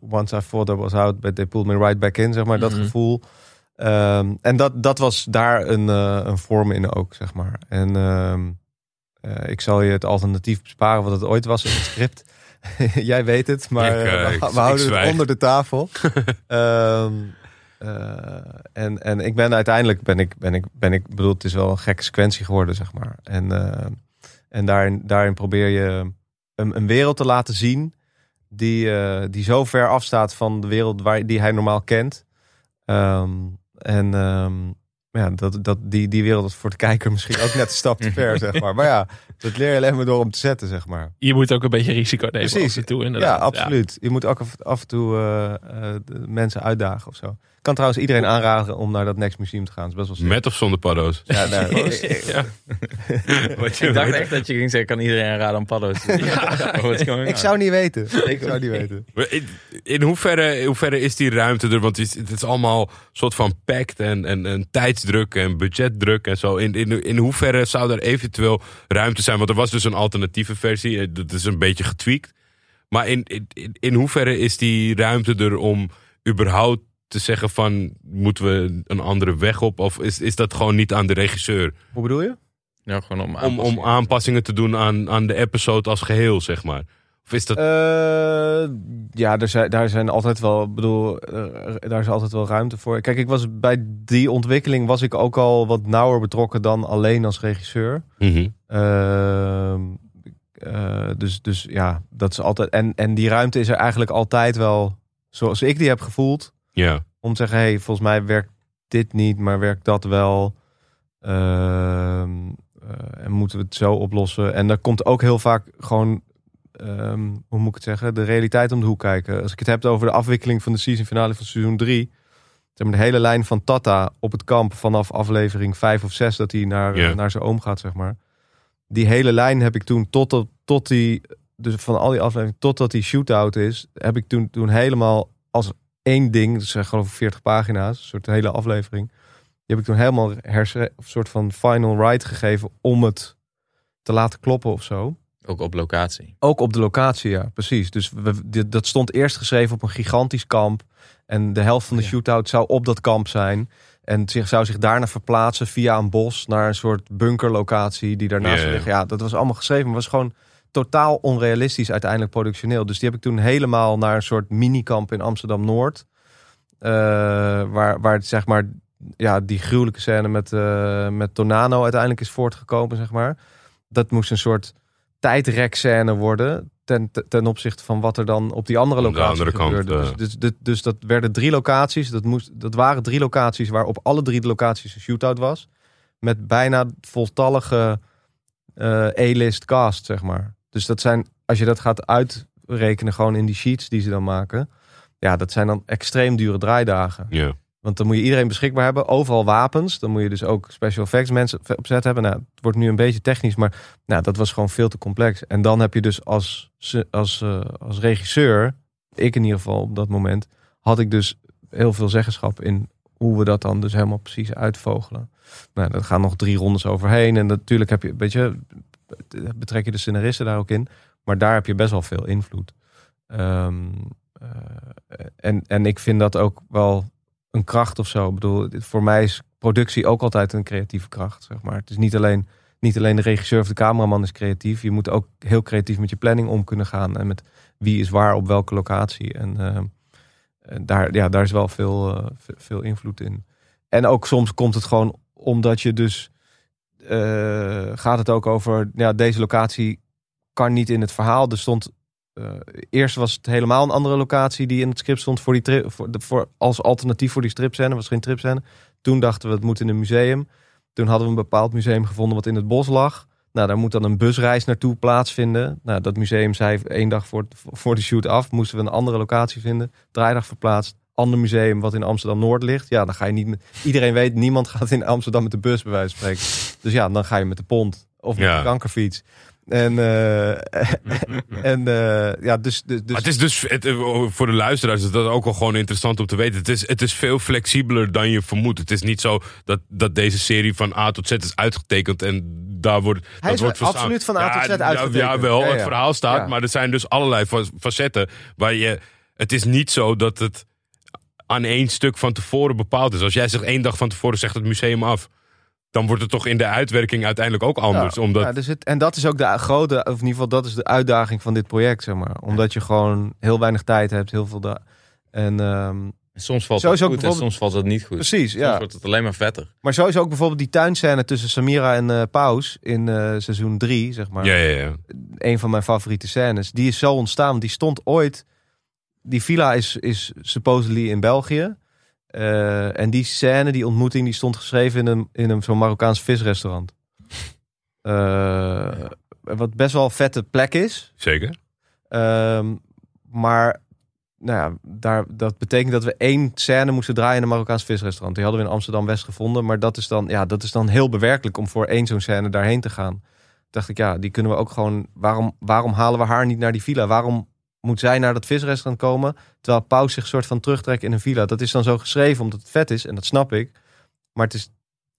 [0.00, 2.58] once I thought I was out, but they pulled me right back in, zeg maar,
[2.58, 2.82] dat Mhm.
[2.82, 3.22] gevoel.
[3.76, 7.58] Ehm, en dat, dat was daar een, eh, een vorm in ook, zeg maar.
[7.68, 8.50] En ehm,
[9.20, 12.24] eh, ik zal je het alternatief besparen wat het ooit was in het script.
[12.94, 15.88] Jij weet het, maar Ik, eh, we, ik- we ik houden het onder de tafel.
[16.46, 17.12] Ehm,
[17.78, 18.36] eh,
[18.72, 21.70] en, en ik ben uiteindelijk, ben ik, ben ik, ben ik, bedoel, het is wel
[21.70, 23.16] een gekke sequentie geworden, zeg maar.
[23.22, 23.52] En,
[24.48, 26.12] en daarin, daarin probeer je
[26.54, 27.94] een, een wereld te laten zien
[28.48, 28.90] die,
[29.28, 32.24] die zo ver afstaat van de wereld waar, die hij normaal kent.
[32.84, 33.30] Ehm,
[33.82, 34.52] en ehm,
[35.10, 38.00] ja, dat, dat, die, die wereld is voor de kijker misschien ook net een stap
[38.00, 38.74] te ver, zeg maar.
[38.74, 39.06] Maar ja,
[39.38, 41.12] dat leer je alleen maar door om te zetten, zeg maar.
[41.18, 42.70] Je moet ook een beetje risico nemen Precies.
[42.70, 43.40] af en toe Ja, inderdaad.
[43.40, 43.96] absoluut.
[44.00, 45.54] Je moet ook af, af en toe eh,
[45.94, 47.36] eh, mensen uitdagen of zo.
[47.62, 49.88] Ik kan trouwens iedereen aanraden om naar dat Next Museum te gaan.
[49.88, 50.26] Is best wel sick.
[50.26, 51.22] Met of zonder paddo's?
[51.24, 51.70] Ja, daar-
[52.26, 52.44] Ja.
[53.58, 54.20] Wat je Ik dacht weet.
[54.20, 56.28] echt dat je ging zeggen, kan iedereen aanraden om paddo's te doen.
[56.82, 58.02] What's going ik zou niet weten.
[58.30, 59.06] Ik zou niet weten.
[59.30, 59.46] In,
[59.82, 61.80] in hoeverre, in hoeverre is die ruimte er?
[61.80, 66.26] Want het is, het is allemaal soort van pact en, en, en tijdsdruk en budgetdruk
[66.26, 66.56] en zo.
[66.56, 69.36] In, in, in hoeverre zou er eventueel ruimte zijn?
[69.38, 71.00] Want er was dus een alternatieve versie.
[71.00, 72.32] eh, Dat is een beetje getweakt.
[72.88, 75.90] Maar in, in, in- in hoeverre is die ruimte er om
[76.28, 76.80] überhaupt
[77.12, 77.92] te zeggen van...
[78.02, 79.78] moeten we een andere weg op?
[79.78, 81.74] Of is, is dat gewoon niet aan de regisseur?
[81.92, 82.36] Hoe bedoel je?
[82.84, 83.84] Ja, gewoon om, Om, om aanpassingen.
[83.84, 86.82] aanpassingen te doen aan, aan de episode als geheel, zeg maar.
[87.24, 87.56] Of is dat...
[87.56, 88.68] Eh,
[89.10, 92.76] ja, er zijn, daar zijn altijd wel, ik bedoel, eh, daar is altijd wel ruimte
[92.76, 93.00] voor.
[93.00, 97.24] Kijk, ik was bij die ontwikkeling was ik ook al wat nauwer betrokken dan alleen
[97.24, 98.02] als regisseur.
[100.62, 102.68] Eh, dus, dus ja, dat is altijd.
[102.68, 104.98] En, en die ruimte is er eigenlijk altijd wel,
[105.30, 107.04] zoals ik die heb gevoeld, Ja.
[107.20, 108.50] om te zeggen: hey, volgens mij werkt
[108.88, 110.54] dit niet, maar werkt dat wel.
[111.20, 112.30] Ehm,
[112.82, 114.54] eh, en moeten we het zo oplossen?
[114.54, 116.22] En daar komt ook heel vaak gewoon,
[116.72, 119.42] ehm, hoe moet ik het zeggen, de realiteit om de hoek kijken.
[119.42, 122.10] Als ik het heb over de afwikkeling van de season finale van seizoen 3.
[122.74, 126.36] Zeg maar de hele lijn van Tata op het kamp vanaf aflevering 5 of 6
[126.36, 128.16] dat hij naar, naar zijn oom gaat, zeg maar.
[128.88, 131.20] Die hele lijn heb ik toen tot, op- tot die,
[131.56, 135.72] dus van al die afleveringen, totdat die shootout is, heb ik toen, toen helemaal als
[136.02, 139.08] één ding, dus zeg geloof ik 40 pagina's, een soort hele aflevering.
[139.66, 143.36] Die heb ik toen helemaal herschre- of soort van final ride gegeven om het
[144.02, 145.16] te laten kloppen of zo.
[145.44, 146.34] Ook op locatie.
[146.38, 147.90] Ook op de locatie, ja, precies.
[147.90, 150.82] Dus we, dit- dat stond eerst geschreven op een gigantisch kamp.
[151.26, 152.08] En de helft van de Ja.
[152.08, 153.70] shootout zou op dat kamp zijn.
[154.04, 158.64] En zich, zou zich daarna verplaatsen via een bos naar een soort bunkerlocatie die daarnaast
[158.64, 158.90] liggen.
[158.90, 160.32] Ja, dat was allemaal geschreven, maar was gewoon
[160.72, 162.86] totaal onrealistisch uiteindelijk productioneel.
[162.86, 166.06] Dus die heb ik toen helemaal naar een soort minikamp in Amsterdam Noord
[166.78, 166.90] Eh,
[167.70, 168.68] waar, waar het, zeg maar
[169.16, 173.38] ja, die gruwelijke scène met, eh, met Tonano uiteindelijk is voortgekomen, zeg maar.
[173.88, 174.72] Dat moest een soort
[175.18, 176.70] tijdrekscène worden.
[176.84, 179.94] Ten, ten opzichte van wat er dan op die andere locatie kant, gebeurde.
[179.94, 180.00] eh.
[180.00, 182.10] Dus, dus, dus, dus dat werden drie locaties.
[182.10, 185.68] Dat, moest, dat waren drie locaties waar op alle drie de locaties een shootout was.
[186.18, 188.00] Met bijna voltallige
[188.74, 190.54] eh A-list cast, zeg maar.
[190.72, 194.24] Dus dat zijn, als je dat gaat uitrekenen gewoon in die sheets die ze dan
[194.24, 194.70] maken.
[195.18, 197.26] Ja, dat zijn dan extreem dure draaidagen.
[197.30, 197.52] Ja.
[197.80, 199.08] Want dan moet je iedereen beschikbaar hebben.
[199.08, 199.98] Overal wapens.
[199.98, 202.22] Dan moet je dus ook special effects mensen opzet hebben.
[202.22, 205.46] Nou, het wordt nu een beetje technisch, maar nou, dat was gewoon veel te complex.
[205.46, 206.70] En dan heb je dus als,
[207.10, 208.74] als, eh, als regisseur,
[209.14, 210.46] ik in ieder geval op dat moment,
[210.80, 211.38] had ik dus
[211.70, 215.30] heel veel zeggenschap in hoe we dat dan dus helemaal precies uitvogelen.
[215.74, 217.36] Nou, dat gaan nog drie rondes overheen.
[217.36, 218.58] En natuurlijk heb je, weet je,
[219.56, 220.86] betrek je de scenaristen daar ook in.
[221.24, 222.72] Maar daar heb je best wel veel invloed.
[223.26, 223.90] Ehm,
[224.32, 227.10] eh, en, en ik vind dat ook wel
[227.50, 228.28] een kracht of zo.
[228.28, 231.76] Ik bedoel, voor mij is productie ook altijd een creatieve kracht, zeg maar.
[231.76, 232.48] Het is niet alleen,
[232.78, 234.82] niet alleen de regisseur of de cameraman is creatief.
[234.82, 237.16] Je moet ook heel creatief met je planning om kunnen gaan.
[237.16, 237.42] En met
[237.78, 239.32] wie is waar op welke locatie.
[239.32, 239.82] En, eh,
[240.82, 243.44] daar, ja, daar is wel veel, eh, ve- veel invloed in.
[243.88, 246.30] En ook soms komt het gewoon omdat je dus...
[247.08, 250.00] eh, gaat het ook over, ja, deze locatie
[250.52, 251.48] kan niet in het verhaal.
[251.48, 251.90] Er stond
[252.32, 252.50] eh,
[252.90, 256.10] eerst was het helemaal een andere locatie die in het script stond voor die voor,
[256.10, 257.94] de, voor, als alternatief voor die stripscène.
[257.94, 258.62] was geen tripscène.
[259.00, 260.48] Toen dachten we het moet in een museum.
[260.92, 263.26] Toen hadden we een bepaald museum gevonden wat in het bos lag.
[263.52, 265.80] Nou, daar moet dan een busreis naartoe plaatsvinden.
[265.82, 268.50] Nou, dat museum zei één dag voor, voor de shoot af.
[268.50, 269.92] Moesten we een andere locatie vinden.
[270.10, 270.96] Draaidag verplaatst.
[271.14, 272.88] Ander museum wat in Amsterdam Noord ligt.
[272.88, 273.62] Ja, dan ga je niet met.
[273.84, 276.76] Iedereen weet, niemand gaat in Amsterdam met de bus, bij wijze van spreken.
[276.80, 278.56] Dus ja, dan ga je met de pont of met Ja.
[278.58, 279.22] de kankerfiets.
[279.68, 280.50] En, eh,
[281.72, 285.02] en eh, ja, dus, dus, dus Maar het is dus, het, eh, voor de luisteraars
[285.04, 286.58] is dat ook wel gewoon interessant om te weten.
[286.58, 288.78] Het is, het is veel flexibeler dan je vermoedt.
[288.78, 292.42] Het is niet zo dat, dat deze serie van A tot Z is uitgetekend en
[292.80, 294.00] daar wordt, Hij dat is wordt verstaan.
[294.00, 295.14] absoluut van A tot Z ja, uitgetekend.
[295.14, 295.72] Ja, wel, Ja, ja.
[295.72, 296.46] het verhaal staat, Ja.
[296.46, 298.98] maar er zijn dus allerlei fa- facetten waar je...
[299.34, 300.64] Het is niet zo dat het
[301.52, 303.22] aan één stuk van tevoren bepaald is.
[303.22, 305.28] Als jij zegt één dag van tevoren zegt het museum af...
[305.90, 308.14] dan wordt het toch in de uitwerking uiteindelijk ook anders.
[308.14, 310.48] Ja, omdat, ja, dus het, en dat is ook de grote, of in ieder geval
[310.48, 312.36] dat is de uitdaging van dit project, zeg maar.
[312.40, 314.60] Omdat je gewoon heel weinig tijd hebt, heel veel...
[314.60, 314.82] Da
[315.30, 315.96] en, ehm,
[316.34, 318.16] Soms valt Zo het goed en soms valt het niet goed.
[318.16, 318.78] precies, Soms ja.
[318.78, 319.72] wordt het alleen maar vetter.
[319.80, 323.78] Maar zo is ook bijvoorbeeld die tuinscène tussen Samira en eh Paus in eh, seizoen
[323.78, 324.44] 3, zeg maar.
[324.44, 324.92] ja, ja, ja.
[325.38, 326.70] Een van mijn favoriete scènes.
[326.70, 328.44] Die is zo ontstaan, want die stond ooit...
[329.22, 331.76] Die villa is, is supposedly in België.
[332.26, 336.22] Eh, en die scène, die ontmoeting, die stond geschreven in een, in een zo'n Marokkaans
[336.22, 336.92] visrestaurant.
[338.00, 338.88] Eh,
[339.40, 341.12] Wat best wel een vette plek is.
[341.16, 341.56] Zeker.
[342.08, 342.74] Ehm,
[343.30, 343.80] maar
[344.38, 348.34] nou ja, daar, dat betekent dat we één scène moesten draaien in een Marokkaans visrestaurant.
[348.34, 349.64] Die hadden we in Amsterdam-West gevonden.
[349.64, 352.48] Maar dat is, dan, ja, dat is dan heel bewerkelijk om voor één zo'n scène
[352.48, 353.22] daarheen te gaan.
[353.70, 355.06] dacht ik, ja, die kunnen we ook gewoon...
[355.14, 357.06] Waarom, waarom halen we haar niet naar die villa?
[357.06, 357.48] Waarom
[357.86, 359.36] moet zij naar dat visrestaurant komen...
[359.60, 361.46] terwijl Paus zich soort van terugtrekt in een villa?
[361.46, 363.06] Dat is dan zo geschreven omdat het vet is.
[363.06, 363.72] En dat snap ik.
[364.32, 364.72] Maar het is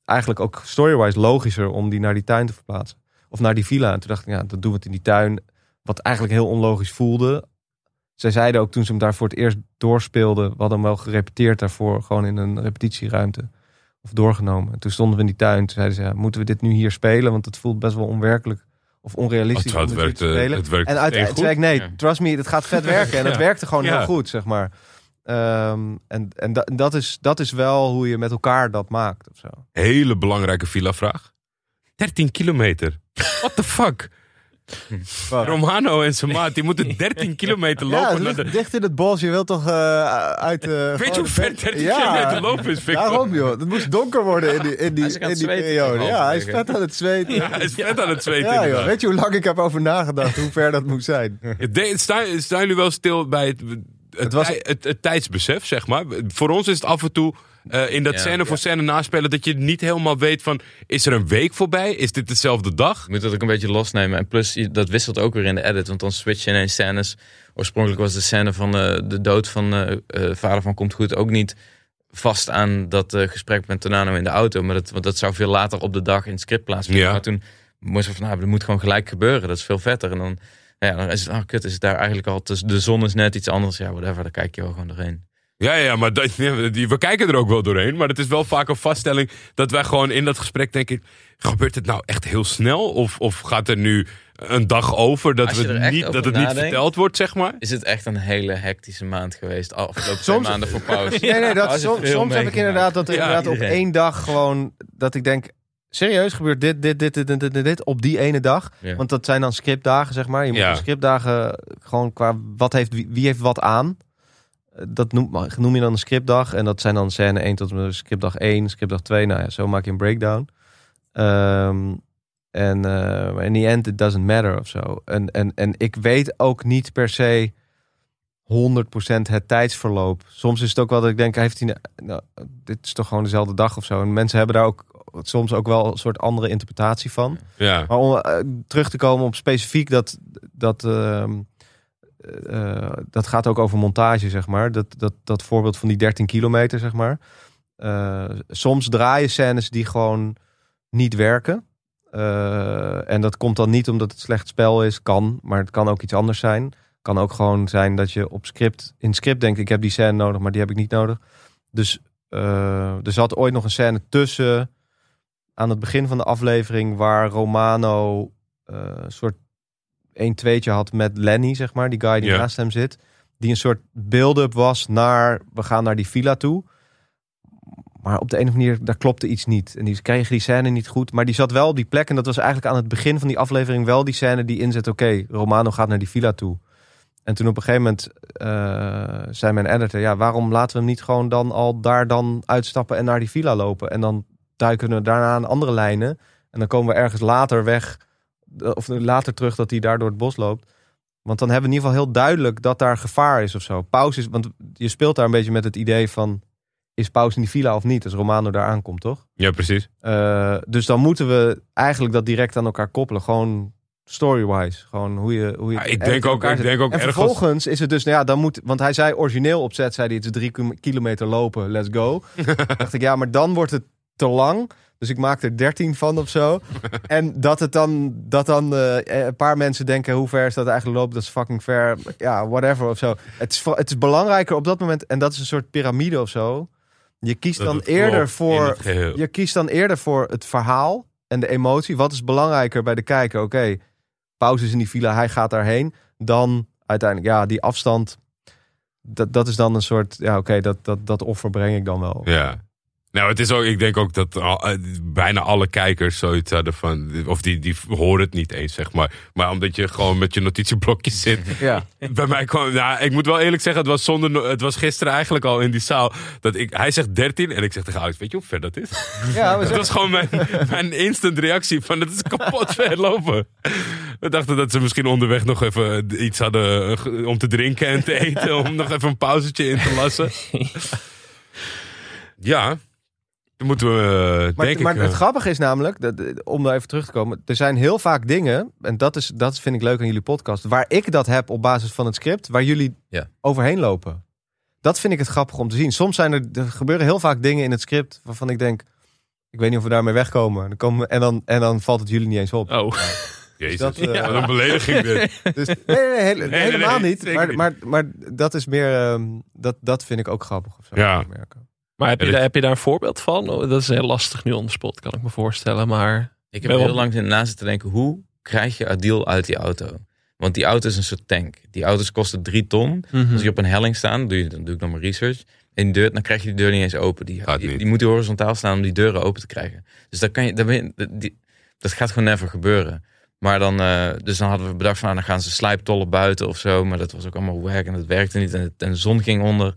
[0.06, 1.70] eigenlijk ook story-wise logischer...
[1.70, 2.98] om die naar die tuin te verplaatsen.
[3.30, 3.94] Of naar die villa.
[3.94, 5.44] En toen dacht ik, ja, dat doen we het in die tuin.
[5.82, 7.48] Wat eigenlijk heel onlogisch voelde.
[8.16, 10.50] Zij zeiden ook toen ze hem daar voor het eerst doorspeelden.
[10.50, 12.04] We hadden hem wel gerepeteerd daarvoor.
[12.04, 13.50] Gewoon in een repetitieruimte.
[14.02, 14.74] Of doorgenomen.
[14.74, 15.66] En toen stonden we in die tuin.
[15.66, 17.32] Toen zeiden ze, moeten we dit nu hier spelen?
[17.32, 18.66] Want het voelt best wel onwerkelijk.
[19.06, 21.90] Of onrealistisch Het, het, werkt, het werkt En uiteindelijk nee, Ja.
[21.98, 23.18] trust me, het gaat vet werken.
[23.20, 23.40] En het Ja.
[23.40, 23.98] werkte gewoon Ja.
[23.98, 24.72] heel goed, zeg maar.
[25.24, 29.30] Ehm, en en da- dat, is, dat is wel hoe je met elkaar dat maakt.
[29.30, 29.48] Of zo.
[29.72, 31.32] Hele belangrijke villa-vraag.
[31.96, 33.00] 13 kilometer.
[33.42, 34.10] What the fuck?
[35.30, 38.22] Romano en zijn maat, die moeten 13 kilometer Ja, lopen.
[38.24, 38.50] ligt de...
[38.50, 39.20] dicht in het bos.
[39.22, 40.64] Je wilt toch eh, uit...
[40.64, 41.98] eh, Weet je hoe ver bed- 13 Ja.
[41.98, 43.04] kilometer lopen is, Victor?
[43.04, 46.04] Daarom joh, het moest donker worden in die, in die, in die periode.
[46.04, 47.34] Ja, hij is vet aan het zweten.
[47.34, 48.86] Ja, hij is vet aan het zweten Ja, joh.
[48.86, 51.40] Weet je hoe lang ik heb over nagedacht hoe ver dat moet zijn?
[51.72, 53.62] De- Staan, staan jullie wel stil bij het,
[54.18, 56.04] het, was- het, het tijdsbesef, zeg maar?
[56.28, 57.34] Voor ons is het af en toe
[57.70, 58.20] eh, in dat Ja.
[58.20, 59.30] scène voor scène naspelen...
[59.30, 60.60] dat je niet helemaal weet van...
[60.88, 61.94] is er een week voorbij?
[61.96, 63.06] Is dit dezelfde dag?
[63.06, 64.18] Je moet dat ook een beetje losnemen.
[64.18, 65.88] En plus, dat wisselt ook weer in de edit.
[65.88, 67.18] Want dan switch je ineens scènes.
[67.54, 69.98] Oorspronkelijk was de scène van eh, de dood van eh,
[70.36, 71.56] vader van Komt Goed ook niet
[72.12, 74.64] vast aan dat gesprek met Tonano in de auto.
[74.64, 77.06] Maar dat, want dat zou veel later op de dag in het script plaatsvinden.
[77.06, 77.12] Ja.
[77.12, 77.42] Maar toen
[77.80, 79.48] moest we van, nou, dat moet gewoon gelijk gebeuren.
[79.48, 80.12] Dat is veel vetter.
[80.12, 80.38] En dan,
[80.86, 83.14] ja, dan is het, ah kut, is het daar eigenlijk al, dus de zon is
[83.14, 83.78] net iets anders.
[83.78, 85.26] Ja, whatever, daar kijk je wel gewoon doorheen.
[85.58, 86.36] Ja, ja, maar dat,
[86.94, 87.96] we kijken er ook wel doorheen.
[87.96, 91.04] Maar het is wel vaak een vaststelling dat wij gewoon in dat gesprek denken...
[91.38, 92.90] gebeurt het nou echt heel snel?
[92.90, 96.26] Of, of gaat er nu een dag over dat, we er echt niet, over dat
[96.26, 97.56] het niet verteld wordt, zeg maar.
[97.60, 99.74] Is het echt een hele hectische maand geweest?
[99.74, 101.18] Afgelopen twee Soms- maanden voor pauze.
[101.22, 104.74] Nee, nee, dat, soms, heb ik inderdaad dat er Ja, inderdaad op één dag gewoon
[104.78, 105.46] dat ik denk,
[105.96, 108.72] serieus gebeurt dit, dit, dit, dit, dit, dit, dit, op die ene dag.
[108.80, 108.96] Ja.
[108.96, 110.46] Want dat zijn dan scriptdagen, zeg maar.
[110.46, 110.76] Je moet Ja.
[110.76, 113.98] scriptdagen gewoon qua wat heeft wie, wie heeft wat aan.
[114.76, 116.54] Eh, Dat noem, noem je dan een scriptdag.
[116.54, 119.26] En dat zijn dan scène 1 tot en met scriptdag 1, scriptdag 2.
[119.26, 120.48] Nou ja, zo maak je een breakdown.
[121.12, 121.94] Ehm,
[122.52, 125.02] en eh in the end, it doesn't matter of zo.
[125.06, 127.52] En, en, en ik weet ook niet per se
[128.44, 130.24] 100% het tijdsverloop.
[130.28, 132.22] Soms is het ook wel dat ik denk, heeft hij, nou,
[132.64, 134.02] dit is toch gewoon dezelfde dag of zo.
[134.02, 134.86] En mensen hebben daar ook
[135.22, 137.38] soms ook wel een soort andere interpretatie van.
[137.58, 140.18] Ja, Maar om eh, terug te komen op specifiek dat
[140.52, 141.40] dat ehm,
[142.48, 144.72] eh, dat gaat ook over montage, zeg maar.
[144.72, 147.20] Dat, dat, dat voorbeeld van die 13 kilometer, zeg maar.
[147.76, 150.36] Eh, soms draaien scènes die gewoon
[150.90, 151.66] niet werken.
[152.12, 155.88] Eh, en dat komt dan niet omdat het slecht spel is, kan, maar het kan
[155.88, 156.74] ook iets anders zijn.
[157.02, 160.12] Kan ook gewoon zijn dat je op script, in script denkt, ik heb die scène
[160.12, 161.18] nodig, maar die heb ik niet nodig.
[161.72, 162.00] Dus
[162.30, 164.70] eh, er zat ooit nog een scène tussen
[165.54, 168.32] aan het begin van de aflevering waar Romano
[168.64, 169.36] eh, een soort
[170.14, 172.98] 1 2 had met Lenny, zeg maar, die guy die naast hem zit.
[173.38, 176.64] Die een soort build-up was naar, we gaan naar die villa toe.
[178.02, 179.76] Maar op de een of andere manier, daar klopte iets niet.
[179.76, 181.12] En die kregen die scène niet goed.
[181.12, 182.10] Maar die zat wel op die plek.
[182.10, 184.88] En dat was eigenlijk aan het begin van die aflevering wel die scène die inzet.
[184.88, 186.58] Oké, Romano gaat naar die villa toe.
[187.24, 190.00] En toen op een gegeven moment eh, zei mijn editor...
[190.00, 193.30] Ja, waarom laten we hem niet gewoon dan al daar dan uitstappen en naar die
[193.30, 193.90] villa lopen?
[193.90, 194.26] En dan
[194.56, 196.20] duiken we daarna aan andere lijnen.
[196.50, 197.98] En dan komen we ergens later weg.
[198.60, 200.72] Of later terug dat hij daar door het bos loopt.
[201.22, 203.82] Want dan hebben we in ieder geval heel duidelijk dat daar gevaar is of zo.
[203.82, 206.42] Pauze is, want je speelt daar een beetje met het idee van...
[206.96, 208.04] Is pauze in die villa of niet?
[208.04, 209.28] Als Romano daar aankomt, toch?
[209.34, 209.90] ja precies.
[210.00, 213.22] Eh, dus dan moeten we eigenlijk dat direct aan elkaar koppelen.
[213.22, 213.74] Gewoon
[214.06, 214.86] story-wise.
[214.88, 217.16] Gewoon hoe je, hoe je Ja, ik denk ook, ik denk ook En ergens...
[217.16, 220.16] vervolgens is het dus, nou ja, dan moet, want hij zei origineel opzet, zei hij
[220.16, 222.24] het is drie kilometer lopen, let's go.
[222.78, 223.84] dacht ik, ja, maar dan wordt het
[224.24, 224.70] te lang.
[224.98, 226.60] Dus ik maak er 13 van of zo.
[227.08, 230.68] en dat het dan, dat dan eh, een paar mensen denken, hoe ver is dat
[230.68, 231.14] eigenlijk lopen?
[231.14, 231.98] Dat is fucking ver.
[232.18, 233.16] Ja, whatever of zo.
[233.38, 236.30] Het is, het is belangrijker op dat moment, en dat is een soort piramide of
[236.30, 236.68] zo.
[237.20, 238.78] Je kiest Dat dan eerder voor
[239.16, 241.98] je kiest dan eerder voor het verhaal en de emotie.
[241.98, 243.42] Wat is belangrijker bij de kijker?
[243.42, 243.78] Oké,
[244.38, 245.94] pauze is in die villa, hij gaat daarheen.
[246.18, 248.18] Dan uiteindelijk, ja, die afstand.
[249.02, 252.00] Dat, dat is dan een soort, ja, oké, dat, dat, dat offer breng ik dan
[252.00, 252.22] wel.
[252.26, 252.62] Ja.
[253.14, 256.74] Nou, het is ook, ik denk ook dat al- eh, bijna alle kijkers zoiets hadden
[256.74, 259.12] van, of die, die horen het niet eens, zeg maar.
[259.34, 261.40] Maar omdat je gewoon met je notitieblokje zit.
[261.60, 264.76] Ja, Bij mij kwam, nou, ik moet wel eerlijk zeggen, het was, zonder, het was
[264.76, 266.14] gisteren eigenlijk al in die zaal.
[266.40, 268.78] Dat ik, hij zegt 13 en ik zeg tegen Alex, weet je hoe ver dat
[268.78, 268.90] is?
[269.34, 270.30] ja Dat was gewoon mijn,
[270.70, 273.48] mijn instant reactie van, het is kapot ver lopen.
[274.20, 278.04] We dachten dat ze misschien onderweg nog even iets hadden eh, om te drinken en
[278.04, 278.58] te eten.
[278.58, 280.32] om nog even een pauzetje in te lassen.
[282.40, 282.78] Ja,
[283.58, 284.02] dan moeten we,
[284.50, 285.02] eh, maar, denk maar ik...
[285.02, 287.76] het eh, grappige is namelijk, dat, eh, om daar even terug te komen, er zijn
[287.76, 291.12] heel vaak dingen, en dat, is, dat vind ik leuk aan jullie podcast, waar ik
[291.12, 293.28] dat heb op basis van het script, waar jullie Ja.
[293.42, 294.24] overheen lopen.
[294.82, 295.92] Dat vind ik het grappig om te zien.
[295.92, 298.82] Soms zijn er, er gebeuren heel vaak dingen in het script waarvan ik denk,
[299.50, 300.68] ik weet niet of we daarmee wegkomen.
[300.68, 302.72] Dan komen we, en, dan, en dan valt het jullie niet eens op.
[302.72, 302.94] Oh,
[303.58, 305.42] Jezus, dat, wat een belediging dit.
[305.56, 307.34] Dus, nee, nee, nee, hele- nee, helemaal nee, niet.
[307.34, 307.56] Maar, niet.
[307.58, 309.24] maar, maar dat is meer, ehm,
[309.54, 310.78] dat, dat vind ik ook grappig.
[310.80, 311.24] Of zo, Ja.
[311.30, 311.63] merken.
[312.04, 313.50] Maar heb je, daar, dit- heb je daar een voorbeeld van?
[313.50, 315.88] Oh, Dat is heel lastig nu on the spot, kan ik me voorstellen.
[315.88, 319.46] Maar Ik heb heel wel- lang zitten na zitten denken, hoe krijg je Adil uit
[319.46, 319.98] die auto?
[320.38, 321.56] Want die auto is een soort tank.
[321.72, 323.04] Die auto's kosten drie ton.
[323.12, 323.34] Mhm.
[323.34, 325.44] Als je op een helling staat, dan doe, je, dan doe ik nog maar research.
[325.74, 327.26] En die deur, dan krijg je die deur niet eens open.
[327.26, 329.86] Die, die, die moet horizontaal staan om die deuren open te krijgen.
[330.10, 331.38] Dus dat, kan je, dat, ben je- die,
[331.78, 333.04] dat gaat gewoon never gebeuren.
[333.38, 336.48] Maar dan, eh, dus dan hadden we bedacht van, nou, dan gaan ze slijptollen buiten
[336.48, 336.86] of zo.
[336.86, 338.54] Maar dat was ook allemaal werk en dat werkte niet.
[338.54, 339.74] En de zon ging onder.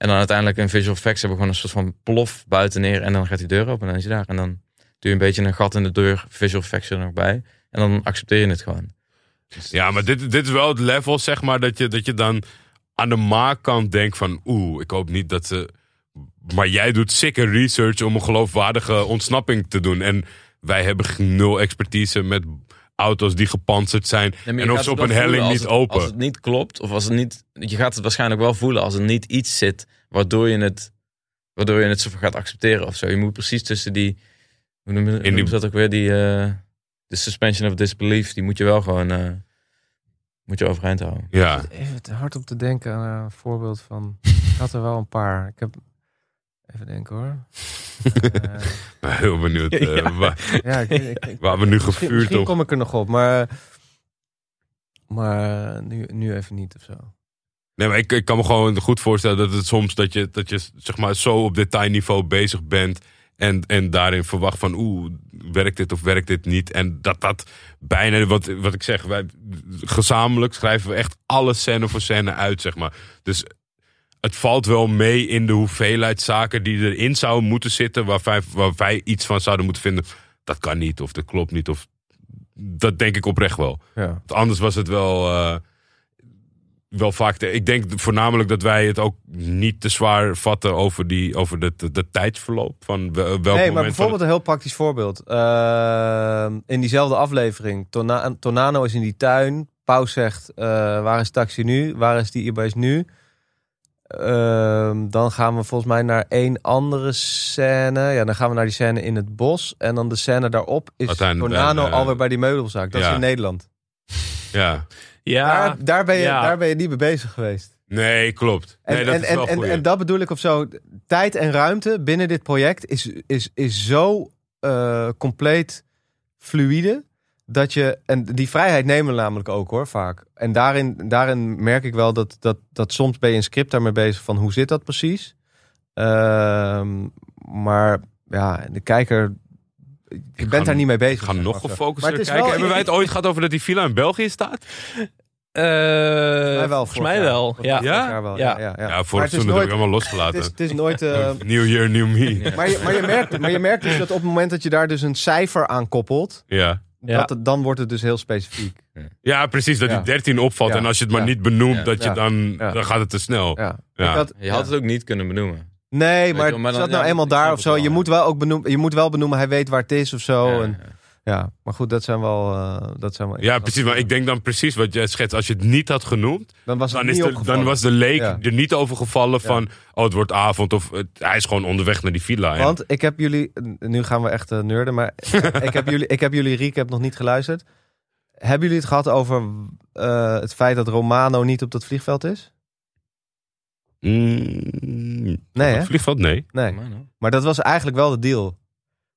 [0.00, 3.02] En dan uiteindelijk in visual effects hebben we gewoon een soort van plof buiten neer.
[3.02, 4.24] En dan gaat die deur open en dan is hij daar.
[4.26, 7.12] En dan doe je een beetje een gat in de deur, visual effects er nog
[7.12, 7.42] bij.
[7.70, 8.92] En dan accepteer je het gewoon.
[9.48, 12.14] Dus- Ja, maar dit, dit is wel het level, zeg maar, dat je, dat je
[12.14, 12.42] dan
[12.94, 14.40] aan de maakkant denkt van...
[14.44, 15.68] Oeh, ik hoop niet dat ze...
[16.54, 20.02] Maar jij doet sicker research om een geloofwaardige ontsnapping te doen.
[20.02, 20.24] En
[20.60, 22.44] wij hebben nul expertise met
[23.00, 24.34] auto's die gepantserd zijn.
[24.46, 25.94] Nee, en of ze op een helling niet het- open.
[25.94, 27.44] Als het niet klopt, of als het niet.
[27.52, 30.92] Je gaat het waarschijnlijk wel voelen als er niet iets zit waardoor je het,
[31.54, 33.08] waardoor je het zo gaat accepteren of zo.
[33.08, 34.18] Je moet precies tussen die.
[34.82, 35.88] Hoe noem je, hoe die- dat ook weer?
[35.88, 36.08] Die.
[36.08, 36.50] eh,
[37.06, 39.10] de suspension of disbelief, die moet je wel gewoon.
[39.10, 39.30] eh,
[40.44, 41.26] moet je overeind houden.
[41.30, 44.18] Ja, Even te hard om te denken aan een voorbeeld van...
[44.52, 45.48] Ik had er wel een paar.
[45.48, 45.74] Ik heb...
[46.74, 47.36] Even denken hoor.
[48.32, 48.60] Eh,
[49.00, 50.12] maar heel benieuwd eh, Ja.
[50.12, 52.44] waar, ja, ik, ik, ik- waar we nu misschien, gevuurd misschien op...
[52.44, 53.48] kom ik er nog op, maar...
[55.06, 56.94] Maar eh, nu, nu even niet of zo.
[57.74, 60.48] Nee, maar ik, ik kan me gewoon goed voorstellen dat het soms dat je, dat
[60.48, 62.98] je zeg maar zo op detailniveau bezig bent.
[63.36, 65.10] En, en daarin verwacht van oeh,
[65.52, 66.70] werkt dit of werkt dit niet?
[66.72, 69.26] En dat dat bijna, wat, wat ik zeg, wij
[69.80, 72.92] gezamenlijk schrijven we echt alle scène voor scène uit, zeg maar.
[73.22, 73.44] Dus
[74.20, 78.40] het valt wel mee in de hoeveelheid zaken die erin zouden moeten zitten, waar wij,
[78.52, 80.04] waar wij iets van zouden moeten vinden.
[80.44, 81.86] Dat kan niet, of dat klopt niet, of
[82.54, 83.78] dat denk ik oprecht wel.
[83.94, 84.06] Ja.
[84.06, 85.56] Want anders was het wel, eh,
[86.88, 87.36] wel vaak.
[87.42, 91.72] Ik denk voornamelijk dat wij het ook niet te zwaar vatten over, die, over de,
[91.76, 92.74] de, de tijdsverloop.
[92.84, 95.20] Van wel- welk Nee, moment maar bijvoorbeeld een heel praktisch voorbeeld.
[95.26, 99.68] Ehm, in diezelfde aflevering, Tona- Tonano is in die tuin.
[99.84, 100.64] Paus zegt, eh,
[101.02, 101.94] waar is taxi nu?
[101.96, 103.06] Waar is die Ibis nu?
[104.10, 108.00] Ehm, dan gaan we volgens mij naar één andere scène.
[108.00, 109.74] Ja, dan gaan we naar die scène in het bos.
[109.78, 112.90] En dan de scène daarop is Uiteindelijk, eh, alweer bij die meubelzaak.
[112.90, 113.08] Dat ja.
[113.08, 113.68] is in Nederland.
[114.52, 114.86] Ja.
[115.22, 116.42] Ja, Daar, daar, ben je, ja.
[116.42, 117.76] daar ben je niet mee bezig geweest.
[117.86, 118.78] Nee, klopt.
[118.82, 119.66] En, Nee, dat en, is wel en, en, goed.
[119.66, 120.68] en dat bedoel ik of zo.
[121.06, 124.30] Tijd en ruimte binnen dit project is, is, is zo
[124.60, 125.84] eh, compleet
[126.38, 127.04] fluïde.
[127.52, 130.24] Dat je, en die vrijheid nemen we namelijk ook hoor, vaak.
[130.34, 133.92] En daarin, daarin merk ik wel dat, dat, dat soms ben je een script daarmee
[133.92, 135.36] bezig van hoe zit dat precies.
[135.94, 137.06] Ehm,
[137.52, 139.32] maar ja, de kijker,
[140.08, 141.20] je ga bent daar niet mee bezig.
[141.20, 142.34] Ik ga zeg nog gefocust kijken.
[142.34, 144.64] wel- Hebben wij het ooit gehad over dat die villa in België staat?
[145.52, 146.76] Eh, Volgens mij wel.
[146.86, 147.24] volgens mij jaar.
[147.24, 147.56] wel.
[147.60, 147.80] Ja.
[147.82, 148.22] Ja?
[148.22, 148.38] wel.
[148.38, 148.58] Ja.
[148.58, 148.88] Ja, ja, ja.
[148.88, 150.38] Ja, Maar vorig het is seizoen heb ik Het losgelaten.
[150.40, 151.02] is, het is nooit...
[151.12, 152.52] eh, New year, new me.
[152.56, 154.70] Maar je, maar, je merkt, maar je merkt dus dat op het moment dat je
[154.70, 156.82] daar dus een cijfer aan koppelt, Ja.
[157.04, 157.18] Ja.
[157.18, 158.76] dat het, dan wordt het dus heel specifiek.
[159.20, 159.78] ja, precies.
[159.78, 159.96] Dat Ja.
[159.96, 160.70] die 13 opvalt.
[160.72, 160.76] Ja.
[160.76, 161.26] En als je het maar Ja.
[161.26, 161.82] niet benoemt, Ja.
[161.82, 162.14] dat je Ja.
[162.14, 162.72] dan, Ja.
[162.72, 163.58] dan gaat het te snel.
[163.58, 163.78] Ja.
[163.94, 164.10] Ja.
[164.10, 165.68] Ik had, Je had het ook niet kunnen benoemen.
[165.88, 167.76] nee, je maar, dan- zat nou ja, eenmaal daar of zo.
[167.76, 170.20] Je moet, wel ook benoemen, je moet wel benoemen, hij weet waar het is of
[170.20, 170.48] zo.
[170.56, 170.78] Ja, En,
[171.22, 171.52] ja.
[171.62, 172.52] maar goed, dat zijn wel...
[172.54, 173.84] eh, dat zijn wel Ja, precies.
[173.84, 175.34] Maar ik denk dan precies wat jij schetst.
[175.34, 177.90] Als je het niet had genoemd, Dan was het dan, is de, dan was de
[177.90, 178.38] leek Ja.
[178.40, 179.68] er niet over gevallen van...
[179.94, 182.58] oh, het wordt avond of het- hij is gewoon onderweg naar die villa.
[182.58, 183.52] Want ik heb jullie...
[183.78, 185.12] Nu gaan we echt eh, nerden, maar
[185.62, 187.62] ik, heb jullie, ik heb jullie recap nog niet geluisterd.
[188.32, 189.42] Hebben jullie het gehad over
[189.92, 192.52] eh, het feit dat Romano niet op dat vliegveld is?
[194.00, 195.76] Mm, Nee, hè?
[195.78, 196.18] het vliegveld?
[196.18, 196.46] Nee.
[196.50, 196.72] Nee.
[196.72, 196.84] Maar.
[197.18, 198.58] Maar dat was eigenlijk wel de deal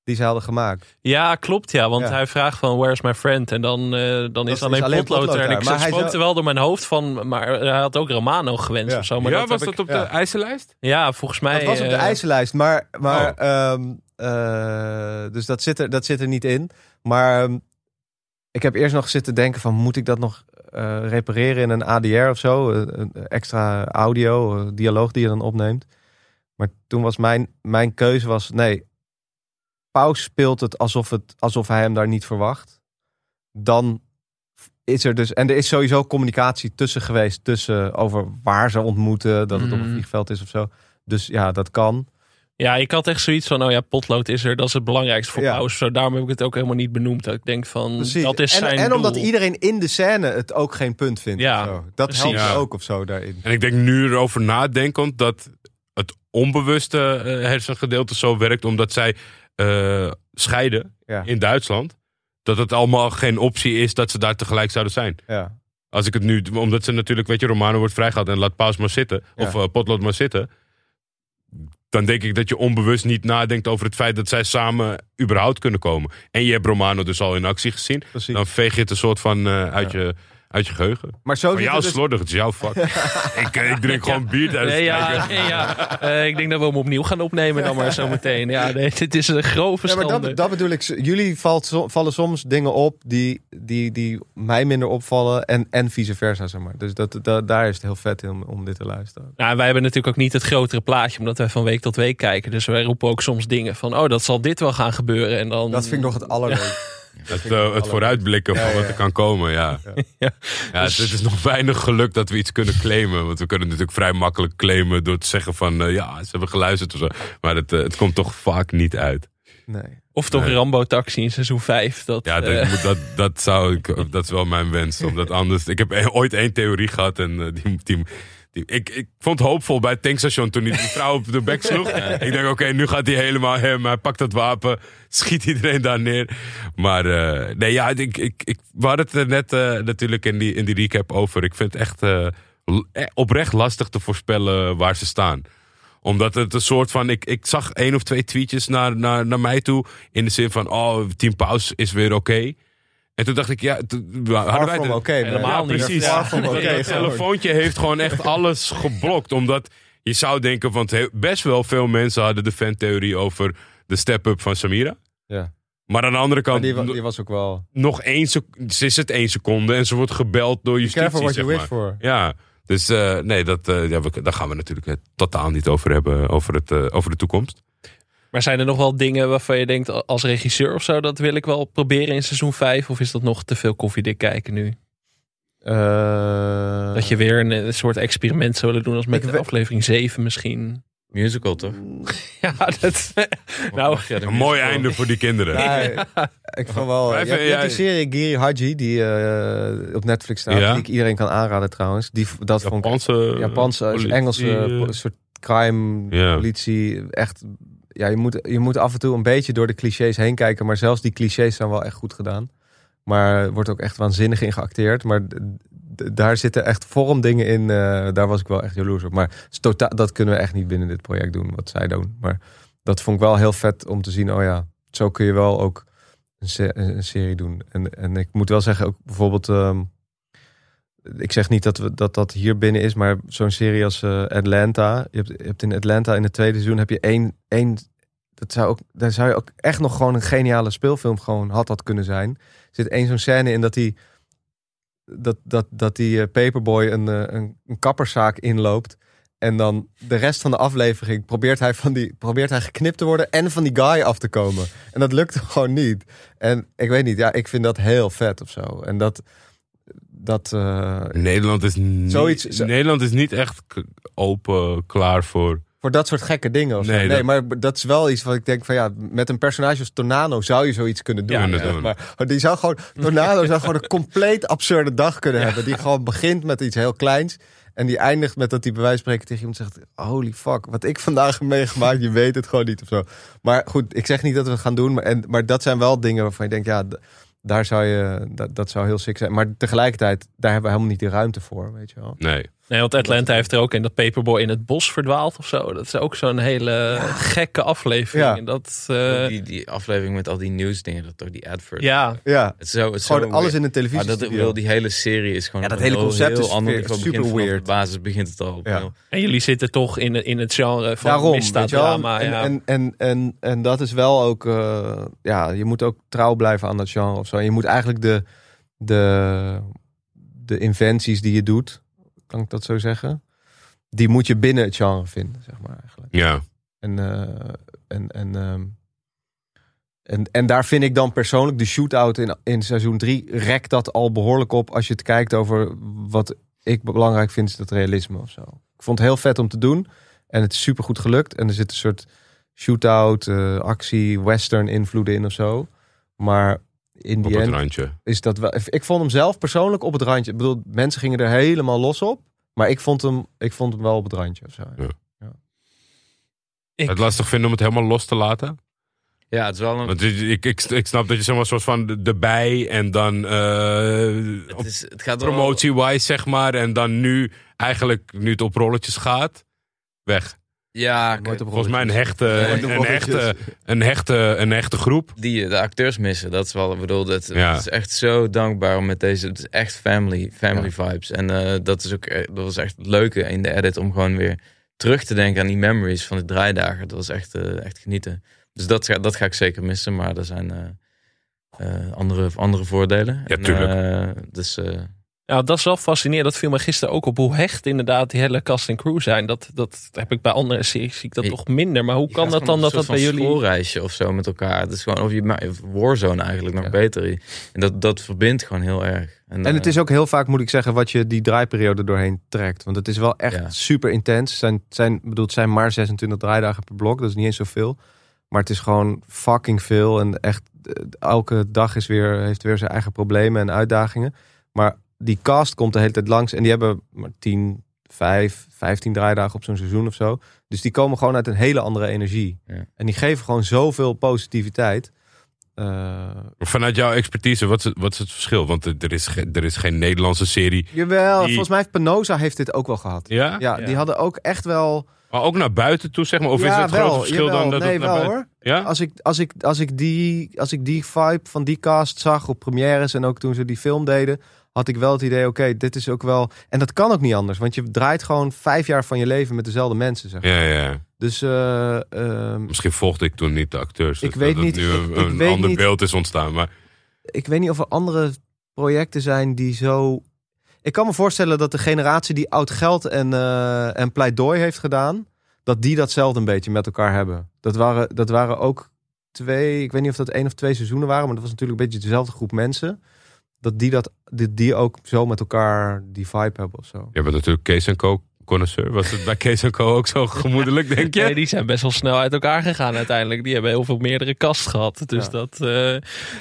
[0.04, 0.98] die ze hadden gemaakt.
[1.02, 1.90] Ja, klopt ja.
[1.90, 2.10] Want Ja.
[2.12, 3.52] hij vraagt van where's my friend?
[3.52, 5.50] En dan, eh, dan is is alleen, alleen potlood potlood er.
[5.52, 8.10] En ik Maar hij spookte zou- wel door mijn hoofd van, maar hij had ook
[8.10, 8.98] Romano gewenst Ja.
[9.00, 9.22] of zo.
[9.22, 10.08] Maar ja, dat was dat ik- op de ja.
[10.08, 10.76] eisenlijst?
[10.80, 11.54] Ja, volgens mij.
[11.60, 13.46] Dat was op de eh, eisenlijst, maar, maar Oh.
[13.48, 16.70] ehm, eh, dus dat zit, er, dat zit er niet in.
[17.02, 17.58] Maar ehm,
[18.52, 21.84] ik heb eerst nog zitten denken van, moet ik dat nog eh, repareren in een
[21.86, 22.72] ADR of zo?
[22.72, 25.86] Een extra audio, dialoog die je dan opneemt.
[26.56, 28.84] Maar toen was mijn, mijn keuze was, nee,
[29.94, 32.82] Paus speelt het alsof, het alsof hij hem daar niet verwacht.
[33.52, 34.02] Dan
[34.84, 39.48] is er dus, en er is sowieso communicatie tussen geweest, tussen over waar ze ontmoeten,
[39.48, 39.92] dat het op een Mhm.
[39.94, 40.68] vliegveld is of zo.
[41.06, 42.08] Dus ja, dat kan.
[42.56, 44.56] Ja, ik had echt zoiets van, oh ja, potlood is er.
[44.56, 45.58] Dat is het belangrijkste voor Ja.
[45.58, 45.78] Paus.
[45.78, 47.24] Zo, daarom heb ik het ook helemaal niet benoemd.
[47.24, 48.24] Dat ik denk van, Precies.
[48.24, 51.42] dat is en, zijn en omdat iedereen in de scène het ook geen punt vindt.
[51.42, 51.86] Ja, zo.
[51.96, 52.24] Dat precies.
[52.24, 52.54] helpt Ja.
[52.54, 53.40] ook of zo daarin.
[53.44, 55.50] En ik denk nu erover nadenkend dat
[55.94, 58.66] het onbewuste eh, hersengedeelte zo werkt.
[58.66, 59.16] Omdat zij
[59.56, 61.24] eh, scheiden Ja.
[61.26, 61.98] in Duitsland.
[62.44, 65.16] Dat het allemaal geen optie is dat ze daar tegelijk zouden zijn.
[65.28, 65.58] Ja.
[65.90, 68.78] Als ik het nu, omdat ze natuurlijk, weet je, Romano wordt vrijgehaald en laat Paus
[68.78, 69.24] maar zitten.
[69.36, 69.46] Ja.
[69.46, 70.50] Of eh, Potlood maar zitten.
[71.90, 75.60] Dan denk ik dat je onbewust niet nadenkt over het feit dat zij samen überhaupt
[75.60, 76.12] kunnen komen.
[76.32, 78.04] En je hebt Romano dus al in actie gezien.
[78.12, 78.34] Precies.
[78.36, 80.16] Dan veeg je het een soort van eh, uit, je,
[80.54, 81.10] uit je geheugen.
[81.24, 82.76] maar zo Van zit jou het dus- slordig, het is jouw vak.
[83.46, 86.00] ik, eh, ik drink gewoon bier tijdens Nee, het ja, nee, ja.
[86.02, 88.50] Eh, ik denk dat we hem opnieuw gaan opnemen dan maar zo meteen.
[88.50, 90.82] Ja, nee, dit is een grove Ja, maar dat, dat bedoel ik.
[90.82, 95.46] Jullie valt, so- vallen soms dingen op die, die, die mij minder opvallen.
[95.46, 96.74] En, en vice versa, zeg maar.
[96.78, 99.34] Dus dat, dat, daar is het heel vet om, om dit te luisteren.
[99.38, 102.18] Ja, wij hebben natuurlijk ook niet het grotere plaatje, omdat wij van week tot week
[102.18, 102.52] kijken.
[102.52, 105.40] Dus wij roepen ook soms dingen van, oh, dat zal dit wel gaan gebeuren.
[105.40, 107.02] En dan, Dat vind ik nog het allerleukste.
[107.24, 108.76] Het, eh, het vooruitblikken van Ja, ja.
[108.76, 109.80] wat er kan komen, ja.
[110.20, 110.30] Ja.
[110.74, 110.82] ja.
[110.84, 113.26] het, het is nog weinig geluk dat we iets kunnen claimen.
[113.26, 115.82] Want we kunnen natuurlijk vrij makkelijk claimen door te zeggen van...
[115.82, 117.08] eh, ja, ze hebben geluisterd of zo.
[117.42, 119.28] Maar het, eh, het komt toch vaak niet uit.
[119.66, 120.02] Nee.
[120.12, 120.54] Of toch Nee.
[120.54, 122.04] Rambo-taxi in seizoen 5.
[122.06, 125.02] Dat, Ja, dat, dat, dat, zou ik, dat is wel mijn wens.
[125.02, 125.68] Omdat anders...
[125.68, 127.80] Ik heb e- ooit één theorie gehad en die...
[127.84, 128.04] die
[128.54, 131.42] die, ik, ik vond het hoopvol bij het tankstation toen hij die vrouw op de
[131.42, 131.90] bek sloeg.
[132.20, 133.86] Ik denk, oké, nu gaat hij helemaal hem.
[133.86, 136.38] Hij pakt dat wapen, schiet iedereen daar neer.
[136.76, 140.38] Maar eh, nee, ja, ik, ik, ik, we hadden het er net eh, natuurlijk in
[140.38, 141.44] die, in die recap over.
[141.44, 142.28] Ik vind het echt eh,
[143.14, 145.42] oprecht lastig te voorspellen waar ze staan
[146.04, 147.10] omdat het een soort van.
[147.10, 149.86] Ik, ik zag één of twee tweetjes naar, naar, naar mij toe.
[150.12, 152.54] In de zin van: Oh, Team Paus is weer oké.
[153.16, 155.12] En toen dacht ik, ja, toen hadden wij de-.
[155.12, 156.04] Helemaal ja, precies.
[156.04, 156.62] Ja, gewoon.
[156.84, 159.32] telefoontje heeft gewoon echt alles geblokt.
[159.32, 159.70] Omdat
[160.04, 163.56] je zou denken, want best wel veel mensen hadden de fantheorie over
[163.88, 164.96] de step-up van Samira.
[165.26, 165.54] Ja.
[165.86, 167.66] Maar aan de andere kant, die, die was ook wel...
[167.72, 171.10] nog één seconde, ze is het één seconde en ze wordt gebeld door justitie.
[171.10, 171.96] careful what you wish for.
[172.00, 172.34] Ja,
[172.66, 175.92] dus eh, nee, dat, eh, ja, we, daar gaan we natuurlijk eh, totaal niet over
[175.92, 177.64] hebben, over, het, over de toekomst.
[178.34, 181.36] Maar zijn er nog wel dingen waarvan je denkt als regisseur of zo, dat wil
[181.36, 182.90] ik wel proberen in seizoen 5?
[182.90, 184.74] Of is dat nog te veel koffiedik kijken nu?
[185.60, 190.24] Eh, Dat je weer een, een soort experiment zou willen doen als met aflevering 7
[190.24, 190.84] misschien.
[191.08, 191.74] Musical, toch?
[192.42, 193.14] Ja, dat...
[193.74, 195.56] nou, Ja, Een mooi einde voor die kinderen.
[195.56, 195.92] Nee,
[196.54, 197.16] ik vond wel.
[197.16, 200.72] Even, hebt die ja, serie Giri Haji die eh, op Netflix staat, Ja.
[200.72, 202.10] die ik iedereen kan aanraden trouwens.
[202.12, 206.36] Die, dat vond ik Japanse, Japanse, politie, Engelse soort crime, Ja.
[206.36, 207.10] politie.
[207.10, 207.44] Echt,
[207.94, 210.66] ja, je moet, je moet af en toe een beetje door de clichés heen kijken,
[210.66, 212.50] maar zelfs die clichés zijn wel echt goed gedaan.
[213.04, 215.04] Maar er wordt ook echt waanzinnig in geacteerd.
[215.04, 215.22] Maar
[216.14, 217.62] daar zitten echt vormdingen in.
[217.62, 219.14] eh, daar was ik wel echt jaloers op.
[219.14, 222.18] Maar totaal, dat kunnen we echt niet binnen dit project doen, wat zij doen.
[222.20, 222.40] Maar
[222.84, 224.34] dat vond ik wel heel vet om te zien.
[224.34, 225.86] Oh ja, zo kun je wel ook
[226.40, 227.62] een serie doen.
[227.70, 229.50] En, en ik moet wel zeggen, ook bijvoorbeeld.
[229.50, 229.84] ehm,
[231.18, 234.26] ik zeg niet dat, we, dat dat hier binnen is, maar zo'n serie als eh,
[234.26, 235.08] Atlanta.
[235.12, 237.36] Je hebt, hebt in Atlanta in het tweede seizoen heb je één.
[237.48, 237.78] één
[238.34, 241.68] dat zou ook, daar zou je ook echt nog gewoon een geniale speelfilm gewoon had
[241.68, 242.30] dat kunnen zijn.
[242.40, 243.96] Er zit één zo'n scène in dat die,
[245.06, 248.98] dat, dat, dat die eh, Paperboy een, eh, een, een kapperszaak inloopt.
[249.38, 253.06] En dan de rest van de aflevering probeert hij, van die, probeert hij geknipt te
[253.06, 254.66] worden en van die guy af te komen.
[254.92, 256.04] En dat lukt gewoon niet.
[256.38, 258.82] En ik weet niet, ja, ik vind dat heel vet of zo.
[258.82, 259.24] En dat,
[260.24, 263.62] dat eh, Nederland is, niet, Zoiets- zo- Nederland is niet echt
[264.14, 265.62] open, klaar voor.
[265.82, 266.86] voor dat soort gekke dingen of.
[266.88, 269.38] Nee, Nee, dat- maar dat is wel iets wat ik denk van ja, met een
[269.38, 271.50] personage als Tornado zou je zoiets kunnen doen.
[271.50, 271.82] Ja, doen.
[271.82, 275.66] Maar die zou gewoon, Tornado zou gewoon een compleet absurde dag kunnen hebben.
[275.66, 277.38] Die gewoon begint met iets heel kleins.
[277.74, 280.66] En die eindigt met dat hij bij wijze van spreken tegen iemand zegt: Holy fuck,
[280.66, 283.04] wat ik vandaag heb meegemaakt, je weet het gewoon niet of zo.
[283.42, 285.80] Maar goed, ik zeg niet dat we het gaan doen, maar, en, maar dat zijn
[285.80, 286.84] wel dingen waarvan je denkt: ja,
[287.44, 289.32] daar zou je, dat, dat zou heel sick zijn.
[289.32, 292.16] Maar tegelijkertijd, daar hebben we helemaal niet de ruimte voor, weet je wel.
[292.18, 292.50] Nee.
[292.74, 295.74] Nee, want Atlanta heeft er ook in dat Paperboy in het bos verdwaald of zo.
[295.74, 298.26] Dat is ook zo'n hele gekke aflevering.
[298.26, 298.38] Ja.
[298.38, 301.82] En dat, eh, die, die aflevering met al die nieuwsdingen, dat toch die advert.
[301.82, 303.54] ja, Ja, Het is zo, het is gewoon zo alles weird.
[303.54, 304.08] in een Maar televisie.
[304.08, 306.52] dat, ik bedoel, die hele serie is gewoon Ja, dat hele heel- concept heel is
[306.52, 307.02] ander weer niveau.
[307.02, 307.66] super weird.
[307.66, 308.60] De basis begint het al.
[308.64, 308.92] Ja.
[309.10, 311.34] en jullie zitten toch in, het- in het genre van Daarom, wel.
[311.40, 312.20] misdaaddrama.
[312.20, 312.44] En, Ja.
[312.44, 316.68] en, en, en, en dat is wel ook, eh, ja, je moet ook trouw blijven
[316.68, 317.38] aan dat genre of zo.
[317.38, 318.24] En je moet eigenlijk de,
[318.78, 319.60] de,
[320.46, 321.82] de inventies die je doet,
[322.34, 323.24] kan ik dat zo zeggen?
[323.90, 326.16] Die moet je binnen het genre vinden, zeg maar eigenlijk.
[326.16, 326.42] Ja.
[326.80, 327.54] En, eh,
[327.88, 328.66] en, en, ehm,
[330.04, 333.94] en, en daar vind ik dan persoonlijk de shootout in, in seizoen 3 rekt dat
[333.94, 335.72] al behoorlijk op als je het kijkt over
[336.10, 338.42] wat ik belangrijk vind, is dat realisme of zo.
[338.76, 339.88] Ik vond het heel vet om te doen
[340.28, 341.36] en het is super goed gelukt.
[341.36, 342.08] En er zit een soort
[342.54, 345.68] shootout, eh, actie, western invloeden in of zo.
[346.16, 346.62] Maar
[347.04, 347.92] in Op die end randje.
[348.04, 348.54] is dat wel.
[348.66, 350.32] Ik vond hem zelf persoonlijk op het randje.
[350.32, 352.22] Ik bedoel, mensen gingen er helemaal los op.
[352.54, 354.64] Maar ik vond hem, ik vond hem wel op het randje of zo.
[354.78, 354.88] Ja.
[356.76, 358.58] Ik- Het lastig vinden om het helemaal los te laten.
[359.30, 359.86] Ja, het is wel een...
[359.86, 362.92] Want ik, ik, ik, snap dat je zeg maar, een soort van de- erbij en
[362.92, 365.32] dan eh, Het, is, het gaat wel...
[365.32, 366.54] promotie-wise, zeg maar.
[366.54, 369.46] En dan nu eigenlijk, nu het op rolletjes gaat,
[370.04, 370.38] weg.
[370.78, 373.36] Ja, Volgens mij een hechte, een, een hechte,
[373.66, 375.12] een, hechte, een hechte groep.
[375.16, 376.32] die de acteurs missen.
[376.32, 377.52] Dat is wel, ik bedoel, dat, Ja.
[377.52, 379.28] het is echt zo dankbaar om met deze.
[379.28, 381.12] Het is echt family, family vibes.
[381.12, 383.92] En eh, dat is ook, eh, dat was echt het leuke in de edit om
[383.92, 384.40] gewoon weer
[384.76, 386.88] terug te denken aan die memories van de draaidagen.
[386.88, 388.24] Dat was echt, eh, echt genieten.
[388.54, 390.68] Dus dat, ga- dat ga ik zeker missen, maar er zijn eh,
[391.58, 393.24] eh, andere, andere voordelen.
[393.28, 393.72] Ja, En, tuurlijk.
[394.18, 394.82] eh, dus eh,
[395.26, 396.26] Ja, dat is wel fascinerend.
[396.30, 399.26] Dat viel me gisteren ook op hoe hecht inderdaad die hele cast en crew zijn.
[399.26, 401.86] Dat, dat heb ik bij andere series zie ik dat Je- toch minder.
[401.86, 403.24] Maar hoe kan dat dan dat dat een bij jullie...
[403.24, 404.60] schoolreisje of zo met elkaar.
[404.62, 406.70] Het is gewoon, of je Warzone eigenlijk nog Ja.
[406.70, 407.22] beter.
[407.54, 409.22] En dat, dat verbindt gewoon heel erg.
[409.28, 412.22] En het eh, is ook heel vaak, moet ik zeggen, wat je die draaiperiode doorheen
[412.30, 412.64] trekt.
[412.64, 413.50] Want het is wel echt Ja.
[413.50, 414.30] super intens.
[414.32, 417.00] Het zijn, zijn, bedoel, het zijn maar 26 draaidagen per blok.
[417.00, 417.78] Dat is niet eens zoveel.
[418.28, 420.00] Maar het is gewoon fucking veel.
[420.00, 424.16] En echt, eh, elke dag is weer, heeft weer zijn eigen problemen en uitdagingen.
[424.52, 426.34] Maar die cast komt de hele tijd langs.
[426.34, 430.18] En die hebben maar 10, 5, 15 draaidagen op zo'n seizoen of zo.
[430.48, 432.40] Dus die komen gewoon uit een hele andere energie.
[432.48, 432.66] Ja.
[432.76, 434.92] En die geven gewoon zoveel positiviteit.
[435.56, 436.10] Eh,
[436.40, 438.48] Vanuit jouw expertise, wat is, het- wat is het verschil?
[438.48, 440.68] Want er is, ge- er is geen Nederlandse serie.
[440.72, 443.10] jawel, Die- volgens mij heeft Penosa heeft dit ook wel gehad.
[443.10, 443.26] Ja?
[443.40, 443.66] Ja, Ja.
[443.66, 444.88] die hadden ook echt wel.
[445.12, 446.30] Maar ook naar buiten toe, zeg maar?
[446.30, 447.40] Of is het grote verschil jawel.
[447.42, 448.16] dan dat nee, het naar wel buiten...
[448.18, 448.28] hoor.
[448.40, 448.62] Ja?
[448.62, 452.28] als ik, als, ik, als, ik die, als ik die vibe van die cast zag
[452.28, 454.22] op premières en ook toen ze die film deden,
[454.54, 456.30] had ik wel het idee, oké, dit is ook wel...
[456.50, 459.36] En dat kan ook niet anders, want je draait gewoon vijf jaar van je leven
[459.36, 460.32] met dezelfde mensen, zeg maar.
[460.32, 460.82] Ja, ja.
[460.98, 464.02] Dus eh, ehm, Misschien volgde ik toen niet de acteurs.
[464.02, 465.94] Ik dus weet dat niet, nu een, ik- ik een weet ander niet- beeld is
[465.94, 466.34] ontstaan.
[466.34, 466.50] Maar
[467.02, 468.12] ik weet niet of er andere
[468.54, 470.02] projecten zijn die zo...
[470.62, 474.60] Ik kan me voorstellen dat de generatie die oud geld en, eh, en pleidooi heeft
[474.60, 475.08] gedaan,
[475.44, 477.30] dat die datzelfde een beetje met elkaar hebben.
[477.40, 478.70] Dat waren, dat waren ook
[479.12, 481.60] twee, ik weet niet of dat één of twee seizoenen waren, maar dat was natuurlijk
[481.60, 482.82] een beetje dezelfde groep mensen.
[483.44, 486.90] Dat die, dat, die, die ook zo met elkaar die vibe hebben of zo.
[486.92, 488.02] je bent natuurlijk Kees Co.
[488.26, 488.72] connoisseur.
[488.72, 489.76] Was het bij Kees Co.
[489.76, 491.02] ook zo gemoedelijk, denk je?
[491.02, 493.24] Nee, die zijn best wel snel uit elkaar gegaan uiteindelijk.
[493.24, 494.82] Die hebben heel veel meerdere kast gehad.
[494.86, 495.10] Dus Ja.
[495.12, 495.42] dat.
[495.42, 495.76] eh,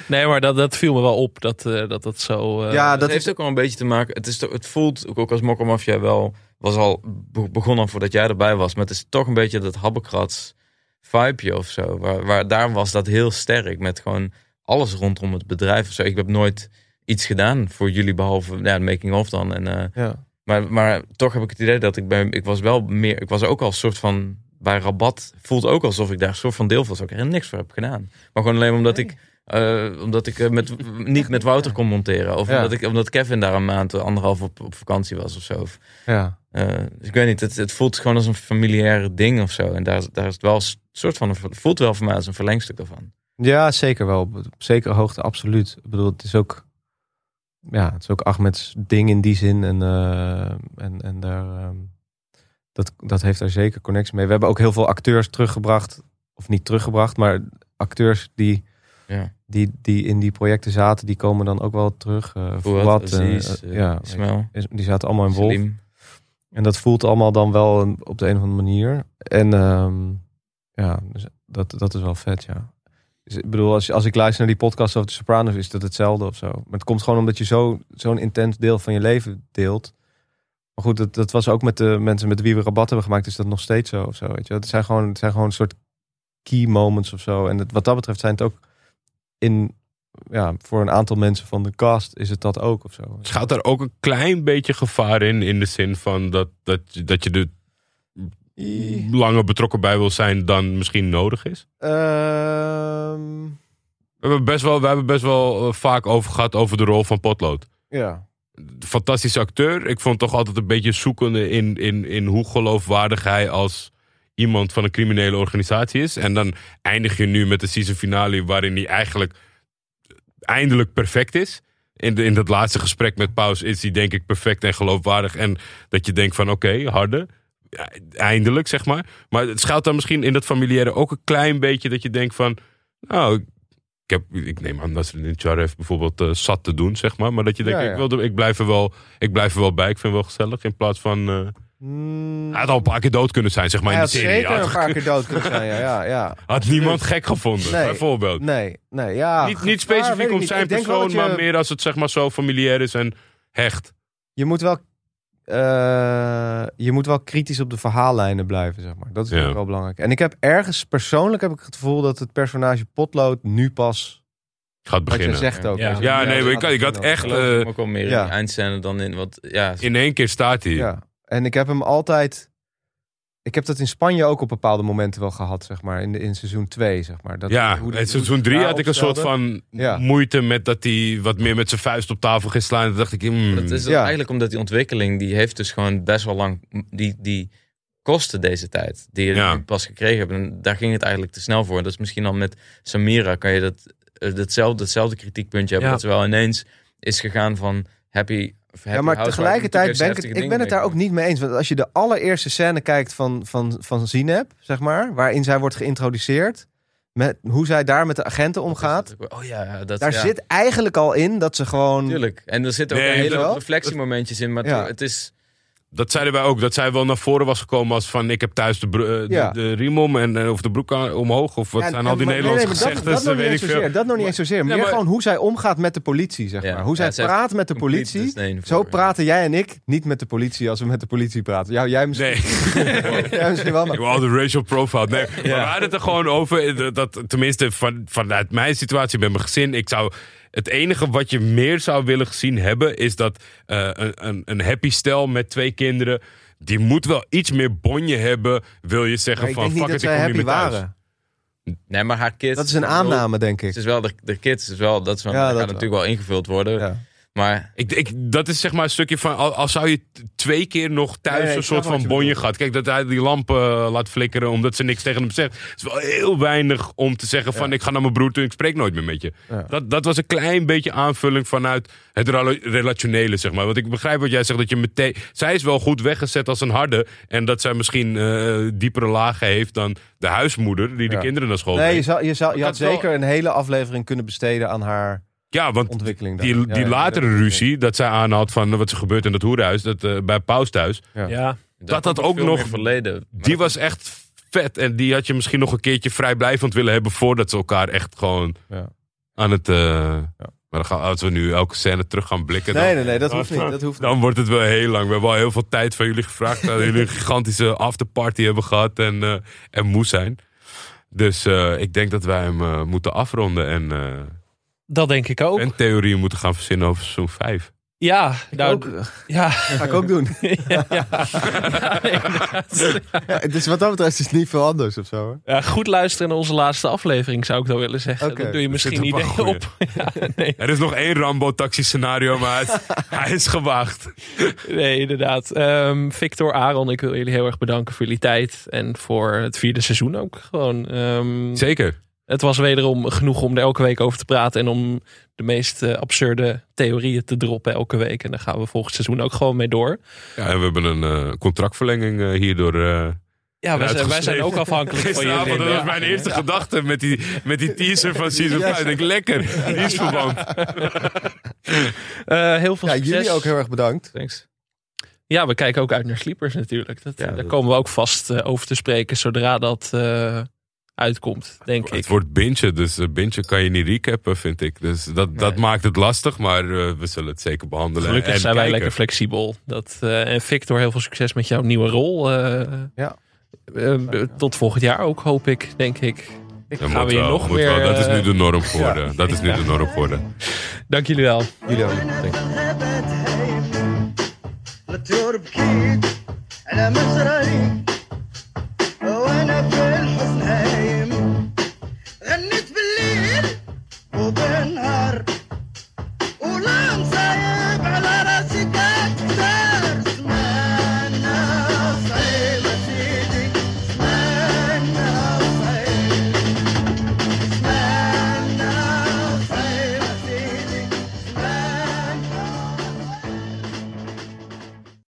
[0.07, 1.41] nee, maar dat, dat viel me wel op.
[1.41, 2.63] Dat eh, dat, dat zo.
[2.63, 4.13] eh, ja, dat dat heeft is ook wel een beetje te maken.
[4.15, 6.35] Het, is, toch- het voelt ook, ook als Mokkermafia wel.
[6.57, 8.75] Was al be- begonnen voordat jij erbij was.
[8.75, 10.55] Maar het is toch een beetje dat habbekrats
[11.01, 11.97] vibeje of zo.
[11.97, 13.79] Waar, waar, daar was dat heel sterk.
[13.79, 14.31] Met gewoon
[14.63, 16.01] alles rondom het bedrijf of zo.
[16.03, 16.69] Ik heb nooit
[17.05, 18.13] iets gedaan voor jullie.
[18.13, 19.53] Behalve ja, de making of dan.
[19.53, 20.25] En, eh, ja.
[20.43, 22.27] maar, maar toch heb ik het idee dat ik bij.
[22.29, 23.21] Ik was wel meer.
[23.21, 24.35] Ik was ook al een soort van.
[24.59, 27.01] Bij Rabat voelt ook alsof ik daar een soort van deel van was.
[27.01, 28.09] Ook er niks voor heb gedaan.
[28.33, 29.15] Maar gewoon alleen omdat ik.
[29.45, 32.37] eh, omdat ik eh, met, niet met Wouter kon monteren.
[32.37, 32.55] Of Ja.
[32.55, 35.53] omdat, ik, omdat Kevin daar een maand, anderhalf op, op vakantie was of zo.
[35.53, 36.37] Of, ja.
[36.51, 39.71] dus ik weet niet, het, het voelt gewoon als een familiaire ding of zo.
[39.73, 40.61] En daar, is- daar is het wel een
[40.91, 43.11] soort van, het voelt wel voor mij als een verlengstuk daarvan.
[43.35, 44.21] Ja, zeker wel.
[44.21, 45.75] Op zekere hoogte, absoluut.
[45.83, 46.65] Ik bedoel, het is ook,
[47.69, 49.63] ja, het is ook Ahmeds ding in die zin.
[49.63, 51.75] En, eh, en, en daar, ehm,
[52.71, 54.25] dat, dat heeft daar zeker connectie mee.
[54.25, 56.01] We hebben ook heel veel acteurs teruggebracht.
[56.33, 57.39] Of niet teruggebracht, maar
[57.77, 58.63] acteurs die,
[59.07, 59.33] Ja.
[59.45, 62.35] die, die in die projecten zaten, die komen dan ook wel terug.
[62.35, 65.71] Uh, Fouad, Aziz, eh, ja, Ismail, die zaten allemaal in Wolf.
[66.49, 69.03] En dat voelt allemaal dan wel op de een of andere manier.
[69.17, 70.11] En ehm,
[70.73, 72.72] ja, dus dat, dat is wel vet, ja.
[73.23, 76.25] Ik bedoel, als, als ik luister naar die podcast over de Sopranos, is dat hetzelfde
[76.25, 76.47] of zo.
[76.47, 79.93] Maar het komt gewoon omdat je zo- zo'n intens deel van je leven deelt.
[80.73, 83.27] Maar goed, dat, dat was ook met de mensen met wie we rabat hebben gemaakt,
[83.27, 84.27] is dat nog steeds zo of zo.
[84.27, 84.53] Weet je?
[84.53, 85.73] Het zijn gewoon, het zijn gewoon een soort
[86.43, 87.47] key moments of zo.
[87.47, 88.59] En wat dat betreft zijn het ook
[89.37, 89.75] in,
[90.31, 93.19] ja, voor een aantal mensen van de cast is het dat ook of zo.
[93.21, 95.41] Schuilt daar ook een klein beetje gevaar in?
[95.41, 97.47] In de zin van dat, dat, dat je er
[99.11, 101.67] langer betrokken bij wil zijn dan misschien nodig is?
[101.77, 103.21] Ehm,
[104.17, 107.03] We hebben best wel, we hebben best wel eh, vaak over gehad over de rol
[107.03, 107.69] van Potlood.
[107.89, 108.31] ja.
[108.79, 109.87] Fantastische acteur.
[109.87, 113.91] Ik vond toch altijd een beetje zoekende in, in, in hoe geloofwaardig hij als
[114.35, 116.17] iemand van een criminele organisatie is.
[116.17, 119.33] En dan eindig je nu met de season finale waarin hij eigenlijk
[120.39, 121.61] eindelijk perfect is.
[121.95, 125.35] In, de, in dat laatste gesprek met Paus is hij denk ik perfect en geloofwaardig.
[125.35, 125.57] En
[125.89, 127.27] dat je denkt van oké, harde.
[128.11, 129.05] Eindelijk, zeg maar.
[129.29, 132.35] Maar het schuilt dan misschien in dat familiaire ook een klein beetje dat je denkt
[132.35, 132.57] van...
[132.99, 133.45] Nou, ik,
[134.05, 137.33] heb, ik neem aan dat ze in heeft bijvoorbeeld eh, zat te doen, zeg maar.
[137.33, 137.91] Maar dat je denkt, Ja, ja.
[137.91, 139.89] Ik, wil, ik, blijf er wel, ik blijf er wel bij.
[139.89, 140.63] Ik vind het wel gezellig.
[140.63, 141.51] In plaats van...
[141.77, 144.11] Mm, hij had al een paar keer dood kunnen zijn, zeg maar, hij in had
[144.13, 144.35] de serie.
[144.35, 145.79] zeker Had, een paar keer dood kunnen zijn, ja.
[145.79, 146.35] ja, ja.
[146.45, 147.85] had niemand gek gevonden, Nee.
[147.85, 148.41] bijvoorbeeld.
[148.41, 149.45] Nee, nee, ja.
[149.47, 152.81] niet, niet specifiek om zijn persoon, je- maar meer als het zeg maar zo familiair
[152.81, 153.13] is en
[153.51, 153.93] hecht.
[154.33, 154.77] Je moet wel...
[155.45, 159.09] eh, je moet wel kritisch op de verhaallijnen blijven, zeg maar.
[159.13, 159.47] Dat is Ja.
[159.47, 159.97] ik wel belangrijk.
[159.99, 164.23] En ik heb ergens, persoonlijk heb ik het gevoel dat het personage Potlood nu pas,
[164.83, 165.37] Gaat wat je beginnen.
[165.37, 165.77] zegt ook.
[165.77, 165.97] Ja.
[165.99, 167.23] Ja, nu nee, ik, had echt...
[167.25, 168.19] Eh, ik ook wel meer ja.
[168.19, 169.37] in die eindscène dan in wat...
[169.41, 170.73] Ja, in één keer staat hij.
[170.73, 172.51] Ja, en ik heb hem altijd...
[173.43, 176.01] Ik heb dat in Spanje ook op bepaalde momenten wel gehad, zeg maar.
[176.01, 177.39] In, de, in seizoen 2, zeg maar.
[177.39, 179.97] Dat, Ja, hoe die- in seizoen die 3 daar had ik een soort van Ja.
[179.97, 182.87] moeite met dat hij wat meer met zijn vuist op tafel ging slaan.
[182.87, 183.99] Toen dacht ik, hmm, Dat is Ja.
[183.99, 187.49] eigenlijk omdat die ontwikkeling, die heeft dus gewoon best wel lang, die, die
[188.01, 189.07] kostte deze tijd.
[189.11, 189.57] Die je Ja.
[189.57, 190.31] pas gekregen hebt.
[190.31, 191.83] En daar ging het eigenlijk te snel voor.
[191.83, 195.85] Dat is misschien al met Samira, kan je dat, eh, datzelfde, datzelfde kritiekpuntje hebben.
[195.85, 195.95] Ja.
[195.95, 196.65] Dat ze wel ineens
[196.99, 198.53] is gegaan van happy
[198.83, 201.39] Ja, maar tegelijkertijd ben ik het, ik ben het daar ook niet mee eens.
[201.39, 205.59] Want als je de allereerste scène kijkt van, van, van Zineb, zeg maar, waarin zij
[205.59, 206.67] wordt geïntroduceerd,
[207.11, 210.19] met hoe zij daar met de agenten omgaat, Oh ja, dat daar ja.
[210.19, 212.07] zit eigenlijk al in dat ze gewoon...
[212.07, 212.41] Tuurlijk.
[212.45, 214.53] En er zitten ook Nee, een hele reflectiemomentjes in.
[214.53, 214.85] Maar Ja.
[214.85, 215.33] het is...
[215.95, 216.59] dat zeiden wij ook.
[216.59, 219.27] Dat zij wel naar voren was gekomen als van ik heb thuis de, bro- eh,
[219.27, 219.51] de, Ja.
[219.51, 221.57] de riem om en, eh, of de broek omhoog.
[221.57, 223.13] Of wat Ja, zijn al die Nederlandse nee, nee, maar gezegden.
[223.13, 223.69] dat, weet niet ik eens veel.
[223.73, 224.65] zozeer, dat nog niet eens zozeer.
[224.65, 226.73] Meer maar- gewoon hoe zij omgaat met de politie, zeg Ja.
[226.73, 226.83] maar.
[226.83, 228.33] Hoe Ja, zij praat met de politie.
[228.63, 231.73] Zo praten jij en ik niet met de politie als we met de politie praten.
[231.73, 232.35] Ja, jij misschien,
[232.83, 233.29] Nee.
[233.29, 233.93] jij misschien wel, maar...
[233.93, 235.07] Ik wil al de racial profile.
[235.07, 236.75] Nee, maar we hadden het er gewoon over.
[236.75, 239.73] Dat, dat, tenminste, van, vanuit mijn situatie met mijn gezin.
[239.73, 240.11] Ik zou,
[240.53, 242.95] het enige wat je meer zou willen gezien hebben.
[242.97, 246.21] Is dat eh, een, een, een happy stel met twee kinderen.
[246.57, 248.63] Die moet wel iets meer bonje hebben.
[248.81, 250.45] Wil je zeggen Maar ik van denk niet fuck dat it, ik zij kom niet
[250.45, 250.73] happy meer thuis.
[250.73, 250.95] waren.
[251.87, 252.55] Nee, maar haar kids...
[252.55, 253.67] Dat is een aanname, denk ik.
[253.67, 255.65] Het is wel de, de kids, is wel, dat, is wel, Ja, dat dat wel.
[255.73, 256.79] natuurlijk wel ingevuld worden.
[256.79, 256.97] Ja.
[257.33, 259.99] Maar Ik, ik, dat is zeg maar een stukje van, al, al zou je
[260.35, 262.45] twee keer nog thuis Nee, nee, een soort van je bonje bedoelt.
[262.45, 262.57] gaat.
[262.57, 265.53] Kijk, dat hij die lampen eh, laat flikkeren omdat ze niks tegen hem zegt.
[265.53, 267.73] Het is wel heel weinig om te zeggen van Ja.
[267.73, 269.33] ik ga naar mijn broer toe en ik spreek nooit meer met je.
[269.49, 269.65] Ja.
[269.69, 273.65] Dat, dat was een klein beetje aanvulling vanuit het rela- relationele, zeg maar.
[273.65, 275.15] Want ik begrijp wat jij zegt, dat je meteen...
[275.31, 277.07] Zij is wel goed weggezet als een harde.
[277.27, 281.21] En dat zij misschien eh, diepere lagen heeft dan de huismoeder die de Ja.
[281.21, 284.05] kinderen naar school Nee, je, zou, je, zou, je had wel- zeker een hele aflevering
[284.05, 285.23] kunnen besteden aan haar
[285.53, 287.37] Ja, want die, die ja, latere ja.
[287.37, 290.69] ruzie dat zij aanhad van wat er gebeurt in dat hoerhuis, dat, eh, bij Paus
[290.69, 291.01] thuis...
[291.13, 291.27] Ja.
[291.27, 293.25] Ja, Dat had ook nog- verleden.
[293.31, 294.77] Die was echt vet.
[294.77, 298.15] En die had je misschien nog een keertje vrijblijvend willen hebben voordat ze elkaar echt
[298.17, 298.87] gewoon Ja.
[299.35, 299.69] aan het.
[299.69, 300.17] eh,
[300.69, 303.19] Maar dan gaan, als we nu elke scène terug gaan blikken, dan, Nee, nee, nee,
[303.19, 303.59] dat hoeft niet.
[303.59, 304.09] Dat hoeft niet.
[304.09, 305.05] dan wordt het wel heel lang.
[305.05, 306.65] We hebben al heel veel tijd van jullie gevraagd.
[306.65, 309.33] Dat jullie een gigantische afterparty hebben gehad en, eh,
[309.69, 310.37] en moe zijn.
[311.09, 314.19] Dus eh, ik denk dat wij hem moeten afronden en, eh
[314.85, 315.59] dat denk ik ook.
[315.59, 317.71] en theorieën moeten gaan verzinnen over seizoen 5.
[317.97, 318.87] Ja, nou, Ook,
[319.27, 319.49] ja.
[319.49, 320.27] ga ik ook doen.
[320.67, 321.07] ja, ja.
[321.11, 322.95] Ja, inderdaad.
[323.27, 325.17] Ja, dus wat dat betreft is het niet veel anders of zo.
[325.17, 325.39] Hoor.
[325.45, 328.35] Ja, goed luisteren naar onze laatste aflevering, zou ik dan willen zeggen.
[328.35, 329.75] Dan doe je misschien ideeën op.
[329.95, 332.77] Ja, nee, Er is nog één Rambo-taxi scenario, maar hij is,
[333.09, 334.07] hij is gewaagd.
[334.67, 335.51] nee, inderdaad.
[335.51, 338.65] Ehm, Victor, Aaron, ik wil jullie heel erg bedanken voor jullie tijd.
[338.69, 340.85] En voor het vierde seizoen ook gewoon.
[340.87, 342.01] Ehm, Zeker.
[342.25, 344.61] Het was wederom genoeg om er elke week over te praten.
[344.61, 345.01] En om
[345.35, 348.23] de meest eh, absurde theorieën te droppen elke week.
[348.23, 349.99] En daar gaan we volgend seizoen ook gewoon mee door.
[350.35, 352.73] Ja, en we hebben een eh, contractverlenging eh, hierdoor.
[352.75, 353.07] eh,
[353.59, 354.45] Ja, wij zijn, wij zijn Uitgeschreven.
[354.45, 355.63] ook afhankelijk van Gisteravond, jullie.
[355.63, 355.83] dat was Ja.
[355.99, 358.79] mijn eerste gedachte met die, met die teaser van Season 5.
[358.79, 360.37] Ik denk, lekker, die is verband.
[362.25, 363.13] Eh, heel veel Ja, succes.
[363.15, 364.09] jullie ook heel erg bedankt.
[364.13, 364.47] Thanks.
[365.27, 367.03] Ja, we kijken ook uit naar Sleepers natuurlijk.
[367.03, 370.41] Dat, Ja, daar dat- komen we ook vast over te spreken zodra dat eh,
[370.95, 371.93] uitkomt, denk ik.
[371.93, 374.81] Het wordt bintje, dus eh, bintje kan je niet recappen, vind ik.
[374.81, 378.07] Dus dat, dat maakt het lastig, maar eh, we zullen het zeker behandelen.
[378.07, 379.55] Gelukkig en zijn wij lekker flexibel.
[379.65, 382.31] Dat, eh, en Victor, heel veel succes met jouw nieuwe rol.
[382.95, 383.15] Ja.
[384.37, 386.29] tot volgend jaar ook, hoop ik, denk ik.
[386.69, 387.79] Ik gaan ga weer nog meer...
[387.79, 389.15] Dat is nu de norm geworden.
[389.15, 390.35] Dat is nu de norm geworden.
[390.87, 391.41] Dank jullie wel.
[391.67, 391.85] Jullie